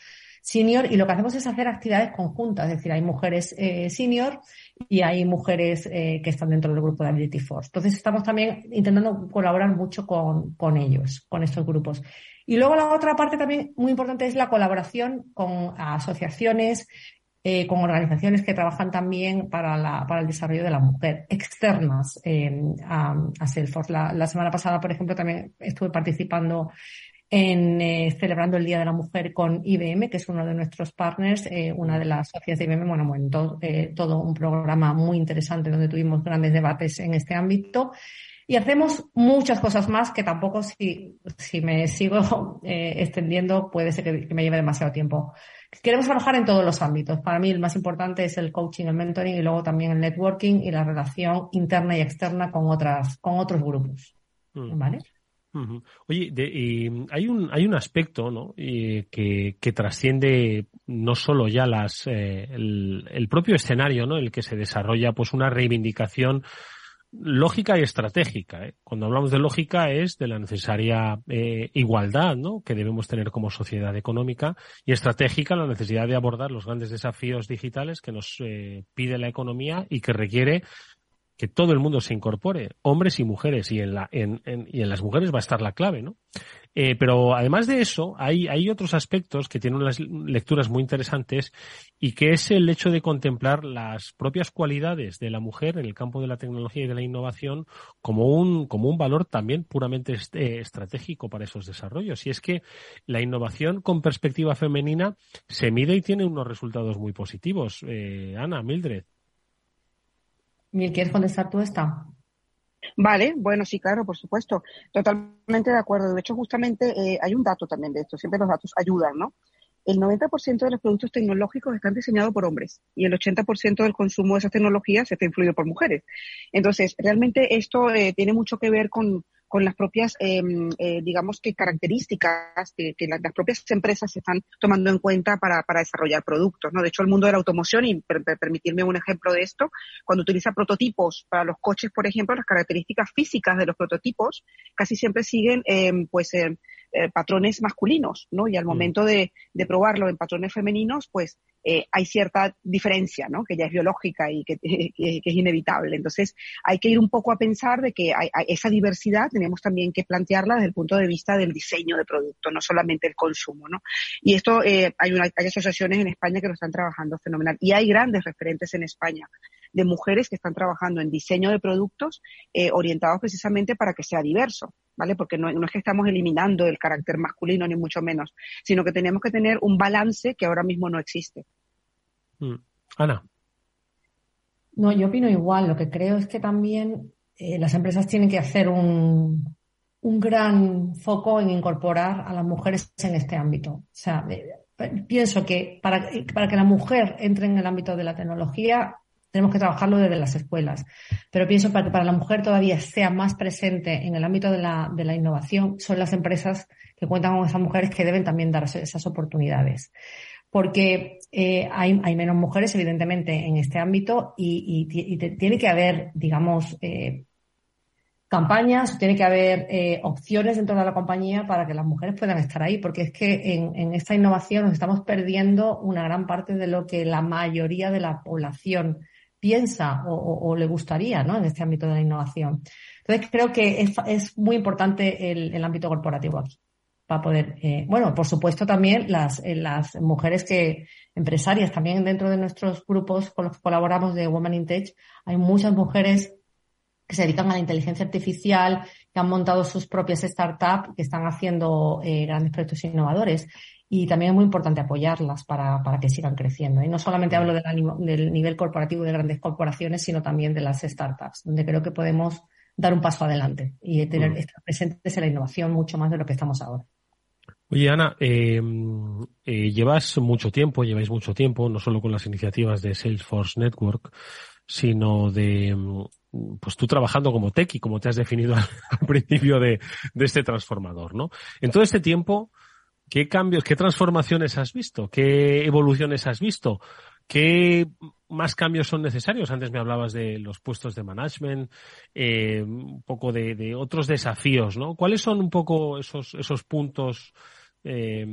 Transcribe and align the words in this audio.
senior 0.46 0.86
y 0.88 0.96
lo 0.96 1.06
que 1.06 1.12
hacemos 1.12 1.34
es 1.34 1.44
hacer 1.44 1.66
actividades 1.66 2.12
conjuntas, 2.12 2.70
es 2.70 2.76
decir, 2.76 2.92
hay 2.92 3.02
mujeres 3.02 3.52
eh, 3.58 3.90
senior 3.90 4.40
y 4.88 5.02
hay 5.02 5.24
mujeres 5.24 5.88
eh, 5.90 6.20
que 6.22 6.30
están 6.30 6.50
dentro 6.50 6.72
del 6.72 6.80
grupo 6.80 7.02
de 7.02 7.10
Ability 7.10 7.40
Force. 7.40 7.66
Entonces 7.66 7.94
estamos 7.94 8.22
también 8.22 8.62
intentando 8.70 9.28
colaborar 9.28 9.74
mucho 9.74 10.06
con, 10.06 10.76
ellos, 10.76 11.26
con 11.28 11.42
estos 11.42 11.66
grupos. 11.66 12.00
Y 12.46 12.58
luego 12.58 12.76
la 12.76 12.94
otra 12.94 13.16
parte 13.16 13.36
también 13.36 13.72
muy 13.76 13.90
importante 13.90 14.24
es 14.24 14.36
la 14.36 14.48
colaboración 14.48 15.32
con 15.34 15.74
asociaciones, 15.76 16.86
eh, 17.42 17.66
con 17.66 17.80
organizaciones 17.80 18.44
que 18.44 18.54
trabajan 18.54 18.92
también 18.92 19.50
para, 19.50 19.76
la, 19.76 20.06
para 20.06 20.20
el 20.20 20.28
desarrollo 20.28 20.62
de 20.62 20.70
la 20.70 20.78
mujer, 20.78 21.26
externas 21.28 22.20
a, 22.84 23.16
Salesforce. 23.46 23.92
La, 23.92 24.26
semana 24.28 24.52
pasada, 24.52 24.80
por 24.80 24.92
ejemplo, 24.92 25.16
también 25.16 25.54
estuve 25.58 25.90
participando 25.90 26.70
en 27.28 27.80
eh, 27.80 28.16
celebrando 28.18 28.56
el 28.56 28.64
Día 28.64 28.78
de 28.78 28.84
la 28.84 28.92
Mujer 28.92 29.32
con 29.32 29.60
IBM, 29.64 30.08
que 30.08 30.18
es 30.18 30.28
uno 30.28 30.46
de 30.46 30.54
nuestros 30.54 30.92
partners, 30.92 31.46
eh, 31.46 31.72
una 31.72 31.98
de 31.98 32.04
las 32.04 32.30
socias 32.30 32.58
de 32.58 32.64
IBM, 32.64 32.86
bueno, 32.86 33.06
bueno, 33.06 33.28
todo, 33.30 33.58
eh, 33.60 33.92
todo 33.96 34.18
un 34.18 34.34
programa 34.34 34.94
muy 34.94 35.16
interesante 35.16 35.70
donde 35.70 35.88
tuvimos 35.88 36.22
grandes 36.22 36.52
debates 36.52 37.00
en 37.00 37.14
este 37.14 37.34
ámbito. 37.34 37.92
Y 38.48 38.54
hacemos 38.54 39.04
muchas 39.14 39.58
cosas 39.58 39.88
más 39.88 40.12
que 40.12 40.22
tampoco 40.22 40.62
si, 40.62 41.18
si 41.36 41.60
me 41.60 41.88
sigo 41.88 42.60
extendiendo 42.64 43.72
puede 43.72 43.90
ser 43.90 44.04
que, 44.04 44.32
me 44.32 44.44
lleve 44.44 44.56
demasiado 44.58 44.92
tiempo. 44.92 45.32
Queremos 45.82 46.06
trabajar 46.06 46.36
en 46.36 46.44
todos 46.44 46.64
los 46.64 46.80
ámbitos. 46.80 47.18
Para 47.20 47.40
mí 47.40 47.50
el 47.50 47.58
más 47.58 47.74
importante 47.74 48.24
es 48.24 48.38
el 48.38 48.52
coaching, 48.52 48.86
el 48.86 48.94
mentoring 48.94 49.34
y 49.34 49.42
luego 49.42 49.64
también 49.64 49.90
el 49.90 49.98
networking 49.98 50.60
y 50.62 50.70
la 50.70 50.84
relación 50.84 51.48
interna 51.50 51.98
y 51.98 52.02
externa 52.02 52.52
con 52.52 52.68
otras, 52.68 53.18
con 53.18 53.40
otros 53.40 53.60
grupos. 53.60 54.14
Mm. 55.56 55.82
¿Vale? 56.08 56.32
Oye, 56.32 56.90
hay 57.10 57.28
un 57.28 57.48
hay 57.50 57.66
un 57.66 57.74
aspecto 57.74 58.30
¿no? 58.30 58.54
que, 58.56 59.56
que, 59.58 59.72
trasciende 59.72 60.66
no 60.86 61.14
solo 61.14 61.48
ya 61.48 61.66
las 61.66 62.06
eh, 62.06 62.48
el, 62.50 63.28
propio 63.30 63.54
escenario, 63.54 64.06
¿no? 64.06 64.18
El 64.18 64.30
que 64.30 64.42
se 64.42 64.56
desarrolla 64.56 65.12
pues 65.12 65.32
una 65.32 65.48
reivindicación 65.48 66.42
lógica 67.12 67.78
y 67.78 67.82
estratégica. 67.82 68.66
¿eh? 68.66 68.74
Cuando 68.84 69.06
hablamos 69.06 69.30
de 69.30 69.38
lógica 69.38 69.90
es 69.90 70.18
de 70.18 70.28
la 70.28 70.38
necesaria 70.38 71.18
eh, 71.28 71.70
igualdad 71.72 72.36
¿no? 72.36 72.60
que 72.62 72.74
debemos 72.74 73.08
tener 73.08 73.30
como 73.30 73.48
sociedad 73.48 73.96
económica 73.96 74.56
y 74.84 74.92
estratégica 74.92 75.56
la 75.56 75.66
necesidad 75.66 76.06
de 76.06 76.16
abordar 76.16 76.50
los 76.50 76.66
grandes 76.66 76.90
desafíos 76.90 77.48
digitales 77.48 78.02
que 78.02 78.12
nos 78.12 78.36
pide 78.94 79.18
la 79.18 79.28
economía 79.28 79.86
y 79.88 80.00
que 80.00 80.12
requiere 80.12 80.62
que 81.36 81.48
todo 81.48 81.72
el 81.72 81.78
mundo 81.78 82.00
se 82.00 82.14
incorpore, 82.14 82.70
hombres 82.82 83.20
y 83.20 83.24
mujeres, 83.24 83.70
y 83.70 83.80
en, 83.80 83.94
la, 83.94 84.08
en, 84.10 84.40
y 84.68 84.80
en 84.80 84.88
las 84.88 85.02
mujeres 85.02 85.32
va 85.32 85.38
a 85.38 85.40
estar 85.40 85.60
la 85.60 85.72
clave, 85.72 86.02
¿no? 86.02 86.16
Eh, 86.78 86.94
pero 86.94 87.34
además 87.34 87.66
de 87.66 87.80
eso, 87.80 88.14
hay, 88.18 88.48
hay 88.48 88.68
otros 88.68 88.92
aspectos 88.92 89.48
que 89.48 89.58
tienen 89.58 89.80
unas 89.80 89.98
lecturas 89.98 90.68
muy 90.68 90.82
interesantes 90.82 91.52
y 91.98 92.12
que 92.12 92.32
es 92.32 92.50
el 92.50 92.68
hecho 92.68 92.90
de 92.90 93.00
contemplar 93.00 93.64
las 93.64 94.12
propias 94.12 94.50
cualidades 94.50 95.18
de 95.18 95.30
la 95.30 95.40
mujer 95.40 95.78
en 95.78 95.86
el 95.86 95.94
campo 95.94 96.20
de 96.20 96.26
la 96.26 96.36
tecnología 96.36 96.84
y 96.84 96.86
de 96.86 96.94
la 96.94 97.00
innovación 97.00 97.64
como 98.02 98.26
un, 98.26 98.66
como 98.66 98.90
un 98.90 98.98
valor 98.98 99.24
también 99.24 99.64
puramente 99.64 100.16
eh, 100.34 100.58
estratégico 100.60 101.30
para 101.30 101.44
esos 101.44 101.64
desarrollos. 101.64 102.26
Y 102.26 102.30
es 102.30 102.42
que 102.42 102.62
la 103.06 103.22
innovación 103.22 103.80
con 103.80 104.02
perspectiva 104.02 104.54
femenina 104.54 105.16
se 105.48 105.70
mide 105.70 105.96
y 105.96 106.02
tiene 106.02 106.26
unos 106.26 106.46
resultados 106.46 106.98
muy 106.98 107.14
positivos. 107.14 107.82
Eh, 107.88 108.34
Ana, 108.38 108.62
Mildred. 108.62 109.04
¿Quieres 110.76 111.10
contestar 111.10 111.50
tú 111.50 111.60
esta? 111.60 112.06
Vale, 112.96 113.34
bueno, 113.36 113.64
sí, 113.64 113.80
claro, 113.80 114.04
por 114.04 114.16
supuesto. 114.16 114.62
Totalmente 114.92 115.70
de 115.70 115.78
acuerdo. 115.78 116.14
De 116.14 116.20
hecho, 116.20 116.34
justamente 116.34 116.90
eh, 116.90 117.18
hay 117.20 117.34
un 117.34 117.42
dato 117.42 117.66
también 117.66 117.92
de 117.92 118.00
esto. 118.00 118.16
Siempre 118.16 118.38
los 118.38 118.48
datos 118.48 118.72
ayudan, 118.76 119.18
¿no? 119.18 119.34
El 119.84 119.98
90% 119.98 120.64
de 120.64 120.70
los 120.70 120.80
productos 120.80 121.12
tecnológicos 121.12 121.74
están 121.74 121.94
diseñados 121.94 122.32
por 122.32 122.44
hombres 122.44 122.80
y 122.96 123.04
el 123.04 123.12
80% 123.12 123.84
del 123.84 123.92
consumo 123.92 124.34
de 124.34 124.38
esas 124.40 124.50
tecnologías 124.50 125.10
está 125.12 125.24
influido 125.24 125.54
por 125.54 125.64
mujeres. 125.64 126.02
Entonces, 126.50 126.96
realmente 126.98 127.56
esto 127.56 127.90
eh, 127.94 128.12
tiene 128.12 128.32
mucho 128.32 128.58
que 128.58 128.68
ver 128.68 128.90
con, 128.90 129.24
con 129.48 129.64
las 129.64 129.74
propias, 129.74 130.14
em, 130.18 130.70
eh, 130.78 131.00
digamos 131.02 131.40
que 131.40 131.54
características 131.54 132.74
que, 132.76 132.94
las, 133.06 133.20
propias 133.32 133.62
empresas 133.70 134.16
están 134.16 134.42
tomando 134.60 134.90
en 134.90 134.98
cuenta 134.98 135.36
para, 135.36 135.62
para 135.62 135.80
desarrollar 135.80 136.22
productos. 136.24 136.72
¿no? 136.72 136.82
De 136.82 136.88
hecho, 136.88 137.02
el 137.02 137.08
mundo 137.08 137.26
de 137.26 137.32
la 137.32 137.38
automoción, 137.38 137.84
y 137.84 138.02
permitirme 138.40 138.82
un 138.82 138.96
ejemplo 138.96 139.32
de 139.32 139.42
esto, 139.42 139.70
cuando 140.04 140.22
utiliza 140.22 140.52
prototipos 140.52 141.26
para 141.28 141.44
los 141.44 141.56
coches, 141.60 141.90
por 141.92 142.06
ejemplo, 142.06 142.34
las 142.34 142.44
características 142.44 143.10
físicas 143.14 143.56
de 143.56 143.66
los 143.66 143.76
prototipos 143.76 144.44
casi 144.74 144.96
siempre 144.96 145.22
siguen 145.22 145.62
em, 145.64 146.06
pues 146.08 146.34
em, 146.34 146.56
eh, 146.92 147.10
patrones 147.10 147.60
masculinos, 147.62 148.28
¿no? 148.30 148.48
Y 148.48 148.56
al 148.56 148.64
mm. 148.64 148.68
momento 148.68 149.04
de, 149.04 149.32
de, 149.52 149.66
probarlo 149.66 150.08
en 150.08 150.16
patrones 150.16 150.52
femeninos, 150.52 151.08
pues 151.10 151.38
eh, 151.68 151.86
hay 151.90 152.06
cierta 152.06 152.56
diferencia, 152.62 153.26
¿no? 153.28 153.44
Que 153.44 153.56
ya 153.56 153.66
es 153.66 153.72
biológica 153.72 154.30
y 154.30 154.44
que, 154.44 154.56
que, 154.62 155.20
es 155.24 155.34
inevitable. 155.34 155.96
Entonces, 155.96 156.34
hay 156.62 156.78
que 156.78 156.88
ir 156.88 156.98
un 156.98 157.10
poco 157.10 157.32
a 157.32 157.36
pensar 157.36 157.80
de 157.80 157.92
que 157.92 158.14
hay, 158.14 158.30
esa 158.46 158.70
diversidad 158.70 159.28
tenemos 159.30 159.60
también 159.60 159.92
que 159.92 160.04
plantearla 160.04 160.54
desde 160.54 160.68
el 160.68 160.72
punto 160.72 160.96
de 160.96 161.08
vista 161.08 161.36
del 161.36 161.52
diseño 161.52 161.96
de 161.96 162.04
producto, 162.04 162.52
no 162.52 162.60
solamente 162.60 163.08
el 163.08 163.16
consumo, 163.16 163.68
¿no? 163.68 163.82
Y 164.22 164.34
esto, 164.34 164.62
eh, 164.62 164.94
hay, 164.96 165.12
una, 165.12 165.24
hay 165.24 165.46
asociaciones 165.46 165.98
en 165.98 166.08
España 166.08 166.40
que 166.40 166.46
lo 166.46 166.54
están 166.54 166.70
trabajando 166.70 167.18
fenomenal. 167.18 167.56
Y 167.58 167.72
hay 167.72 167.88
grandes 167.88 168.22
referentes 168.22 168.72
en 168.74 168.84
España 168.84 169.28
de 169.76 169.84
mujeres 169.84 170.30
que 170.30 170.36
están 170.36 170.54
trabajando 170.54 171.02
en 171.02 171.10
diseño 171.10 171.50
de 171.50 171.60
productos 171.60 172.22
eh, 172.54 172.70
orientados 172.72 173.20
precisamente 173.20 173.76
para 173.76 173.92
que 173.92 174.02
sea 174.02 174.22
diverso, 174.22 174.72
¿vale? 174.96 175.14
Porque 175.14 175.36
no, 175.36 175.50
es 175.50 175.70
que 175.70 175.78
estamos 175.78 176.08
eliminando 176.08 176.66
el 176.66 176.78
carácter 176.78 177.18
masculino, 177.18 177.68
ni 177.68 177.76
mucho 177.76 178.00
menos, 178.00 178.34
sino 178.64 178.82
que 178.82 178.92
tenemos 178.92 179.20
que 179.20 179.30
tener 179.30 179.58
un 179.60 179.76
balance 179.76 180.34
que 180.34 180.46
ahora 180.46 180.62
mismo 180.62 180.88
no 180.88 180.98
existe. 180.98 181.44
Mm. 182.38 182.54
Ana. 182.96 183.22
No, 184.76 184.92
yo 184.92 185.08
opino 185.08 185.28
igual. 185.28 185.68
Lo 185.68 185.76
que 185.76 185.90
creo 185.90 186.16
es 186.16 186.26
que 186.26 186.40
también 186.40 187.12
eh, 187.36 187.58
las 187.58 187.74
empresas 187.74 188.06
tienen 188.06 188.30
que 188.30 188.38
hacer 188.38 188.70
un, 188.70 189.56
un 190.00 190.20
gran 190.20 190.94
foco 190.94 191.38
en 191.38 191.50
incorporar 191.50 192.24
a 192.26 192.32
las 192.32 192.44
mujeres 192.46 192.94
en 193.02 193.14
este 193.14 193.36
ámbito. 193.36 193.72
O 193.72 193.84
sea, 193.92 194.26
eh, 194.30 195.04
pienso 195.06 195.44
que 195.44 195.80
para, 195.82 196.08
para 196.32 196.48
que 196.48 196.56
la 196.56 196.64
mujer 196.64 197.16
entre 197.18 197.44
en 197.44 197.58
el 197.58 197.66
ámbito 197.66 197.94
de 197.94 198.04
la 198.04 198.16
tecnología 198.16 198.96
tenemos 199.36 199.52
que 199.52 199.58
trabajarlo 199.58 199.98
desde 199.98 200.16
las 200.16 200.34
escuelas. 200.34 200.86
Pero 201.30 201.46
pienso 201.46 201.70
para 201.70 201.84
que 201.84 201.90
para 201.90 202.04
la 202.04 202.12
mujer 202.12 202.42
todavía 202.42 202.80
sea 202.80 203.10
más 203.10 203.34
presente 203.34 204.06
en 204.06 204.14
el 204.16 204.24
ámbito 204.24 204.50
de 204.50 204.56
la, 204.56 204.90
de 204.94 205.04
la 205.04 205.14
innovación, 205.14 205.78
son 205.78 205.98
las 205.98 206.14
empresas 206.14 206.66
que 206.96 207.06
cuentan 207.06 207.36
con 207.36 207.46
esas 207.46 207.60
mujeres 207.60 207.90
que 207.90 208.04
deben 208.04 208.24
también 208.24 208.50
darse 208.50 208.80
esas 208.80 209.06
oportunidades. 209.06 209.92
Porque 210.48 211.18
eh, 211.30 211.68
hay, 211.70 212.00
hay, 212.02 212.16
menos 212.16 212.34
mujeres, 212.34 212.74
evidentemente, 212.74 213.34
en 213.34 213.58
este 213.58 213.78
ámbito 213.78 214.32
y, 214.38 214.86
tiene 215.36 215.58
que 215.58 215.68
haber, 215.68 216.12
digamos, 216.14 216.78
eh, 216.80 217.24
campañas, 218.28 218.98
tiene 218.98 219.16
que 219.16 219.24
haber 219.24 219.66
eh, 219.68 220.00
opciones 220.02 220.56
dentro 220.56 220.76
de 220.76 220.84
la 220.84 220.94
compañía 220.94 221.46
para 221.46 221.66
que 221.66 221.74
las 221.74 221.84
mujeres 221.84 222.18
puedan 222.18 222.38
estar 222.38 222.62
ahí, 222.62 222.78
porque 222.78 223.02
es 223.02 223.12
que 223.12 223.54
en, 223.54 223.76
en, 223.76 223.92
esta 223.92 224.14
innovación 224.14 224.64
nos 224.64 224.72
estamos 224.72 225.02
perdiendo 225.02 225.78
una 225.78 226.04
gran 226.04 226.26
parte 226.26 226.54
de 226.54 226.68
lo 226.68 226.86
que 226.86 227.04
la 227.04 227.20
mayoría 227.20 227.90
de 227.90 228.00
la 228.00 228.22
población 228.22 229.00
piensa 229.40 230.04
o, 230.06 230.56
le 230.56 230.66
gustaría 230.66 231.22
¿no? 231.22 231.36
en 231.36 231.44
este 231.44 231.62
ámbito 231.62 231.86
de 231.86 231.94
la 231.94 232.00
innovación. 232.00 232.62
Entonces, 233.06 233.30
creo 233.30 233.52
que 233.52 233.80
es, 234.06 234.36
muy 234.38 234.56
importante 234.56 235.30
el, 235.30 235.64
ámbito 235.64 235.88
corporativo 235.88 236.38
aquí 236.38 236.58
para 237.06 237.22
poder, 237.22 237.54
eh, 237.62 237.86
bueno, 237.88 238.12
por 238.14 238.26
supuesto 238.26 238.66
también 238.66 239.06
las, 239.08 239.38
eh, 239.44 239.54
las 239.54 239.94
mujeres 240.00 240.42
que, 240.42 240.88
empresarias, 241.14 241.70
también 241.70 242.04
dentro 242.04 242.28
de 242.28 242.36
nuestros 242.36 242.84
grupos 242.84 243.30
con 243.30 243.44
los 243.44 243.56
que 243.56 243.62
colaboramos 243.62 244.14
de 244.14 244.26
Women 244.26 244.54
in 244.54 244.66
Tech, 244.66 244.92
hay 245.24 245.36
muchas 245.36 245.72
mujeres 245.72 246.34
que 247.06 247.14
se 247.14 247.22
dedican 247.22 247.48
a 247.50 247.54
la 247.54 247.60
inteligencia 247.60 248.04
artificial, 248.04 248.82
que 249.12 249.20
han 249.20 249.28
montado 249.28 249.62
sus 249.62 249.86
propias 249.86 250.22
startups, 250.22 250.90
que 250.96 251.02
están 251.02 251.24
haciendo 251.26 252.00
eh, 252.02 252.26
grandes 252.26 252.50
proyectos 252.50 252.82
innovadores 252.84 253.46
y 253.88 254.06
también 254.06 254.30
es 254.30 254.34
muy 254.34 254.44
importante 254.44 254.80
apoyarlas 254.80 255.44
para, 255.44 255.82
para 255.82 256.00
que 256.00 256.08
sigan 256.08 256.34
creciendo. 256.34 256.82
Y 256.82 256.88
no 256.88 256.98
solamente 256.98 257.36
hablo 257.36 257.54
del, 257.54 258.32
nivel 258.32 258.56
corporativo 258.56 259.04
de 259.04 259.12
grandes 259.12 259.40
corporaciones, 259.40 260.02
sino 260.02 260.22
también 260.22 260.54
de 260.54 260.60
las 260.60 260.80
startups, 260.82 261.42
donde 261.44 261.64
creo 261.64 261.82
que 261.82 261.92
podemos 261.92 262.42
dar 262.76 262.92
un 262.92 263.00
paso 263.00 263.24
adelante 263.24 263.74
y 263.80 264.04
tener 264.06 264.32
mm. 264.32 264.36
estar 264.36 264.62
presentes 264.64 265.16
en 265.16 265.20
la 265.20 265.26
innovación 265.28 265.72
mucho 265.72 265.98
más 265.98 266.10
de 266.10 266.18
lo 266.18 266.26
que 266.26 266.32
estamos 266.32 266.60
ahora. 266.62 266.84
Oye, 267.68 267.88
Ana, 267.88 268.16
eh, 268.20 268.60
eh, 269.44 269.70
llevas 269.72 270.18
mucho 270.18 270.50
tiempo, 270.50 270.84
lleváis 270.84 271.10
mucho 271.10 271.34
tiempo, 271.34 271.68
no 271.68 271.80
solo 271.80 272.00
con 272.00 272.12
las 272.12 272.26
iniciativas 272.26 272.82
de 272.82 272.94
Salesforce 272.94 273.58
Network, 273.58 274.12
sino 274.66 275.30
de, 275.30 275.74
mm, 275.74 276.58
pues 276.60 276.76
tú 276.76 276.86
trabajando 276.86 277.32
como 277.32 277.50
tech 277.50 277.74
y 277.74 277.80
como 277.80 277.98
te 277.98 278.08
has 278.08 278.16
definido 278.16 278.54
al, 279.00 279.06
principio 279.06 279.58
de, 279.58 279.80
de, 280.14 280.24
este 280.24 280.42
transformador, 280.42 281.14
¿no? 281.14 281.30
En 281.60 281.70
todo 281.70 281.82
este 281.82 282.00
tiempo, 282.00 282.50
¿Qué 283.08 283.28
cambios, 283.28 283.62
qué 283.62 283.76
transformaciones 283.76 284.58
has 284.58 284.72
visto? 284.72 285.08
¿Qué 285.08 285.64
evoluciones 285.64 286.26
has 286.26 286.40
visto? 286.40 286.80
¿Qué 287.26 287.86
más 288.28 288.54
cambios 288.54 288.88
son 288.88 289.02
necesarios? 289.02 289.50
Antes 289.50 289.70
me 289.70 289.78
hablabas 289.78 290.12
de 290.12 290.38
los 290.38 290.60
puestos 290.60 290.94
de 290.94 291.04
management, 291.04 291.70
eh, 292.14 292.62
un 292.62 293.02
poco 293.02 293.32
de, 293.32 293.74
otros 293.76 294.06
desafíos, 294.06 294.76
¿no? 294.76 294.96
¿Cuáles 294.96 295.20
son 295.20 295.38
un 295.38 295.50
poco 295.50 295.98
esos, 295.98 296.34
esos 296.34 296.64
puntos 296.64 297.32
eh, 297.84 298.26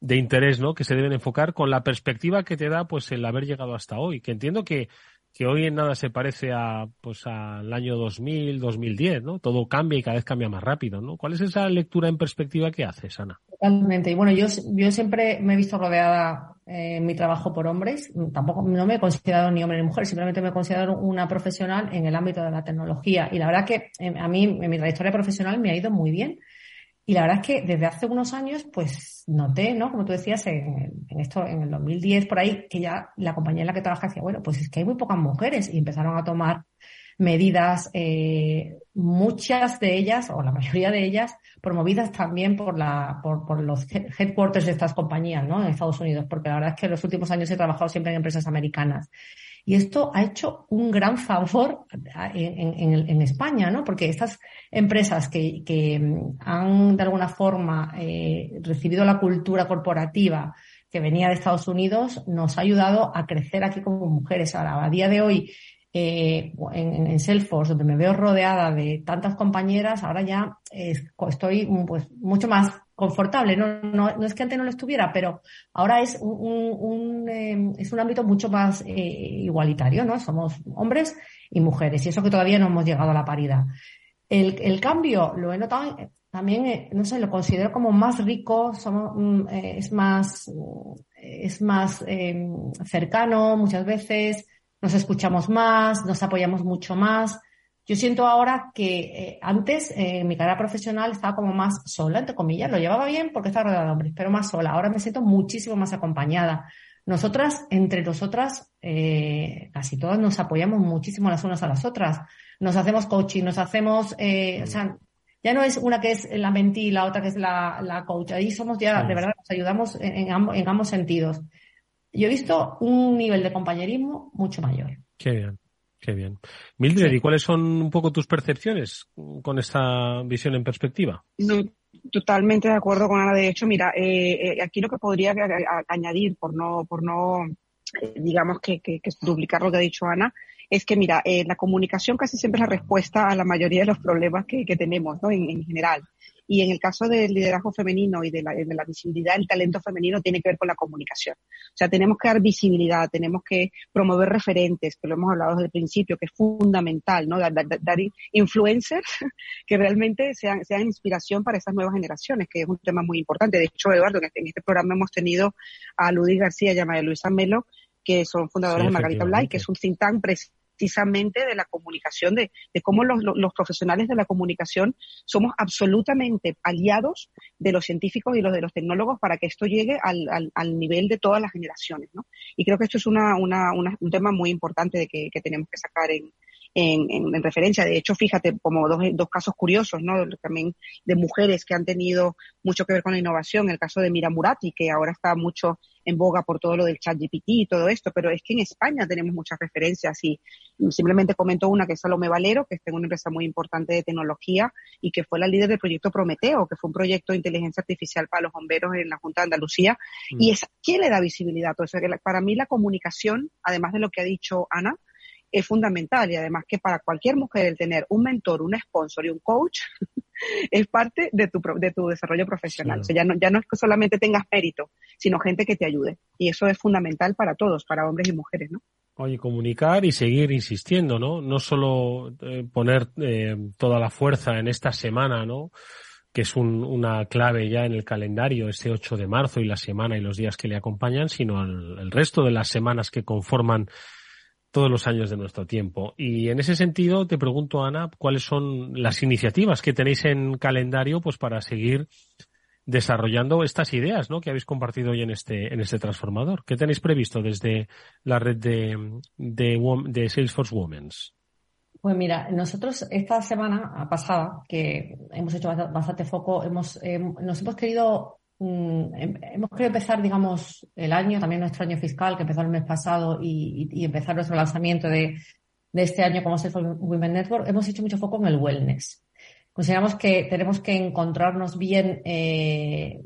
de 0.00 0.16
interés, 0.16 0.58
¿no? 0.58 0.72
Que 0.72 0.84
se 0.84 0.94
deben 0.94 1.12
enfocar 1.12 1.52
con 1.52 1.68
la 1.68 1.82
perspectiva 1.82 2.44
que 2.44 2.56
te 2.56 2.70
da, 2.70 2.86
pues, 2.86 3.12
el 3.12 3.24
haber 3.24 3.44
llegado 3.44 3.74
hasta 3.74 3.98
hoy. 3.98 4.22
Que 4.22 4.32
entiendo 4.32 4.64
que 4.64 4.88
que 5.34 5.46
hoy 5.46 5.66
en 5.66 5.76
nada 5.76 5.94
se 5.94 6.10
parece 6.10 6.52
a 6.52 6.86
pues 7.00 7.26
al 7.26 7.72
año 7.72 7.96
2000, 7.96 8.60
2010, 8.60 9.22
¿no? 9.22 9.38
Todo 9.38 9.66
cambia 9.66 9.98
y 9.98 10.02
cada 10.02 10.16
vez 10.16 10.24
cambia 10.24 10.48
más 10.48 10.62
rápido, 10.62 11.00
¿no? 11.00 11.16
¿Cuál 11.16 11.32
es 11.32 11.40
esa 11.40 11.68
lectura 11.68 12.08
en 12.08 12.18
perspectiva 12.18 12.70
que 12.70 12.84
haces, 12.84 13.18
Ana? 13.18 13.40
Totalmente. 13.50 14.10
Y 14.10 14.14
bueno, 14.14 14.32
yo, 14.32 14.46
yo 14.74 14.92
siempre 14.92 15.40
me 15.40 15.54
he 15.54 15.56
visto 15.56 15.78
rodeada 15.78 16.56
eh, 16.66 16.96
en 16.96 17.06
mi 17.06 17.14
trabajo 17.14 17.52
por 17.52 17.66
hombres. 17.66 18.12
Tampoco 18.32 18.62
no 18.62 18.86
me 18.86 18.96
he 18.96 19.00
considerado 19.00 19.50
ni 19.50 19.62
hombre 19.62 19.78
ni 19.78 19.84
mujer, 19.84 20.06
simplemente 20.06 20.42
me 20.42 20.48
he 20.48 20.52
considerado 20.52 20.98
una 20.98 21.26
profesional 21.26 21.88
en 21.92 22.06
el 22.06 22.14
ámbito 22.14 22.42
de 22.42 22.50
la 22.50 22.62
tecnología. 22.62 23.28
Y 23.32 23.38
la 23.38 23.46
verdad 23.46 23.64
que 23.64 23.90
eh, 23.98 24.14
a 24.16 24.28
mí, 24.28 24.44
en 24.44 24.70
mi 24.70 24.76
trayectoria 24.76 25.12
profesional, 25.12 25.58
me 25.58 25.70
ha 25.70 25.76
ido 25.76 25.90
muy 25.90 26.10
bien. 26.10 26.38
Y 27.04 27.14
la 27.14 27.22
verdad 27.22 27.40
es 27.40 27.46
que 27.46 27.62
desde 27.62 27.86
hace 27.86 28.06
unos 28.06 28.32
años, 28.32 28.64
pues 28.72 29.24
noté, 29.26 29.74
¿no? 29.74 29.90
Como 29.90 30.04
tú 30.04 30.12
decías, 30.12 30.46
en, 30.46 31.04
esto, 31.18 31.44
en 31.44 31.62
el 31.62 31.70
2010 31.70 32.26
por 32.26 32.38
ahí, 32.38 32.66
que 32.70 32.80
ya 32.80 33.10
la 33.16 33.34
compañía 33.34 33.62
en 33.62 33.66
la 33.66 33.72
que 33.72 33.82
trabaja 33.82 34.06
decía, 34.06 34.22
bueno, 34.22 34.42
pues 34.42 34.60
es 34.60 34.70
que 34.70 34.80
hay 34.80 34.84
muy 34.84 34.94
pocas 34.94 35.18
mujeres 35.18 35.72
y 35.72 35.78
empezaron 35.78 36.16
a 36.16 36.22
tomar 36.22 36.64
medidas, 37.18 37.90
eh, 37.92 38.78
muchas 38.94 39.80
de 39.80 39.96
ellas, 39.96 40.30
o 40.30 40.42
la 40.42 40.52
mayoría 40.52 40.90
de 40.90 41.04
ellas, 41.04 41.34
promovidas 41.60 42.12
también 42.12 42.56
por 42.56 42.78
la, 42.78 43.20
por, 43.22 43.46
por 43.46 43.60
los 43.60 43.86
headquarters 43.90 44.66
de 44.66 44.72
estas 44.72 44.94
compañías, 44.94 45.46
¿no? 45.46 45.62
En 45.62 45.70
Estados 45.70 46.00
Unidos, 46.00 46.26
porque 46.28 46.48
la 46.48 46.56
verdad 46.56 46.70
es 46.70 46.80
que 46.80 46.86
en 46.86 46.92
los 46.92 47.04
últimos 47.04 47.30
años 47.30 47.50
he 47.50 47.56
trabajado 47.56 47.88
siempre 47.88 48.12
en 48.12 48.16
empresas 48.16 48.46
americanas. 48.46 49.10
Y 49.64 49.74
esto 49.76 50.10
ha 50.12 50.24
hecho 50.24 50.66
un 50.70 50.90
gran 50.90 51.16
favor 51.16 51.86
en, 52.34 53.22
España, 53.22 53.70
¿no? 53.70 53.84
Porque 53.84 54.08
estas 54.08 54.40
empresas 54.70 55.28
que, 55.28 55.62
que 55.64 56.00
han 56.40 56.96
de 56.96 57.02
alguna 57.02 57.28
forma 57.28 57.94
eh, 57.96 58.58
recibido 58.60 59.04
la 59.04 59.20
cultura 59.20 59.68
corporativa 59.68 60.54
que 60.90 61.00
venía 61.00 61.28
de 61.28 61.34
Estados 61.34 61.68
Unidos 61.68 62.24
nos 62.26 62.58
ha 62.58 62.62
ayudado 62.62 63.16
a 63.16 63.24
crecer 63.24 63.62
aquí 63.62 63.80
como 63.82 64.06
mujeres. 64.06 64.54
Ahora, 64.54 64.84
a 64.84 64.90
día 64.90 65.08
de 65.08 65.20
hoy, 65.20 65.52
eh, 65.92 66.52
en, 66.72 67.06
en, 67.06 67.20
Salesforce, 67.20 67.70
donde 67.70 67.84
me 67.84 67.96
veo 67.96 68.14
rodeada 68.14 68.72
de 68.72 69.02
tantas 69.06 69.36
compañeras, 69.36 70.02
ahora 70.02 70.22
ya 70.22 70.58
estoy 70.70 71.68
pues 71.86 72.10
mucho 72.20 72.48
más 72.48 72.72
confortable. 73.02 73.56
No, 73.56 73.82
no, 73.82 74.16
no, 74.16 74.24
es 74.24 74.32
que 74.32 74.44
antes 74.44 74.56
no 74.56 74.62
lo 74.62 74.70
estuviera, 74.70 75.12
pero 75.12 75.42
ahora 75.74 76.00
es 76.00 76.16
un, 76.20 77.28
eh, 77.28 77.72
es 77.76 77.92
un 77.92 77.98
ámbito 77.98 78.22
mucho 78.22 78.48
más 78.48 78.82
eh, 78.86 78.94
igualitario, 78.94 80.04
¿no? 80.04 80.20
Somos 80.20 80.54
hombres 80.76 81.16
y 81.50 81.60
mujeres, 81.60 82.06
y 82.06 82.10
eso 82.10 82.22
que 82.22 82.30
todavía 82.30 82.60
no 82.60 82.68
hemos 82.68 82.84
llegado 82.84 83.10
a 83.10 83.14
la 83.14 83.24
paridad. 83.24 83.64
El, 84.28 84.56
el 84.62 84.80
cambio 84.80 85.34
lo 85.36 85.52
he 85.52 85.58
notado 85.58 85.96
también, 86.30 86.64
eh, 86.66 86.90
no 86.92 87.04
sé, 87.04 87.18
lo 87.18 87.28
considero 87.28 87.72
como 87.72 87.90
más 87.90 88.24
rico, 88.24 88.72
somos, 88.72 89.14
mm, 89.16 89.48
es 89.50 89.90
más, 89.90 90.48
es 91.16 91.60
más 91.60 92.04
cercano 92.84 93.56
muchas 93.56 93.84
veces, 93.84 94.46
nos 94.80 94.94
escuchamos 94.94 95.48
más, 95.48 96.06
nos 96.06 96.22
apoyamos 96.22 96.62
mucho 96.62 96.94
más. 96.94 97.40
Yo 97.84 97.96
siento 97.96 98.26
ahora 98.26 98.70
que 98.74 99.00
eh, 99.00 99.38
antes 99.42 99.90
eh, 99.90 100.20
en 100.20 100.28
mi 100.28 100.36
carrera 100.36 100.56
profesional 100.56 101.12
estaba 101.12 101.34
como 101.34 101.52
más 101.52 101.82
sola, 101.84 102.20
entre 102.20 102.34
comillas, 102.34 102.70
lo 102.70 102.78
llevaba 102.78 103.06
bien 103.06 103.30
porque 103.32 103.48
estaba 103.48 103.64
rodeada 103.64 103.86
de 103.86 103.90
hombres, 103.92 104.12
pero 104.14 104.30
más 104.30 104.50
sola. 104.50 104.70
Ahora 104.70 104.88
me 104.88 105.00
siento 105.00 105.20
muchísimo 105.20 105.76
más 105.76 105.92
acompañada. 105.92 106.66
Nosotras, 107.04 107.66
entre 107.70 108.02
nosotras, 108.02 108.70
eh, 108.80 109.70
casi 109.72 109.98
todas 109.98 110.18
nos 110.18 110.38
apoyamos 110.38 110.78
muchísimo 110.78 111.28
las 111.28 111.42
unas 111.42 111.62
a 111.62 111.68
las 111.68 111.84
otras. 111.84 112.20
Nos 112.60 112.76
hacemos 112.76 113.06
coaching, 113.06 113.42
nos 113.42 113.58
hacemos, 113.58 114.12
o 114.12 114.66
sea, 114.66 114.96
ya 115.42 115.52
no 115.52 115.64
es 115.64 115.76
una 115.76 116.00
que 116.00 116.12
es 116.12 116.28
la 116.30 116.52
mentí 116.52 116.82
y 116.82 116.90
la 116.92 117.04
otra 117.04 117.20
que 117.20 117.28
es 117.28 117.36
la, 117.36 117.80
la 117.82 118.04
coach. 118.04 118.30
Ahí 118.30 118.52
somos 118.52 118.78
ya, 118.78 119.02
de 119.02 119.14
verdad, 119.14 119.32
nos 119.36 119.50
ayudamos 119.50 119.98
en, 120.00 120.28
en 120.28 120.68
ambos 120.68 120.88
sentidos 120.88 121.40
yo 122.12 122.26
he 122.26 122.30
visto 122.30 122.76
un 122.80 123.16
nivel 123.16 123.42
de 123.42 123.52
compañerismo 123.52 124.30
mucho 124.34 124.60
mayor. 124.60 124.98
Qué 125.16 125.30
bien, 125.32 125.58
qué 126.02 126.12
bien. 126.12 126.38
Mildred, 126.78 127.12
¿y 127.12 127.20
cuáles 127.20 127.42
son 127.42 127.62
un 127.62 127.90
poco 127.90 128.12
tus 128.12 128.26
percepciones 128.26 129.06
con 129.40 129.58
esta 129.58 130.22
visión 130.24 130.54
en 130.56 130.64
perspectiva? 130.64 131.24
No, 131.38 131.62
totalmente 132.10 132.68
de 132.68 132.74
acuerdo 132.74 133.08
con 133.08 133.20
Ana. 133.20 133.32
De 133.32 133.48
hecho, 133.48 133.66
mira, 133.66 133.92
eh, 133.96 134.32
eh, 134.32 134.62
aquí 134.62 134.80
lo 134.80 134.88
que 134.88 134.98
podría 134.98 135.32
añadir, 135.88 136.36
por 136.36 136.54
no, 136.54 136.84
por 136.84 137.04
no 137.04 137.46
eh, 138.00 138.14
digamos 138.16 138.58
que, 138.60 138.80
que, 138.80 138.98
que, 139.00 139.10
duplicar 139.20 139.62
lo 139.62 139.70
que 139.70 139.76
ha 139.76 139.80
dicho 139.80 140.06
Ana, 140.06 140.34
es 140.68 140.84
que, 140.84 140.96
mira, 140.96 141.22
la 141.46 141.54
comunicación 141.54 142.16
casi 142.16 142.38
siempre 142.38 142.58
es 142.58 142.68
la 142.68 142.76
respuesta 142.76 143.28
a 143.28 143.36
la 143.36 143.44
mayoría 143.44 143.80
de 143.80 143.86
los 143.86 143.98
problemas 143.98 144.46
que, 144.46 144.64
tenemos, 144.76 145.22
¿no? 145.22 145.30
en 145.30 145.62
general. 145.64 146.02
Y 146.46 146.62
en 146.62 146.70
el 146.70 146.78
caso 146.78 147.08
del 147.08 147.32
liderazgo 147.32 147.72
femenino 147.72 148.24
y 148.24 148.30
de 148.30 148.42
la, 148.42 148.52
de 148.52 148.74
la 148.74 148.84
visibilidad 148.84 149.36
del 149.36 149.46
talento 149.46 149.80
femenino 149.80 150.20
tiene 150.20 150.40
que 150.40 150.50
ver 150.50 150.58
con 150.58 150.68
la 150.68 150.74
comunicación. 150.74 151.36
O 151.38 151.76
sea, 151.76 151.88
tenemos 151.88 152.18
que 152.18 152.28
dar 152.28 152.40
visibilidad, 152.40 153.08
tenemos 153.10 153.42
que 153.48 153.70
promover 153.92 154.28
referentes, 154.28 154.96
que 154.96 155.08
lo 155.08 155.14
hemos 155.14 155.30
hablado 155.32 155.52
desde 155.52 155.66
el 155.66 155.70
principio, 155.70 156.16
que 156.16 156.26
es 156.26 156.32
fundamental, 156.34 157.28
¿no? 157.28 157.38
Dar, 157.38 157.52
influencers 158.32 159.06
que 159.66 159.76
realmente 159.76 160.34
sean, 160.34 160.64
sean 160.64 160.82
inspiración 160.82 161.44
para 161.44 161.58
esas 161.58 161.74
nuevas 161.74 161.94
generaciones, 161.94 162.48
que 162.50 162.62
es 162.62 162.68
un 162.68 162.78
tema 162.78 163.02
muy 163.02 163.18
importante. 163.18 163.58
De 163.58 163.64
hecho, 163.64 163.92
Eduardo, 163.92 164.18
en 164.18 164.24
este, 164.24 164.40
en 164.40 164.48
este 164.48 164.62
programa 164.62 164.94
hemos 164.94 165.10
tenido 165.10 165.54
a 165.96 166.12
Ludwig 166.12 166.40
García 166.40 166.72
y 166.72 166.78
a 166.78 166.84
María 166.84 167.02
Luisa 167.02 167.30
Melo, 167.30 167.66
que 168.04 168.24
son 168.24 168.48
fundadores 168.50 168.86
de 168.86 168.92
Margarita 168.92 169.24
Blay, 169.24 169.48
que 169.48 169.58
es 169.58 169.68
un 169.68 169.74
think 169.74 169.98
tank 169.98 170.20
precisamente 170.20 170.61
de 171.46 171.54
la 171.54 171.64
comunicación, 171.64 172.34
de, 172.34 172.50
cómo 172.82 173.04
los, 173.04 173.52
profesionales 173.54 174.08
de 174.08 174.14
la 174.14 174.24
comunicación 174.24 174.96
somos 175.24 175.52
absolutamente 175.56 176.56
aliados 176.62 177.30
de 177.58 177.72
los 177.72 177.84
científicos 177.84 178.36
y 178.36 178.42
los 178.42 178.52
de 178.52 178.60
los 178.60 178.72
tecnólogos 178.72 179.18
para 179.20 179.36
que 179.38 179.46
esto 179.46 179.66
llegue 179.66 179.98
al, 180.02 180.50
al, 180.54 180.78
nivel 180.78 181.08
de 181.08 181.18
todas 181.18 181.40
las 181.40 181.52
generaciones. 181.52 182.10
¿no? 182.12 182.26
Y 182.56 182.64
creo 182.64 182.78
que 182.78 182.84
esto 182.84 182.98
es 182.98 183.06
una, 183.06 183.36
una, 183.36 183.72
un 183.72 184.10
tema 184.10 184.32
muy 184.32 184.50
importante 184.50 184.98
de 184.98 185.08
que 185.08 185.40
tenemos 185.42 185.68
que 185.70 185.78
sacar 185.78 186.10
en, 186.10 186.32
en, 186.74 187.06
en, 187.10 187.42
referencia. 187.42 187.84
De 187.84 187.96
hecho, 187.96 188.14
fíjate, 188.14 188.58
como 188.60 188.88
dos, 188.88 189.00
dos 189.14 189.28
casos 189.28 189.54
curiosos, 189.56 190.00
¿no? 190.02 190.26
También 190.40 190.74
de 191.04 191.16
mujeres 191.16 191.64
que 191.64 191.74
han 191.74 191.84
tenido 191.84 192.36
mucho 192.62 192.84
que 192.84 192.94
ver 192.94 193.02
con 193.02 193.12
la 193.12 193.18
innovación. 193.18 193.70
El 193.70 193.78
caso 193.78 194.00
de 194.00 194.10
Mira 194.10 194.30
Murati, 194.30 194.72
que 194.72 194.90
ahora 194.90 195.12
está 195.12 195.34
mucho 195.34 195.78
en 196.04 196.18
boga 196.18 196.42
por 196.42 196.58
todo 196.58 196.76
lo 196.76 196.84
del 196.84 196.98
chat 196.98 197.16
GPT 197.16 197.44
y 197.46 197.66
todo 197.66 197.88
esto, 197.88 198.10
pero 198.14 198.30
es 198.30 198.42
que 198.44 198.54
en 198.54 198.60
España 198.60 199.06
tenemos 199.06 199.34
muchas 199.34 199.58
referencias 199.60 200.18
y 200.22 200.40
simplemente 200.90 201.34
comento 201.34 201.68
una 201.68 201.86
que 201.86 201.92
es 201.92 202.00
Salome 202.00 202.28
Valero, 202.28 202.66
que 202.68 202.76
está 202.76 202.90
en 202.90 202.96
una 202.96 203.06
empresa 203.06 203.30
muy 203.30 203.44
importante 203.44 203.94
de 203.94 204.02
tecnología 204.02 204.72
y 205.00 205.10
que 205.10 205.24
fue 205.24 205.38
la 205.38 205.46
líder 205.46 205.68
del 205.68 205.78
proyecto 205.78 206.10
Prometeo, 206.10 206.66
que 206.66 206.76
fue 206.76 206.88
un 206.88 206.94
proyecto 206.94 207.32
de 207.32 207.38
inteligencia 207.38 207.80
artificial 207.82 208.28
para 208.28 208.42
los 208.42 208.52
bomberos 208.52 208.94
en 208.94 209.08
la 209.08 209.18
Junta 209.18 209.42
de 209.42 209.44
Andalucía. 209.44 209.96
Y 210.30 210.50
mm. 210.50 210.52
es, 210.52 210.66
¿quién 210.82 211.00
le 211.00 211.10
da 211.10 211.20
visibilidad? 211.20 211.70
Entonces, 211.70 212.02
para 212.22 212.40
mí 212.40 212.54
la 212.54 212.66
comunicación, 212.66 213.50
además 213.62 213.92
de 213.92 214.00
lo 214.00 214.10
que 214.10 214.22
ha 214.22 214.24
dicho 214.24 214.66
Ana, 214.70 214.96
es 215.52 215.66
fundamental 215.66 216.30
y 216.30 216.36
además 216.36 216.64
que 216.66 216.78
para 216.78 216.98
cualquier 216.98 217.36
mujer 217.36 217.66
el 217.66 217.76
tener 217.76 218.06
un 218.08 218.22
mentor, 218.22 218.62
un 218.62 218.74
sponsor 218.78 219.26
y 219.26 219.28
un 219.28 219.38
coach 219.40 219.80
es 220.70 220.86
parte 220.86 221.28
de 221.32 221.48
tu, 221.48 221.60
de 221.76 221.92
tu 221.92 222.08
desarrollo 222.08 222.46
profesional. 222.46 223.00
O 223.00 223.04
sea, 223.04 223.14
ya 223.14 223.24
no, 223.24 223.34
ya 223.40 223.50
no 223.50 223.60
es 223.60 223.66
que 223.66 223.76
solamente 223.76 224.18
tengas 224.18 224.44
mérito, 224.50 224.90
sino 225.18 225.38
gente 225.38 225.66
que 225.66 225.76
te 225.76 225.86
ayude. 225.86 226.18
Y 226.38 226.48
eso 226.48 226.66
es 226.66 226.78
fundamental 226.78 227.34
para 227.34 227.54
todos, 227.54 227.84
para 227.84 228.08
hombres 228.08 228.28
y 228.28 228.32
mujeres, 228.32 228.70
¿no? 228.70 228.80
Oye, 229.16 229.36
comunicar 229.36 230.06
y 230.06 230.12
seguir 230.12 230.50
insistiendo, 230.52 231.18
¿no? 231.18 231.42
No 231.42 231.58
solo 231.58 232.34
eh, 232.40 232.64
poner 232.72 233.08
eh, 233.18 233.54
toda 233.76 234.00
la 234.00 234.08
fuerza 234.08 234.58
en 234.58 234.68
esta 234.68 234.90
semana, 234.90 235.44
¿no? 235.44 235.70
que 236.32 236.42
es 236.42 236.56
un, 236.56 236.82
una 236.82 237.26
clave 237.26 237.68
ya 237.68 237.84
en 237.84 237.92
el 237.92 238.04
calendario, 238.04 238.68
ese 238.68 238.90
8 238.90 239.16
de 239.16 239.26
marzo 239.26 239.60
y 239.60 239.66
la 239.66 239.76
semana 239.76 240.16
y 240.16 240.22
los 240.22 240.38
días 240.38 240.56
que 240.56 240.66
le 240.66 240.76
acompañan, 240.76 241.28
sino 241.28 241.62
el 241.62 242.10
resto 242.10 242.42
de 242.42 242.52
las 242.52 242.68
semanas 242.68 243.10
que 243.10 243.22
conforman 243.22 243.86
todos 244.72 244.90
los 244.90 245.06
años 245.06 245.30
de 245.30 245.36
nuestro 245.36 245.66
tiempo. 245.66 246.14
Y 246.16 246.48
en 246.48 246.58
ese 246.58 246.74
sentido, 246.74 247.26
te 247.26 247.38
pregunto, 247.38 247.84
Ana, 247.84 248.10
¿cuáles 248.18 248.42
son 248.42 249.00
las 249.00 249.22
iniciativas 249.22 249.82
que 249.82 249.92
tenéis 249.92 250.24
en 250.24 250.58
calendario 250.58 251.20
pues 251.20 251.38
para 251.38 251.60
seguir 251.60 252.08
desarrollando 252.84 253.62
estas 253.62 253.94
ideas 253.94 254.28
¿no? 254.30 254.40
que 254.40 254.50
habéis 254.50 254.64
compartido 254.64 255.12
hoy 255.12 255.22
en 255.22 255.30
este, 255.30 255.72
en 255.72 255.80
este 255.80 255.98
transformador? 255.98 256.64
¿Qué 256.64 256.76
tenéis 256.76 257.00
previsto 257.00 257.42
desde 257.42 257.86
la 258.24 258.38
red 258.38 258.56
de, 258.56 259.20
de, 259.36 260.02
de 260.08 260.28
Salesforce 260.28 260.74
Women's? 260.74 261.34
Pues 262.00 262.16
mira, 262.16 262.50
nosotros 262.50 263.06
esta 263.10 263.42
semana 263.42 264.08
pasada, 264.10 264.62
que 264.66 265.16
hemos 265.30 265.54
hecho 265.54 265.68
bastante 265.68 266.24
foco, 266.24 266.64
hemos, 266.64 267.00
eh, 267.04 267.18
nos 267.18 267.60
hemos 267.60 267.76
querido 267.76 268.40
hemos 268.58 269.70
querido 269.70 269.86
empezar, 269.88 270.22
digamos, 270.22 270.86
el 270.94 271.12
año, 271.12 271.40
también 271.40 271.60
nuestro 271.60 271.84
año 271.84 271.96
fiscal, 271.96 272.36
que 272.36 272.42
empezó 272.42 272.60
el 272.60 272.68
mes 272.68 272.84
pasado, 272.84 273.38
y, 273.42 274.04
empezar 274.04 274.34
nuestro 274.34 274.56
lanzamiento 274.56 275.08
de, 275.08 275.36
este 275.92 276.22
año 276.22 276.42
como 276.42 276.56
Self 276.56 276.76
Women 276.76 277.34
Network, 277.34 277.68
hemos 277.68 277.86
hecho 277.88 278.02
mucho 278.02 278.18
foco 278.18 278.38
en 278.38 278.46
el 278.46 278.56
wellness. 278.56 279.24
Consideramos 279.72 280.14
que 280.14 280.44
tenemos 280.44 280.80
que 280.80 280.94
encontrarnos 280.96 281.78
bien 281.78 282.22
eh, 282.24 283.20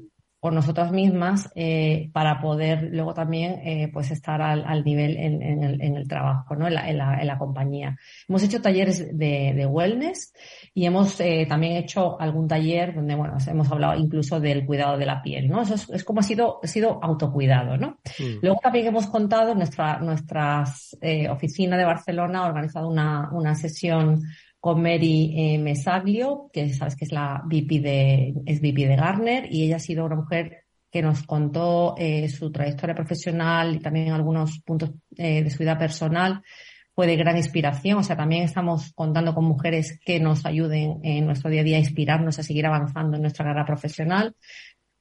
por 0.46 0.52
nosotras 0.52 0.92
mismas 0.92 1.50
eh, 1.56 2.08
para 2.12 2.40
poder 2.40 2.90
luego 2.92 3.14
también 3.14 3.54
eh, 3.64 3.90
pues 3.92 4.12
estar 4.12 4.40
al, 4.40 4.84
nivel 4.84 5.16
en, 5.16 5.42
el, 5.42 5.82
en, 5.82 5.96
el, 5.96 6.06
trabajo, 6.06 6.54
¿no? 6.54 6.68
En 6.68 6.74
la, 6.74 6.88
en, 6.88 6.98
la, 6.98 7.20
en 7.20 7.26
la, 7.26 7.36
compañía. 7.36 7.98
Hemos 8.28 8.44
hecho 8.44 8.62
talleres 8.62 9.18
de, 9.18 9.54
de 9.56 9.66
wellness 9.66 10.32
y 10.72 10.86
hemos 10.86 11.18
eh, 11.18 11.46
también 11.48 11.72
hecho 11.72 12.20
algún 12.20 12.46
taller 12.46 12.94
donde 12.94 13.16
bueno 13.16 13.38
hemos 13.44 13.72
hablado 13.72 13.98
incluso 13.98 14.38
del 14.38 14.64
cuidado 14.64 14.96
de 14.96 15.06
la 15.06 15.20
piel, 15.20 15.48
¿no? 15.48 15.62
Eso 15.62 15.74
es, 15.74 15.90
es 15.90 16.04
como 16.04 16.20
ha 16.20 16.22
sido, 16.22 16.60
ha 16.62 16.66
sido 16.68 17.00
autocuidado, 17.02 17.76
¿no? 17.76 17.98
Mm. 18.20 18.38
Luego 18.42 18.60
también 18.62 18.86
hemos 18.86 19.08
contado 19.08 19.52
nuestra 19.56 19.98
nuestras 19.98 20.96
eh, 21.00 21.28
oficina 21.28 21.76
de 21.76 21.86
Barcelona 21.86 22.44
ha 22.44 22.46
organizado 22.46 22.88
una, 22.88 23.30
una 23.32 23.56
sesión 23.56 24.22
con 24.66 24.82
Mary 24.82 25.32
eh, 25.36 25.58
Mesaglio, 25.58 26.50
que 26.52 26.74
sabes 26.74 26.96
que 26.96 27.04
es 27.04 27.12
la 27.12 27.40
VP 27.44 27.78
de, 27.78 28.34
es 28.46 28.60
VP 28.60 28.88
de 28.88 28.96
Garner, 28.96 29.46
y 29.48 29.62
ella 29.62 29.76
ha 29.76 29.78
sido 29.78 30.04
una 30.04 30.16
mujer 30.16 30.64
que 30.90 31.02
nos 31.02 31.22
contó 31.22 31.94
eh, 31.96 32.28
su 32.28 32.50
trayectoria 32.50 32.92
profesional 32.92 33.76
y 33.76 33.78
también 33.78 34.10
algunos 34.10 34.58
puntos 34.62 34.90
eh, 35.16 35.44
de 35.44 35.50
su 35.50 35.58
vida 35.58 35.78
personal 35.78 36.42
fue 36.92 37.06
de 37.06 37.14
gran 37.14 37.36
inspiración. 37.36 37.98
O 37.98 38.02
sea, 38.02 38.16
también 38.16 38.42
estamos 38.42 38.92
contando 38.92 39.36
con 39.36 39.44
mujeres 39.44 40.00
que 40.04 40.18
nos 40.18 40.44
ayuden 40.44 40.98
en 41.04 41.26
nuestro 41.26 41.48
día 41.48 41.60
a 41.60 41.64
día 41.64 41.76
a 41.76 41.80
inspirarnos 41.80 42.36
a 42.40 42.42
seguir 42.42 42.66
avanzando 42.66 43.14
en 43.14 43.22
nuestra 43.22 43.44
carrera 43.44 43.66
profesional. 43.66 44.34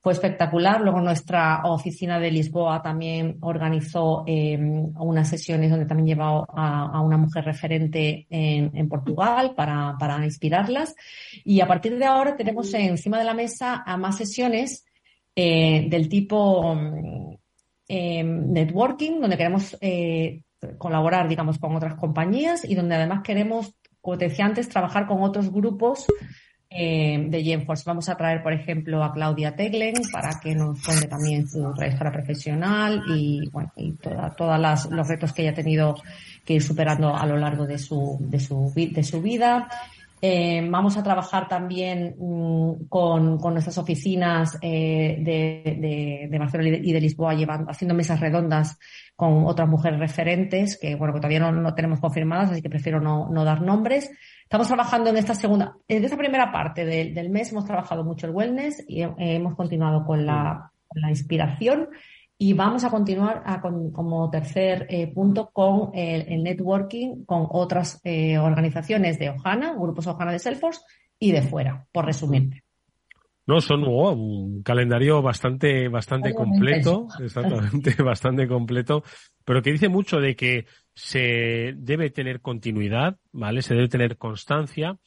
Fue 0.06 0.14
espectacular. 0.14 0.82
Luego 0.82 1.02
nuestra 1.02 1.64
oficina 1.64 2.20
de 2.20 2.30
Lisboa 2.30 2.80
también 2.80 3.40
organizó 3.42 4.24
eh, 4.28 4.56
unas 4.56 5.28
sesiones 5.28 5.72
donde 5.72 5.88
también 5.88 6.06
llevó 6.06 6.46
a, 6.48 7.02
una 7.02 7.18
mujer 7.18 7.44
referente 7.44 8.28
en, 8.30 8.88
Portugal 8.88 9.56
para, 9.56 9.96
para, 10.00 10.24
inspirarlas. 10.24 10.94
Y 11.44 11.60
a 11.60 11.66
partir 11.66 11.98
de 11.98 12.06
ahora 12.06 12.38
tenemos 12.38 12.72
encima 12.76 13.18
de 13.18 13.24
la 13.24 13.34
mesa 13.34 13.82
a 13.84 13.98
más 13.98 14.18
sesiones 14.18 14.86
eh, 15.36 15.88
del 15.90 16.08
tipo 16.08 16.78
eh, 17.88 18.24
networking, 18.24 19.22
donde 19.22 19.38
queremos 19.38 19.76
eh, 19.82 20.44
colaborar, 20.78 21.28
digamos, 21.28 21.58
con 21.58 21.76
otras 21.76 21.96
compañías 21.96 22.64
y 22.64 22.76
donde 22.76 22.94
además 22.94 23.24
queremos, 23.24 23.74
como 24.02 24.20
te 24.20 24.30
decía 24.30 24.46
antes, 24.46 24.70
trabajar 24.70 25.08
con 25.08 25.24
otros 25.24 25.52
grupos 25.52 26.06
eh, 26.70 27.26
de 27.30 27.44
GenForce. 27.44 27.84
Vamos 27.86 28.10
a 28.10 28.18
traer, 28.18 28.42
por 28.44 28.54
ejemplo, 28.54 29.04
a 29.04 29.14
Claudia 29.14 29.56
Teglen 29.56 29.96
para 30.12 30.40
que 30.40 30.56
nos 30.56 30.84
cuente 30.84 31.08
también 31.08 31.48
su 31.48 31.74
trayectoria 31.74 32.12
profesional 32.12 33.04
y, 33.08 33.48
bueno, 33.50 33.72
y 33.76 33.94
todos 33.94 34.90
los 34.90 35.08
retos 35.08 35.32
que 35.34 35.44
ella 35.44 35.52
ha 35.52 35.56
tenido 35.56 35.96
que 36.44 36.56
ir 36.56 36.64
superando 36.64 37.16
a 37.16 37.26
lo 37.26 37.38
largo 37.38 37.66
de 37.66 37.78
su, 37.78 38.18
de 38.20 38.40
su, 38.40 38.72
de 38.76 39.04
su 39.04 39.22
vida. 39.22 39.70
Eh, 40.22 40.66
vamos 40.70 40.98
a 40.98 41.04
trabajar 41.04 41.48
también 41.48 42.16
mm, 42.18 42.88
con, 42.88 43.38
nuestras 43.38 43.78
oficinas 43.78 44.58
eh, 44.62 45.18
de, 45.20 46.28
de, 46.30 46.40
Barcelona 46.40 46.78
y 46.82 46.92
de 46.94 47.02
Lisboa, 47.02 47.34
llevando, 47.34 47.70
haciendo 47.70 47.94
mesas 47.94 48.20
redondas 48.20 48.80
con 49.16 49.46
otras 49.46 49.68
mujeres 49.68 50.00
referentes, 50.00 50.78
que 50.80 50.96
bueno, 50.96 51.14
que 51.14 51.20
todavía 51.20 51.52
no, 51.52 51.74
tenemos 51.76 52.00
confirmadas, 52.00 52.52
así 52.52 52.62
que 52.62 52.70
prefiero 52.70 53.00
no, 53.00 53.44
dar 53.44 53.62
nombres. 53.62 54.10
Estamos 54.44 54.68
trabajando 54.68 55.10
en 55.10 55.18
esta 55.18 55.36
segunda, 55.36 55.76
en 55.88 56.04
esta 56.04 56.18
primera 56.18 56.52
parte 56.52 56.86
del 56.86 57.30
mes 57.30 57.52
hemos 57.52 57.66
trabajado 57.66 58.04
mucho 58.04 58.28
el 58.28 58.34
wellness 58.34 58.84
y 58.88 59.02
hemos 59.18 59.56
continuado 59.56 60.06
con 60.06 60.26
la, 60.26 60.72
con 60.88 61.02
la 61.02 61.10
inspiración 61.10 61.90
y 62.38 62.54
vamos 62.54 62.84
a 62.84 62.90
continuar 62.90 63.44
como 63.94 64.30
tercer 64.30 64.86
eh, 64.90 65.08
punto 65.08 65.50
con 65.52 65.92
el, 65.94 66.44
networking 66.44 67.24
con 67.26 67.48
otras 67.50 68.02
eh, 68.04 68.38
organizaciones 68.38 69.18
de 69.20 69.30
Ojana, 69.30 69.74
grupos 69.74 70.08
Ojana 70.08 70.34
de 70.34 70.40
Salesforce 70.40 70.82
y 71.18 71.32
de 71.32 71.42
fuera, 71.42 71.86
por 71.92 72.06
resumirte. 72.06 72.64
No, 73.48 73.62
son 73.62 73.84
un 73.84 74.64
calendario 74.64 75.22
bastante, 75.22 75.88
bastante 75.88 76.34
completo, 76.34 77.08
exactamente, 77.20 77.96
bastante 78.04 78.48
completo, 78.48 79.04
pero 79.46 79.62
que 79.62 79.72
dice 79.72 79.88
mucho 79.88 80.20
de 80.20 80.36
que 80.36 80.66
se 80.94 81.74
debe 81.78 82.10
tener 82.10 82.42
continuidad, 82.42 83.18
¿vale? 83.32 83.62
Se 83.62 83.76
debe 83.76 83.88
tener 83.88 84.18
constancia, 84.18 84.98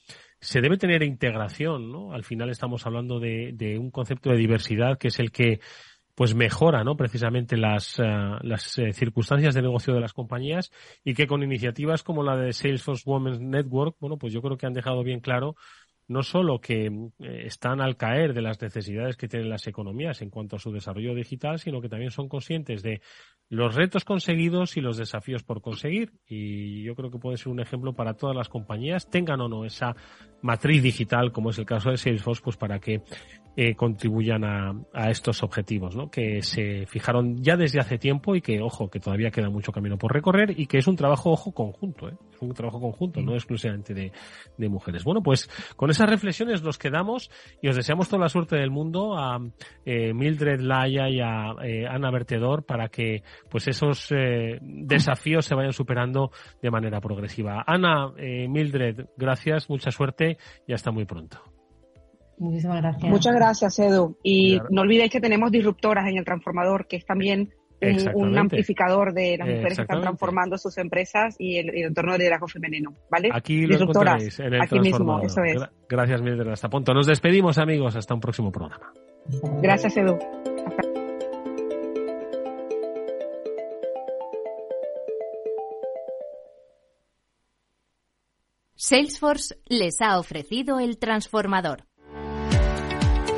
se 0.41 0.61
debe 0.61 0.79
tener 0.79 1.03
integración, 1.03 1.91
¿no? 1.91 2.13
Al 2.13 2.25
final 2.25 2.49
estamos 2.49 2.87
hablando 2.87 3.19
de, 3.19 3.53
de 3.55 3.77
un 3.77 3.91
concepto 3.91 4.31
de 4.31 4.37
diversidad 4.37 4.99
que 4.99 5.09
es 5.09 5.19
el 5.19 5.33
que 5.33 5.61
pues 6.19 6.35
mejora 6.35 6.83
¿no? 6.83 6.97
precisamente 6.97 7.57
las, 7.57 8.01
eh, 8.01 8.03
las 8.41 8.77
eh, 8.77 8.93
circunstancias 8.93 9.55
de 9.55 9.63
negocio 9.63 9.95
de 9.95 10.01
las 10.01 10.13
compañías 10.13 10.73
y 11.05 11.15
que 11.15 11.29
con 11.29 11.45
iniciativas 11.45 12.03
como 12.03 12.25
la 12.25 12.37
de 12.37 12.53
Salesforce 12.53 13.09
Women's 13.09 13.39
Network, 13.39 13.95
bueno, 14.01 14.17
pues 14.17 14.33
yo 14.33 14.43
creo 14.43 14.57
que 14.57 14.67
han 14.67 14.73
dejado 14.73 15.05
bien 15.05 15.21
claro 15.21 15.55
no 16.09 16.23
solo 16.23 16.59
que 16.59 16.87
eh, 16.87 17.43
están 17.45 17.81
al 17.81 17.97
caer 17.97 18.35
de 18.35 18.43
las 18.43 18.61
necesidades 18.61 19.17
que 19.17 19.29
tienen 19.29 19.51
las 19.51 19.67
economías 19.69 20.21
en 20.23 20.31
cuanto 20.31 20.57
a 20.57 20.59
su 20.59 20.73
desarrollo 20.73 21.15
digital, 21.15 21.59
sino 21.59 21.81
que 21.81 21.89
también 21.89 22.11
son 22.11 22.29
conscientes 22.29 22.83
de 22.83 23.01
los 23.51 23.75
retos 23.75 24.05
conseguidos 24.05 24.77
y 24.77 24.81
los 24.81 24.97
desafíos 24.97 25.45
por 25.45 25.61
conseguir. 25.61 26.13
Y 26.27 26.83
yo 26.83 26.97
creo 26.97 27.11
que 27.11 27.19
puede 27.19 27.37
ser 27.37 27.49
un 27.49 27.61
ejemplo 27.61 27.93
para 27.93 28.15
todas 28.15 28.35
las 28.35 28.49
compañías, 28.49 29.09
tengan 29.09 29.41
o 29.43 29.49
no 29.49 29.65
esa 29.65 29.95
matriz 30.43 30.83
digital, 30.83 31.31
como 31.31 31.51
es 31.51 31.59
el 31.59 31.67
caso 31.67 31.91
de 31.91 31.99
Salesforce, 31.99 32.43
pues 32.43 32.57
para 32.57 32.79
que 32.81 33.03
eh, 33.57 33.75
contribuyan 33.75 34.45
a, 34.45 34.75
a, 34.93 35.11
estos 35.11 35.43
objetivos, 35.43 35.97
¿no? 35.97 36.11
Que 36.11 36.43
se 36.43 36.87
fijaron 36.87 37.43
ya 37.43 37.57
desde 37.57 37.81
hace 37.81 37.99
tiempo 37.99 38.35
y 38.35 38.41
que, 38.41 38.61
ojo, 38.61 38.89
que 38.89 39.01
todavía 39.01 39.31
queda 39.31 39.51
mucho 39.51 39.73
camino 39.73 39.99
por 39.99 40.13
recorrer 40.13 40.55
y 40.59 40.67
que 40.67 40.79
es 40.79 40.87
un 40.87 40.97
trabajo, 40.97 41.31
ojo, 41.31 41.53
conjunto, 41.53 42.09
¿eh? 42.09 42.15
Es 42.33 42.43
un 42.43 42.55
trabajo 42.55 42.81
conjunto, 42.81 43.21
no 43.21 43.35
exclusivamente 43.35 43.95
de, 43.95 44.13
de 44.57 44.69
mujeres. 44.69 45.05
Bueno, 45.05 45.23
pues 45.23 45.49
con 45.77 45.91
esas 45.91 46.09
reflexiones 46.09 46.63
nos 46.63 46.79
quedamos 46.79 47.31
y 47.61 47.69
os 47.69 47.77
deseamos 47.77 48.09
toda 48.09 48.23
la 48.23 48.29
suerte 48.29 48.57
del 48.57 48.71
mundo 48.71 49.19
a 49.19 49.41
eh, 49.85 50.13
Mildred 50.15 50.61
Laya 50.61 51.09
y 51.09 51.21
a 51.21 51.55
eh, 51.63 51.87
Ana 51.87 52.11
Vertedor 52.11 52.65
para 52.65 52.89
que, 52.89 53.23
pues 53.51 53.67
esos 53.69 54.13
eh, 54.13 54.59
desafíos 54.61 55.47
se 55.47 55.55
vayan 55.55 55.73
superando 55.73 56.31
de 56.63 56.71
manera 56.71 57.01
progresiva. 57.01 57.65
Ana, 57.67 58.13
eh, 58.17 58.47
Mildred, 58.49 59.07
gracias, 59.17 59.69
mucha 59.69 59.91
suerte 59.91 60.39
y 60.67 60.73
hasta 60.73 60.91
muy 60.91 61.05
pronto. 61.05 61.58
Muchísimas 62.39 62.83
gracias. 62.83 63.11
Muchas 63.11 63.35
gracias, 63.35 63.79
Edu. 63.79 64.17
Y 64.23 64.61
no 64.71 64.83
olvidéis 64.83 65.11
que 65.11 65.21
tenemos 65.21 65.51
disruptoras 65.51 66.09
en 66.09 66.19
el 66.19 66.25
transformador, 66.25 66.87
que 66.87 66.97
es 66.97 67.05
también 67.05 67.51
un, 68.15 68.39
amplificador 68.39 69.13
de 69.13 69.37
las 69.39 69.49
mujeres 69.49 69.77
que 69.77 69.83
están 69.83 70.01
transformando 70.01 70.59
sus 70.59 70.77
empresas 70.79 71.37
y 71.39 71.59
el, 71.59 71.71
entorno 71.75 72.13
de 72.13 72.19
liderazgo 72.19 72.49
femenino, 72.49 72.93
¿vale? 73.11 73.31
Aquí 73.33 73.67
lo 73.67 73.77
encontráis 73.77 74.39
en 74.41 74.55
el 74.55 74.63
aquí 74.63 74.81
mismo, 74.81 75.21
eso 75.23 75.43
es. 75.43 75.63
Gracias, 75.89 76.23
Mildred. 76.23 76.51
Hasta 76.51 76.69
pronto. 76.69 76.93
Nos 76.95 77.07
despedimos, 77.07 77.59
amigos. 77.59 77.97
Hasta 77.97 78.15
un 78.15 78.21
próximo 78.21 78.51
programa. 78.51 78.93
Gracias, 79.63 79.97
Edu. 79.97 80.19
Salesforce 88.75 89.57
les 89.67 90.01
ha 90.01 90.19
ofrecido 90.19 90.79
el 90.79 90.99
transformador. 90.99 91.88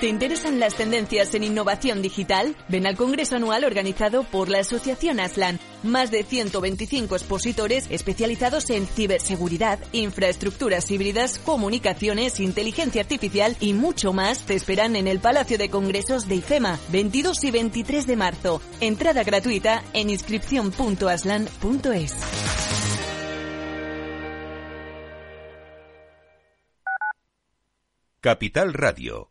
¿Te 0.00 0.08
interesan 0.08 0.58
las 0.60 0.74
tendencias 0.74 1.34
en 1.34 1.42
innovación 1.42 2.02
digital? 2.02 2.54
Ven 2.68 2.86
al 2.86 2.98
Congreso 2.98 3.36
Anual 3.36 3.64
organizado 3.64 4.24
por 4.24 4.50
la 4.50 4.58
Asociación 4.58 5.20
Aslan. 5.20 5.58
Más 5.82 6.10
de 6.10 6.22
125 6.22 7.16
expositores 7.16 7.86
especializados 7.88 8.68
en 8.68 8.86
ciberseguridad, 8.86 9.78
infraestructuras 9.92 10.90
híbridas, 10.90 11.38
comunicaciones, 11.38 12.40
inteligencia 12.40 13.00
artificial 13.00 13.56
y 13.58 13.72
mucho 13.72 14.12
más 14.12 14.44
te 14.44 14.54
esperan 14.54 14.96
en 14.96 15.08
el 15.08 15.18
Palacio 15.18 15.56
de 15.56 15.70
Congresos 15.70 16.28
de 16.28 16.34
IFEMA, 16.36 16.78
22 16.90 17.44
y 17.44 17.50
23 17.50 18.06
de 18.06 18.16
marzo. 18.16 18.60
Entrada 18.80 19.24
gratuita 19.24 19.82
en 19.94 20.10
inscripción.aslan.es. 20.10 22.16
Capital 28.20 28.74
Radio 28.74 29.30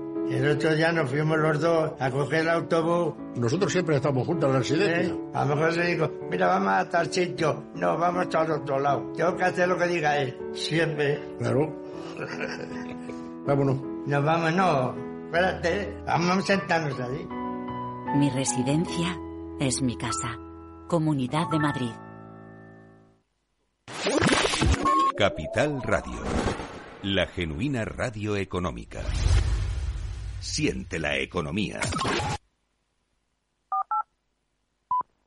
El 0.31 0.49
otro 0.49 0.73
día 0.73 0.93
nos 0.93 1.09
fuimos 1.09 1.37
los 1.37 1.59
dos 1.59 1.91
a 1.99 2.09
coger 2.09 2.39
el 2.41 2.49
autobús. 2.49 3.13
Nosotros 3.35 3.69
siempre 3.71 3.97
estamos 3.97 4.25
juntos 4.25 4.47
en 4.47 4.53
la 4.53 4.59
residencia. 4.59 5.13
¿Eh? 5.13 5.19
A 5.33 5.43
lo 5.43 5.55
mejor 5.55 5.75
le 5.75 5.87
digo, 5.87 6.11
mira, 6.29 6.47
vamos 6.47 6.71
a 6.71 6.89
tal 6.89 7.11
sitio. 7.11 7.65
No, 7.75 7.97
vamos 7.97 8.33
al 8.33 8.51
otro 8.51 8.79
lado. 8.79 9.11
Tengo 9.13 9.35
que 9.35 9.43
hacer 9.43 9.67
lo 9.67 9.77
que 9.77 9.87
diga 9.87 10.17
él. 10.17 10.37
Siempre. 10.53 11.19
Claro. 11.37 11.75
Vámonos. 13.45 13.77
Nos 14.07 14.23
vamos, 14.23 14.53
no. 14.53 14.95
Espérate, 15.25 15.97
vamos 16.05 16.37
a 16.37 16.41
sentarnos 16.41 16.99
ahí. 16.99 17.27
Mi 18.15 18.29
residencia 18.29 19.17
es 19.59 19.81
mi 19.81 19.97
casa. 19.97 20.37
Comunidad 20.87 21.49
de 21.51 21.59
Madrid. 21.59 21.91
Capital 25.17 25.81
Radio. 25.83 26.23
La 27.03 27.27
genuina 27.27 27.83
radio 27.83 28.37
económica. 28.37 29.01
Siente 30.41 30.99
la 30.99 31.17
economía. 31.17 31.79